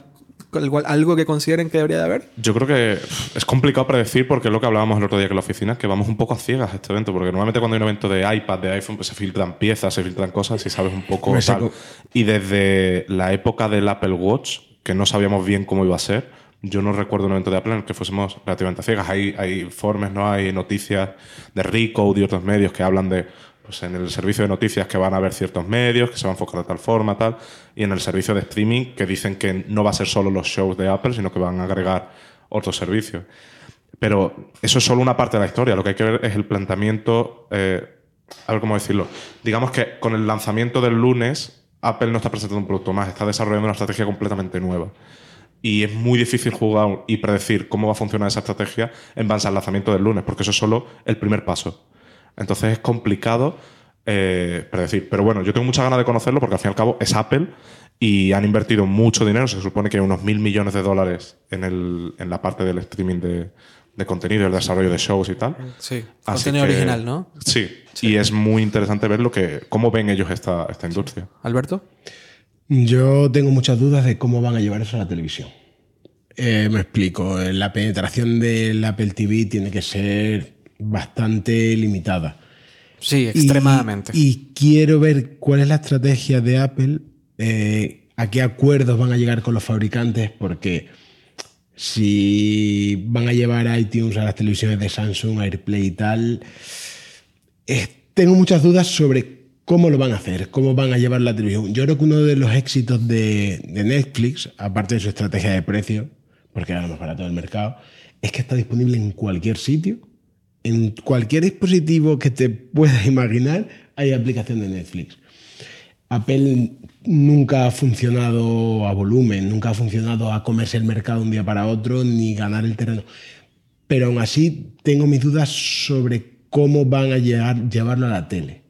[0.87, 2.29] ¿Algo que consideren que debería de haber?
[2.37, 2.93] Yo creo que
[3.35, 5.87] es complicado predecir porque es lo que hablábamos el otro día en la oficina, que
[5.87, 8.21] vamos un poco a ciegas a este evento, porque normalmente cuando hay un evento de
[8.37, 11.71] iPad, de iPhone, pues se filtran piezas, se filtran cosas y sabes un poco tal.
[12.13, 16.31] Y desde la época del Apple Watch, que no sabíamos bien cómo iba a ser,
[16.65, 19.09] yo no recuerdo un evento de Apple en el que fuésemos relativamente ciegas.
[19.09, 20.31] Hay, informes, ¿no?
[20.31, 21.11] Hay noticias
[21.55, 23.27] de Rico y otros medios que hablan de
[23.65, 26.33] pues en el servicio de noticias que van a haber ciertos medios, que se van
[26.33, 27.39] a enfocar de tal forma, tal,
[27.75, 30.47] y en el servicio de streaming que dicen que no va a ser solo los
[30.47, 32.11] shows de Apple, sino que van a agregar
[32.51, 33.25] otros servicios.
[33.99, 36.35] Pero eso es solo una parte de la historia, lo que hay que ver es
[36.35, 37.83] el planteamiento, eh,
[38.47, 39.07] a ver cómo decirlo,
[39.43, 43.25] digamos que con el lanzamiento del lunes, Apple no está presentando un producto más, está
[43.25, 44.89] desarrollando una estrategia completamente nueva.
[45.65, 49.49] Y es muy difícil jugar y predecir cómo va a funcionar esa estrategia en base
[49.49, 51.87] al lanzamiento del lunes, porque eso es solo el primer paso.
[52.37, 53.57] Entonces es complicado
[54.05, 55.09] eh, predecir.
[55.09, 57.15] Pero bueno, yo tengo muchas ganas de conocerlo porque al fin y al cabo es
[57.15, 57.47] Apple
[57.99, 59.49] y han invertido mucho dinero.
[59.49, 63.21] Se supone que unos mil millones de dólares en, el, en la parte del streaming
[63.21, 63.51] de,
[63.97, 65.57] de contenido, el desarrollo de shows y tal.
[65.79, 67.31] Sí, contenido original, ¿no?
[67.43, 67.71] Sí,
[68.03, 71.27] y es muy interesante ver lo que, cómo ven ellos esta, esta industria.
[71.43, 71.83] ¿Alberto?
[72.69, 75.49] Yo tengo muchas dudas de cómo van a llevar eso a la televisión.
[76.37, 82.41] Eh, me explico, la penetración del Apple TV tiene que ser bastante limitada.
[82.99, 84.13] Sí, extremadamente.
[84.15, 87.01] Y, quiero ver cuál es la estrategia de Apple,
[87.39, 90.89] eh, a qué acuerdos van a llegar con los fabricantes, porque
[91.77, 96.41] si van a llevar iTunes a las televisiones de Samsung, AirPlay y tal,
[98.15, 101.73] tengo muchas dudas sobre cómo lo van a hacer, cómo van a llevar la televisión.
[101.75, 106.09] Yo creo que uno de los éxitos de, Netflix, aparte de su estrategia de precio,
[106.53, 107.77] porque era más barato del mercado,
[108.23, 109.99] es que está disponible en cualquier sitio
[110.65, 115.19] en cualquier dispositivo que te puedas imaginar hay aplicación de Netflix.
[116.09, 116.73] Apple
[117.05, 121.67] nunca ha funcionado a volumen, nunca ha funcionado a comerse el mercado un día para
[121.67, 123.05] otro ni ganar el terreno.
[123.87, 128.64] Pero aún así tengo mis dudas sobre cómo van a llevarlo a la tele.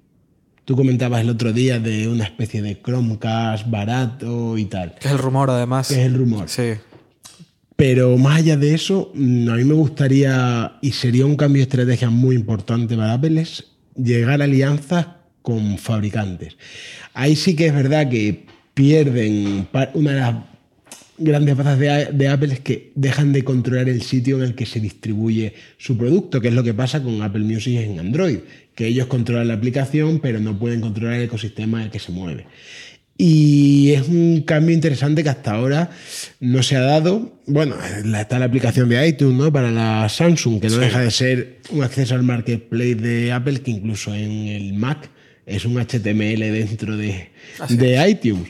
[0.65, 4.95] Tú comentabas el otro día de una especie de Chromecast barato y tal.
[4.95, 5.89] Que es el rumor, además.
[5.89, 6.49] Que es el rumor.
[6.49, 6.73] Sí.
[7.77, 11.65] Pero más allá de eso, mm, a mí me gustaría, y sería un cambio de
[11.65, 13.65] estrategia muy importante para Apple, es
[13.97, 15.07] llegar a alianzas
[15.43, 16.57] con fabricantes.
[17.13, 20.35] Ahí sí que es verdad que pierden una de las
[21.19, 24.81] grandes bazas de, Apple es que dejan de controlar el sitio en el que se
[24.81, 28.39] distribuye su producto, que es lo que pasa con Apple Music en Android,
[28.75, 32.13] que ellos controlan la aplicación, pero no pueden controlar el ecosistema en el que se
[32.13, 32.47] mueve.
[33.17, 35.91] Y es un cambio interesante que hasta ahora
[36.41, 37.39] no se ha dado.
[37.47, 37.77] Bueno,
[38.19, 39.53] está la aplicación de iTunes, ¿no?
[39.53, 43.71] Para la Samsung, que no deja de ser un acceso al marketplace de Apple, que
[43.71, 45.09] incluso en el Mac
[45.47, 47.31] es un HTML dentro de,
[47.69, 48.49] de iTunes.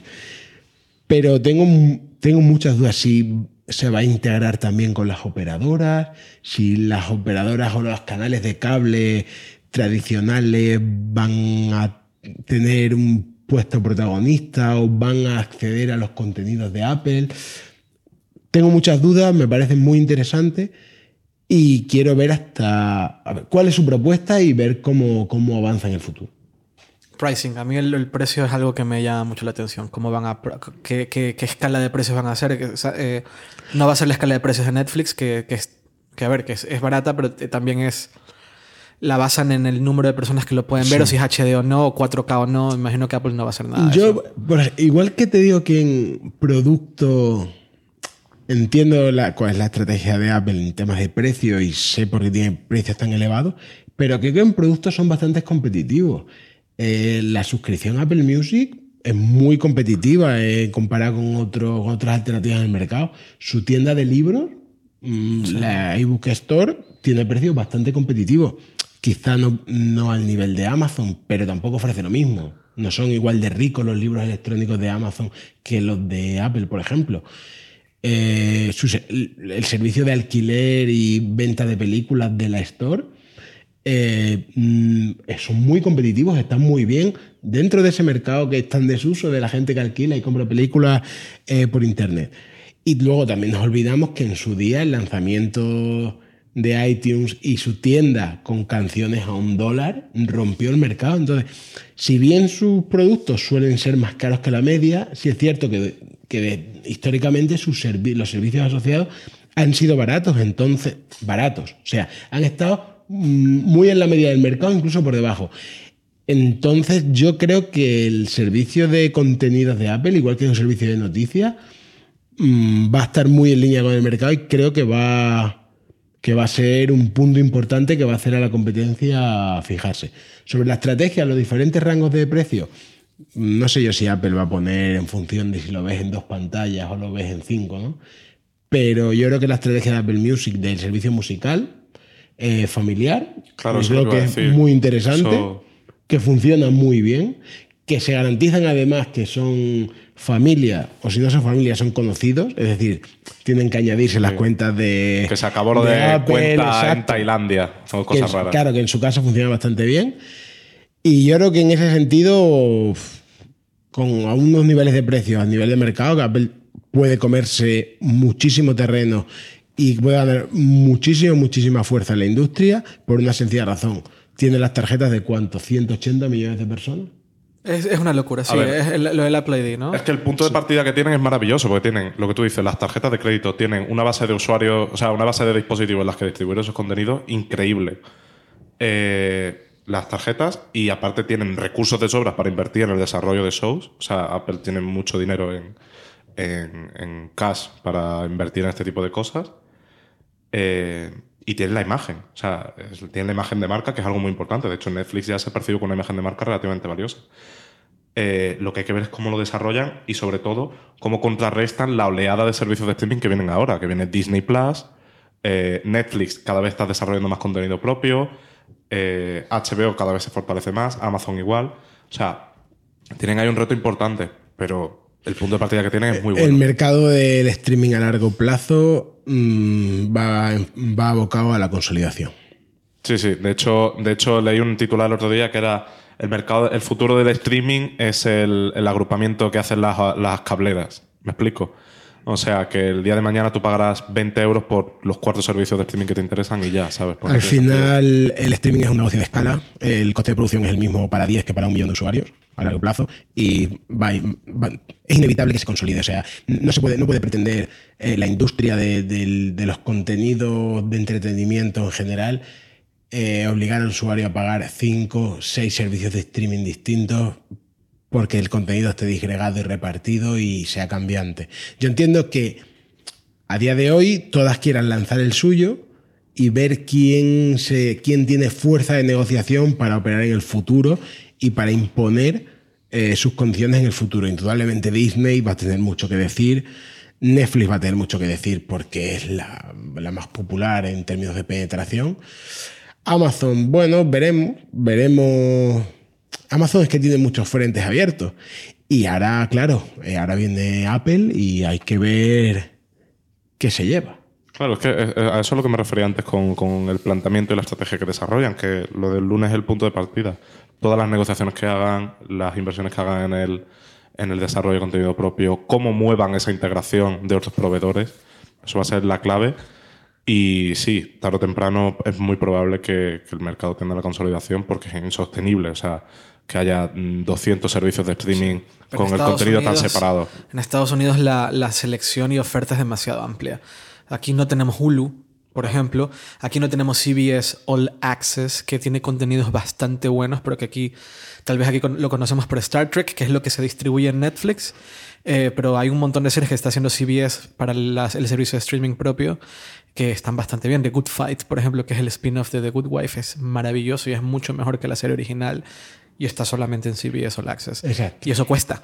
[1.06, 6.09] Pero tengo, tengo muchas dudas si se va a integrar también con las operadoras,
[6.42, 9.26] si las operadoras o los canales de cable
[9.74, 12.01] tradicionales van a
[12.46, 17.28] tener un puesto protagonista o van a acceder a los contenidos de Apple.
[18.52, 20.70] Tengo muchas dudas, me parece muy interesante
[21.48, 26.01] y quiero ver hasta cuál es su propuesta y ver cómo, cómo avanza en el
[26.01, 26.30] futuro.
[27.18, 29.88] Pricing, a mí el, precio es algo que me llama mucho la atención.
[29.88, 30.38] ¿Cómo van a,
[30.84, 32.76] qué, qué, escala de precios van a hacer?
[32.96, 33.24] Eh,
[33.72, 35.70] no va a ser la escala de precios de Netflix, que, que, es,
[36.14, 38.10] que a ver, que es, barata, pero también es
[39.05, 41.55] la basan en el número de personas que lo pueden ver, o si es HD
[41.56, 42.74] o no, o 4K o no.
[42.74, 43.89] Imagino que Apple no va a hacer nada.
[43.90, 44.72] de Yo, eso.
[44.78, 47.48] igual que te digo que en producto
[48.48, 52.22] entiendo la, cuál es la estrategia de Apple en temas de precio y sé por
[52.22, 53.55] qué tiene precios tan elevados,
[53.97, 56.24] pero creo que en productos son bastante competitivos.
[56.76, 62.16] Eh, la suscripción a Apple Music es muy competitiva eh, comparada con, otro- con otras
[62.16, 63.12] alternativas en el mercado.
[63.39, 64.51] Su tienda de libros,
[65.02, 68.55] mm, la iBook Store, tiene precios bastante competitivos.
[69.05, 72.55] Quizá no, al nivel de Amazon, pero tampoco ofrece lo mismo.
[72.74, 75.31] No son igual de ricos los libros electrónicos de Amazon
[75.62, 77.22] que los de Apple, por ejemplo.
[78.02, 83.05] Eh, el servicio de alquiler y venta de películas de la Store
[83.85, 87.12] eh, mm, son muy competitivos, están muy bien
[87.43, 90.48] dentro de ese mercado que está en desuso de la gente que alquila y compra
[90.48, 91.02] películas
[91.47, 92.32] eh, por internet.
[92.86, 96.22] Y luego también nos olvidamos que en su día el lanzamiento
[96.55, 101.16] de iTunes y su tienda con canciones a un dólar rompió el mercado.
[101.16, 101.51] Entonces,
[101.97, 105.94] si bien sus productos suelen ser más caros que la media, sí es cierto que,
[106.28, 109.09] que históricamente sus los servicios asociados
[109.56, 111.72] han sido baratos, entonces, baratos.
[111.72, 115.51] O sea, han estado mm, muy en la media del mercado, incluso por debajo.
[116.26, 120.97] Entonces, yo creo que el servicio de contenidos de Apple, igual que el servicio de
[120.97, 121.55] noticias,
[122.39, 125.64] mm, va a estar muy en línea con el mercado y creo que va,
[126.24, 130.10] que va a ser un punto importante que va a hacer a la competencia fijarse.
[130.46, 132.70] Sobre la estrategia, los diferentes rangos de precio,
[133.34, 136.10] no sé yo si Apple va a poner en función de si lo ves en
[136.10, 137.98] dos pantallas o lo ves en cinco, ¿no?
[138.70, 141.68] Pero yo creo que la estrategia de Apple Music del servicio musical
[142.38, 144.51] eh, familiar, Claro, creo que es decir.
[144.55, 145.38] muy interesante,
[146.06, 147.36] que funciona muy bien,
[147.84, 152.69] que se garantizan además que son familia, o si no son familia, son conocidos, es
[152.69, 153.03] decir,
[153.43, 155.27] tienen que añadirse las cuentas de.
[155.28, 157.07] Que se acabó lo de, Apple, cuenta en.
[157.07, 157.73] Tailandia.
[157.85, 158.51] Son Que cosas en- raras.
[158.53, 160.16] Claro, que en su caso funciona bastante bien.
[161.03, 162.95] Y yo creo que en ese sentido,
[163.91, 166.49] con a unos niveles de precios a nivel de mercado, que Apple
[166.91, 169.27] puede comerse muchísimo terreno
[169.77, 174.03] y puede ganar muchísimo, muchísima fuerza en la industria por una sencilla razón.
[174.36, 175.59] Tiene las tarjetas de cuánto?
[175.59, 177.07] 180 millones de personas.
[177.65, 178.57] Es, es una locura, sí.
[178.59, 178.69] ver.
[178.69, 179.95] Es el- lo del Apple ID, ¿no?
[179.95, 182.43] Es que el punto de partida que tienen es maravilloso, porque tienen, lo que tú
[182.45, 185.55] dices, las tarjetas de crédito, tienen una base de usuarios, o sea, una base de
[185.55, 188.01] dispositivos en las que distribuir esos contenidos increíble.
[188.78, 193.51] Eh, las tarjetas y aparte tienen recursos de sobras para invertir en el desarrollo de
[193.51, 193.91] shows.
[193.99, 195.74] O sea, Apple tiene mucho dinero en,
[196.36, 199.51] en, en cash para invertir en este tipo de cosas.
[200.53, 201.11] Eh,
[201.46, 202.16] y tienen la imagen.
[202.32, 202.74] O sea,
[203.12, 204.68] tienen la imagen de marca, que es algo muy importante.
[204.68, 207.18] De hecho, Netflix ya se percibe con una imagen de marca relativamente valiosa.
[208.16, 211.96] Eh, lo que hay que ver es cómo lo desarrollan y sobre todo cómo contrarrestan
[211.96, 214.86] la oleada de servicios de streaming que vienen ahora, que viene Disney Plus,
[215.42, 218.30] eh, Netflix cada vez está desarrollando más contenido propio,
[218.88, 221.74] eh, HBO cada vez se fortalece más, Amazon igual.
[222.08, 222.52] O sea,
[223.18, 226.40] tienen ahí un reto importante, pero el punto de partida que tienen es muy El
[226.42, 226.59] bueno.
[226.59, 230.52] mercado del streaming a largo plazo mm, va,
[230.98, 232.30] va abocado a la consolidación.
[233.02, 233.34] Sí, sí.
[233.34, 235.86] De hecho, de hecho, leí un titular el otro día que era
[236.18, 241.02] el mercado, el futuro del streaming es el, el agrupamiento que hacen las, las cableras.
[241.22, 241.74] ¿Me explico?
[242.26, 245.78] O sea, que el día de mañana tú pagarás 20 euros por los cuatro servicios
[245.78, 247.16] de streaming que te interesan y ya, ¿sabes?
[247.34, 249.60] Al final, el streaming es un negocio de escala.
[249.80, 252.26] El coste de producción es el mismo para 10 que para un millón de usuarios
[252.56, 253.09] a largo plazo.
[253.34, 254.12] Y va-
[254.48, 254.70] va-
[255.06, 256.01] es inevitable que se consolide.
[256.01, 257.68] O sea, no se puede, no puede pretender
[257.98, 262.42] eh, la industria de, de los contenidos de entretenimiento en general
[263.10, 267.34] eh, obligar al usuario a pagar 5, 6 servicios de streaming distintos
[268.15, 271.49] porque el contenido esté disgregado y repartido y sea cambiante.
[271.81, 272.59] Yo entiendo que
[273.49, 275.81] a día de hoy todas quieran lanzar el suyo
[276.32, 280.97] y ver quién, se, quién tiene fuerza de negociación para operar en el futuro
[281.41, 282.47] y para imponer
[282.93, 284.28] eh, sus condiciones en el futuro.
[284.28, 286.66] Indudablemente Disney va a tener mucho que decir,
[287.19, 291.35] Netflix va a tener mucho que decir porque es la, la más popular en términos
[291.35, 292.16] de penetración.
[293.05, 295.82] Amazon, bueno, veremos, veremos.
[296.55, 298.32] Amazon es que tiene muchos frentes abiertos.
[298.89, 302.78] Y ahora, claro, eh, ahora viene Apple y hay que ver
[303.59, 304.20] qué se lleva.
[304.52, 306.89] Claro, es que eh, eh, a eso es lo que me refería antes con, con
[306.89, 309.90] el planteamiento y la estrategia que desarrollan, que lo del lunes es el punto de
[309.90, 310.36] partida.
[310.78, 313.64] Todas las negociaciones que hagan, las inversiones que hagan en el,
[314.16, 318.14] en el desarrollo de contenido propio, cómo muevan esa integración de otros proveedores,
[318.64, 319.56] eso va a ser la clave.
[320.24, 324.62] Y sí, tarde o temprano es muy probable que, que el mercado tenga la consolidación
[324.62, 325.68] porque es insostenible.
[325.68, 326.05] O sea,
[326.46, 328.60] que haya mm, 200 servicios de streaming
[328.94, 330.28] con el Estados contenido tan separado.
[330.52, 333.60] En Estados Unidos la, la selección y oferta es demasiado amplia.
[334.08, 335.12] Aquí no tenemos Hulu,
[335.54, 336.10] Por ejemplo,
[336.40, 340.92] aquí no tenemos CBS All Access, que tiene contenidos bastante buenos, pero que aquí,
[341.44, 344.18] tal vez aquí lo conocemos por Star Trek, que es lo que se distribuye en
[344.20, 344.74] Netflix.
[345.24, 348.56] Eh, pero hay un montón de series que está haciendo CBS para las- el servicio
[348.56, 349.38] de streaming propio
[349.94, 350.82] que están bastante bien.
[350.82, 354.10] The Good Fight, por ejemplo, que es el spin-off de The Good Wife, es maravilloso
[354.10, 355.62] y es mucho mejor que la serie original.
[356.19, 357.82] Y está solamente en CBS All Access.
[357.85, 358.28] Exacto.
[358.28, 358.82] Y eso cuesta.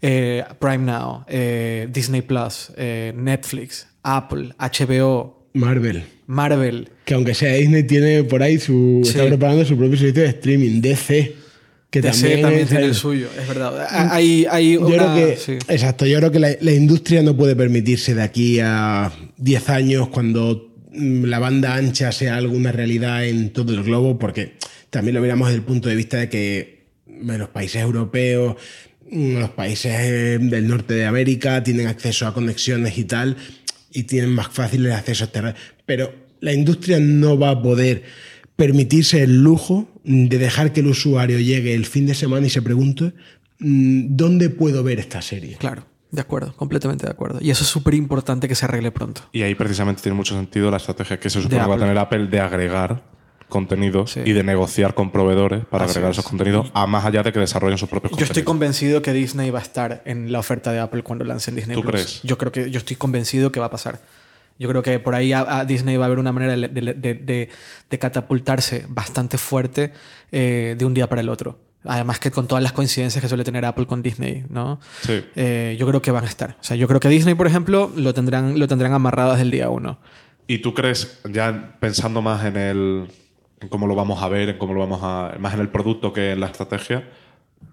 [0.00, 6.04] Eh, Prime Now, eh, Disney Plus, eh, Netflix, Apple, HBO, Marvel.
[6.26, 6.88] Marvel.
[7.04, 9.00] Que aunque sea Disney, tiene por ahí su.
[9.04, 9.10] Sí.
[9.10, 10.80] Está preparando su propio servicio de streaming.
[10.80, 11.36] DC.
[11.90, 13.84] Que DC también, también, es- tiene el suyo, es verdad.
[13.90, 15.36] Ah, Hay, hay Yo una- creo que.
[15.36, 15.52] sí.
[15.68, 20.08] Exacto, yo creo que la, la industria no puede permitirse de aquí a 10 años
[20.08, 24.54] cuando mm, la banda ancha sea alguna realidad en todo el globo, porque
[24.90, 28.56] también lo miramos desde el punto de vista de que los países europeos,
[29.10, 33.36] mm, los países eh, del norte de América tienen acceso a conexiones y tal,
[33.92, 35.56] y tienen más fácil el acceso a Internet.
[35.86, 38.02] Pero la industria no va a poder
[38.56, 42.62] permitirse el lujo de dejar que el usuario llegue el fin de semana y se
[42.62, 43.12] pregunte
[43.58, 45.56] mm, ¿dónde puedo ver esta serie?
[45.56, 47.38] Claro, de acuerdo, completamente de acuerdo.
[47.40, 49.22] Y eso es súper importante que se arregle pronto.
[49.32, 51.98] Y ahí precisamente tiene mucho sentido la estrategia que se supone que va a tener
[51.98, 53.09] Apple de agregar
[53.50, 54.20] contenidos Sí.
[54.24, 56.18] y de negociar con proveedores para Así agregar es.
[56.18, 58.30] esos contenidos, a más allá de que desarrollen sus propios Yo contenidos.
[58.30, 61.74] estoy convencido que Disney va a estar en la oferta de Apple cuando lancen Disney
[61.76, 61.92] ¿Tú Plus.
[61.92, 62.22] crees?
[62.22, 64.00] Yo creo que yo estoy convencido que va a pasar.
[64.58, 66.94] Yo creo que por ahí a, a Disney va a haber una manera de, de-
[66.94, 67.48] de- de-
[67.90, 69.92] de catapultarse bastante fuerte
[70.32, 71.58] eh, de un día para el otro.
[71.84, 74.78] Además que con todas las coincidencias que suele tener Apple con Disney, ¿no?
[75.00, 75.24] Sí.
[75.34, 76.56] Eh, yo creo que van a estar.
[76.60, 79.50] O sea, yo creo que Disney, por ejemplo, lo tendrán, lo tendrán amarrado desde el
[79.50, 79.98] día uno.
[80.46, 83.06] ¿Y tú crees, ya pensando más en el
[83.60, 85.36] en cómo lo vamos a ver, en cómo lo vamos a.
[85.38, 87.08] más en el producto que en la estrategia,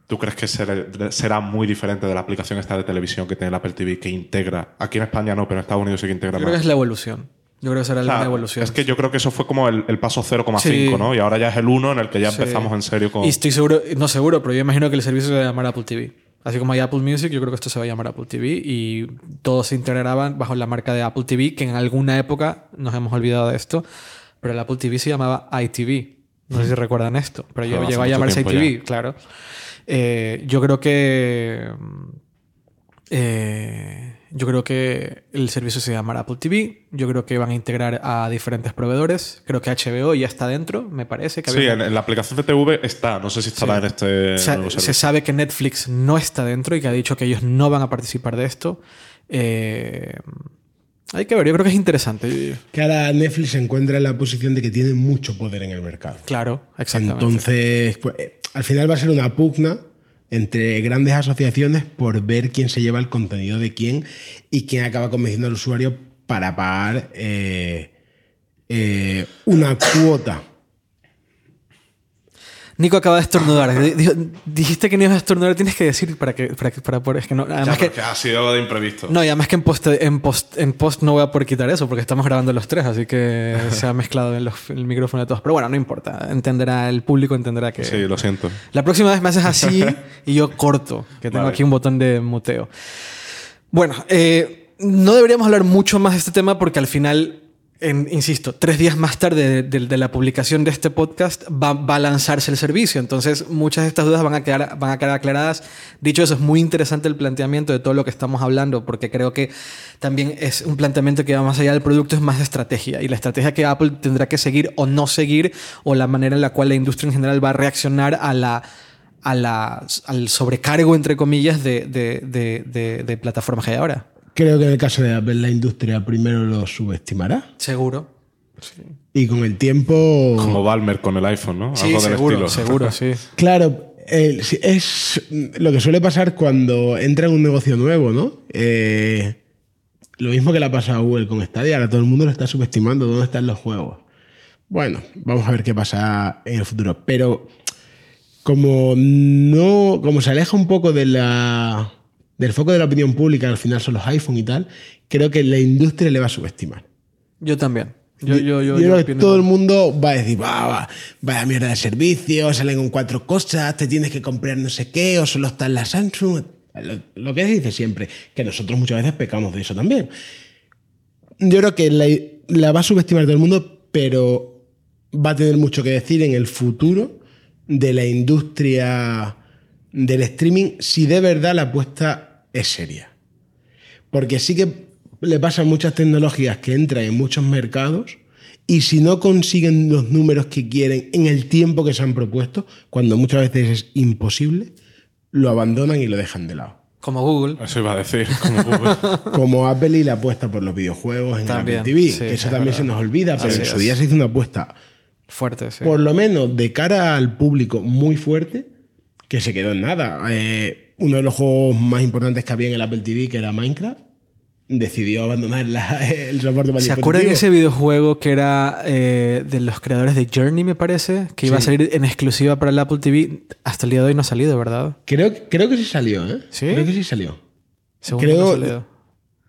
[0.07, 3.55] ¿tú crees que será, muy diferente de la aplicación esta de televisión que tiene el
[3.55, 4.75] Apple TV que integra?
[4.79, 6.61] Aquí en España no, pero en Estados Unidos sí que integra Yo creo que más.
[6.61, 7.27] es la evolución.
[7.59, 8.63] Yo creo que será O sea, la evolución.
[8.63, 10.93] Es que yo creo que eso fue como el, el paso 0,5, Sí.
[10.97, 11.15] ¿no?
[11.15, 12.39] Y ahora ya es el 1 en el que ya Sí.
[12.41, 13.23] empezamos en serio con.
[13.23, 15.65] Y estoy seguro, no seguro, pero yo imagino que el servicio se va a llamar
[15.65, 16.13] Apple TV.
[16.43, 18.61] Así como hay Apple Music, yo creo que esto se va a llamar Apple TV
[18.63, 19.07] y
[19.41, 23.11] todos se integraban bajo la marca de Apple TV, que en alguna época nos hemos
[23.11, 23.83] olvidado de esto,
[24.39, 26.15] pero el Apple TV se llamaba iTV.
[26.49, 29.15] No sé si recuerdan esto, pero yo llegó a llamarse iTV, claro.
[29.85, 31.69] Eh, yo creo que.
[33.09, 36.87] eh, yo creo que el servicio se llamará Apple TV.
[36.91, 39.41] Yo creo que van a integrar a diferentes proveedores.
[39.45, 41.41] Creo que HBO ya está dentro, me parece.
[41.41, 43.19] Que Sí, había- en, la aplicación de TV está.
[43.19, 43.79] No sé si estará Sí.
[43.79, 44.37] en este nuevo
[44.69, 44.93] se servicio.
[44.93, 47.89] sabe que Netflix no está dentro y que ha dicho que ellos no van a
[47.89, 48.81] participar de esto.
[49.29, 50.13] Eh,
[51.13, 52.55] hay que ver, yo creo que es interesante.
[52.71, 55.81] Que ahora Netflix se encuentra en la posición de que tiene mucho poder en el
[55.81, 56.17] mercado.
[56.25, 57.23] Claro, exactamente.
[57.23, 59.79] Entonces, pues, eh, al final va a ser una pugna
[60.29, 64.03] entre grandes asociaciones por ver quién se lleva el contenido de quién
[64.51, 67.91] y quién acaba convenciendo al usuario para pagar eh,
[68.67, 70.43] eh, una cuota.
[72.79, 73.73] Nico acaba de estornudar.
[73.95, 74.13] Dijo-
[74.45, 77.21] dijiste que no ibas a estornudar, tienes que decir para que para, que- para poder-
[77.23, 79.07] es que no, Ya, además que porque ha sido algo de imprevisto.
[79.09, 81.67] no, y además que en post, en post en post no voy a poder quitar
[81.71, 85.23] eso porque estamos grabando los tres, así que se ha mezclado en los- el micrófono
[85.23, 85.41] de todos.
[85.41, 88.51] Pero bueno, no importa, entenderá el público entenderá que Sí, lo siento.
[88.73, 89.83] La próxima vez me haces así
[90.27, 91.53] y yo corto, que tengo Vale.
[91.55, 92.69] aquí un botón de muteo.
[93.71, 97.41] Bueno, eh, no deberíamos hablar mucho más de este tema porque al final,
[97.79, 101.95] en- insisto, tres días más tarde de, de- la publicación de este podcast va, va
[101.95, 102.99] a lanzarse el servicio.
[102.99, 105.63] Entonces, muchas de estas dudas van a, quedar, van a quedar aclaradas.
[106.01, 109.33] Dicho eso, es muy interesante el planteamiento de todo lo que estamos hablando porque creo
[109.33, 109.51] que
[109.99, 113.01] también es un planteamiento que va más allá del producto, es más estrategia.
[113.01, 116.41] Y la estrategia que Apple tendrá que seguir o no seguir o la manera en
[116.41, 118.63] la cual la industria en general va a reaccionar a la
[119.23, 124.05] a la, al sobrecargo, entre comillas, de, de, de, de- plataformas que ahora.
[124.37, 128.07] Creo que en el caso de Apple la industria primero lo subestimará Seguro.
[129.11, 130.35] y con el tiempo...
[130.37, 131.75] Como Balmer con el iPhone, ¿no?
[131.75, 132.65] Sí, Algo del seguro, estilo.
[132.67, 133.11] seguro, sí.
[133.33, 138.41] Claro, eh, sí, es lo que suele pasar cuando entra en un negocio nuevo, ¿no?
[138.53, 139.41] Eh,
[140.19, 142.31] lo mismo que le ha pasado a Google con Stadia, ahora todo el mundo lo
[142.31, 143.97] está subestimando, ¿dónde están los juegos?
[144.69, 147.05] Bueno, vamos a ver qué pasa en el futuro.
[147.07, 147.47] Pero
[148.43, 151.91] como no, como se aleja un poco de la,
[152.37, 154.67] del foco de la opinión pública, al final son los iPhone y tal,
[155.07, 156.85] creo que la industria le va a subestimar.
[157.39, 157.93] Yo también.
[158.19, 160.67] Yo, yo, yo, Yo yo creo que opino todo el mundo va a decir, va,
[160.67, 160.89] va,
[161.21, 165.19] vaya mierda de servicio, salen con cuatro cosas, te tienes que comprar no sé qué,
[165.19, 166.43] o solo está en la Samsung.
[166.81, 170.09] Lo, lo que se dice siempre, que nosotros muchas veces pecamos de eso también.
[171.39, 172.05] Yo creo que la,
[172.47, 174.65] la va a subestimar todo el mundo, pero
[175.13, 177.19] va a tener mucho que decir en el futuro
[177.67, 179.35] de la industria
[179.91, 182.26] del streaming si de verdad la apuesta
[182.59, 183.09] es seria.
[184.09, 184.87] Porque sí que
[185.21, 188.17] le pasan muchas tecnologías que entran en muchos mercados
[188.67, 192.65] y si no consiguen los números que quieren en el tiempo que se han propuesto,
[192.89, 194.73] cuando muchas veces es imposible,
[195.31, 196.77] lo abandonan y lo dejan de lado.
[196.99, 197.57] Como Google.
[197.63, 198.27] Eso iba a decir.
[198.41, 198.95] Como Google.
[199.33, 202.11] Como Apple y la apuesta por los videojuegos en También, Apple TV.
[202.11, 202.77] sí, que eso es también verdad.
[202.77, 203.81] se nos olvida, pero Así en su es.
[203.81, 204.75] día se hizo una apuesta,
[205.29, 205.83] Fuerte, sí.
[205.83, 208.67] por lo menos de cara al público, muy fuerte,
[209.27, 210.19] que se quedó en nada.
[210.29, 213.51] Eh, uno de los juegos más importantes que había en el Apple TV, que era
[213.51, 213.99] Minecraft,
[214.69, 219.59] decidió abandonar la- el soporte para ¿Se acuerdan de ese videojuego que era eh, de
[219.61, 221.27] los creadores de Journey, me parece?
[221.35, 223.43] Que iba a salir en exclusiva para el Apple TV.
[223.63, 224.97] Hasta el día de hoy no ha salido, ¿verdad?
[225.05, 226.41] Creo, creo que sí salió, ¿eh?
[226.49, 226.65] ¿Sí?
[226.67, 227.39] Creo que sí salió.
[228.01, 228.85] Según Creo- no ha salido.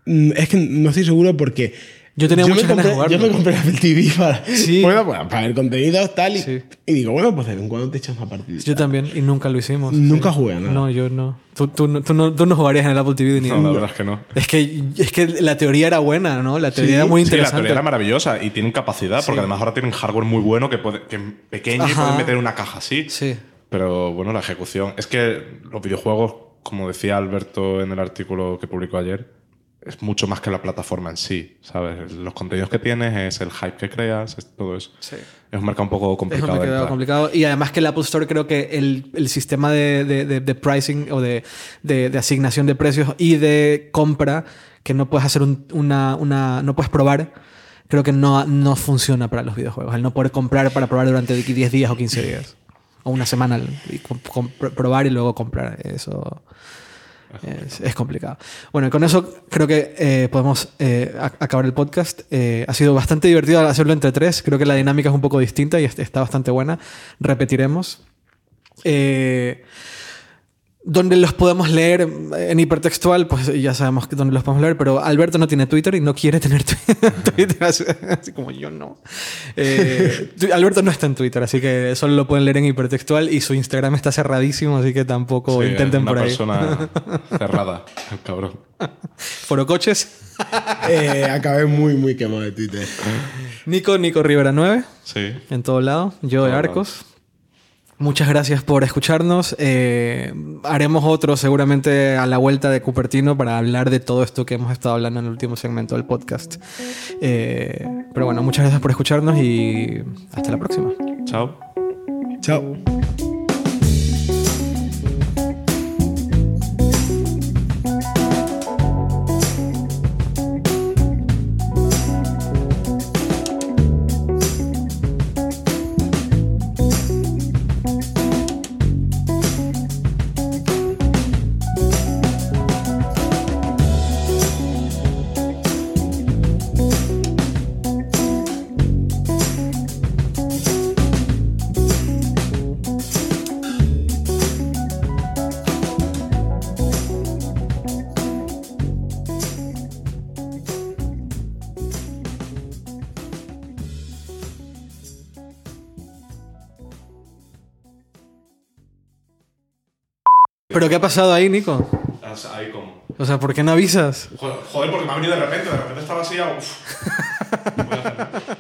[0.07, 1.75] Mm, Es que no estoy seguro porque.
[2.19, 3.17] Yo tenía me muchas ganas de compré- jugarlo.
[3.17, 4.83] Yo me compré Apple TV para, Sí.
[4.83, 6.37] bueno, pues, para ver contenidos tal.
[6.37, 6.63] Y, Sí.
[6.87, 8.61] y digo, bueno, pues de vez en cuando te echas una partida.
[8.65, 9.93] Yo también, y nunca lo hicimos.
[9.93, 10.73] Nunca jugué a nada.
[10.73, 11.39] No, yo no.
[11.55, 12.33] Tú, tú no- tú no.
[12.35, 14.21] tú no jugarías en el Apple TV ni No, la verdad es que no.
[14.35, 16.59] Es que, es que la teoría era buena, ¿no?
[16.59, 16.97] La teoría Sí.
[16.97, 17.57] era muy Sí, la interesante.
[17.63, 21.03] teoría era maravillosa y tienen capacidad, porque además ahora tienen hardware muy bueno que, puede,
[21.09, 23.07] que es pequeño y pueden meter una caja así.
[23.09, 23.37] sí.
[23.71, 24.95] Pero bueno, la ejecución.
[24.97, 29.29] Es que los videojuegos, como decía Alberto en el artículo que publicó ayer,
[29.89, 32.13] es mucho más que la plataforma en sí, ¿sabes?
[32.13, 34.91] Los contenidos que tienes, es el hype que creas, es todo eso.
[35.01, 35.17] Sí.
[35.51, 36.53] Es un mercado un poco Es complicado.
[36.53, 37.31] un de mercado complicado.
[37.33, 40.55] Y además que el Apple Store creo que el, el sistema de, de- de- de
[40.55, 41.43] pricing o de,
[42.19, 44.45] asignación de precios y de compra,
[44.83, 46.63] que no puedes hacer un- una, una.
[46.63, 47.33] no puedes probar,
[47.89, 49.95] creo que no, no funciona para los videojuegos.
[49.95, 52.57] El no poder comprar para probar durante 10 días o 15 días.
[53.05, 53.59] O una semana
[53.89, 53.99] y
[54.75, 55.79] probar y luego comprar.
[55.87, 56.43] Eso.
[57.83, 58.39] Es, complicado.
[58.73, 62.23] Bueno, con eso creo que eh, podemos eh, acabar el podcast.
[62.31, 64.43] Eh, ha sido bastante divertido hacerlo entre tres.
[64.43, 66.79] Creo que la dinámica es un poco distinta y est- está bastante buena.
[67.21, 68.01] Repetiremos.
[70.91, 75.05] Donde los podemos leer en hipertextual, pues ya sabemos que dónde los podemos leer, pero
[75.05, 76.65] Alberto no tiene Twitter y no quiere tener
[77.35, 78.97] Twitter, así, así como yo no.
[79.55, 83.43] Eh, Alberto no está en Twitter, así que solo lo pueden leer en hipertextual y
[83.43, 86.25] su Instagram está cerradísimo, así que tampoco Sí, intenten es una por ahí.
[86.29, 86.89] persona
[87.39, 88.53] cerrada, el cabrón.
[89.19, 90.25] Forocoches.
[90.89, 92.87] Eh, acabé muy, muy quemado de Twitter.
[93.67, 95.33] Nico, Nico Rivera 9, Sí.
[95.51, 96.15] en todo lado.
[96.23, 97.05] Yo de Arcos.
[97.99, 99.57] Muchas gracias por escucharnos.
[99.59, 104.55] Eh, haremos otro seguramente a la vuelta de Cupertino para hablar de todo esto que
[104.55, 106.63] hemos estado hablando en el último segmento del podcast.
[107.21, 110.03] Eh, pero bueno, muchas gracias por escucharnos y
[110.33, 110.93] hasta la próxima.
[111.25, 111.59] Chao.
[112.41, 112.98] Chao.
[160.69, 161.89] ¿Pero qué ha pasado ahí, Nico?
[162.55, 163.03] Ahí como.
[163.17, 164.29] O sea, ¿por qué no avisas?
[164.39, 166.37] Joder, porque me ha venido de repente, de repente estaba así.
[166.39, 166.77] Uf.
[167.77, 168.59] Voy a hacer-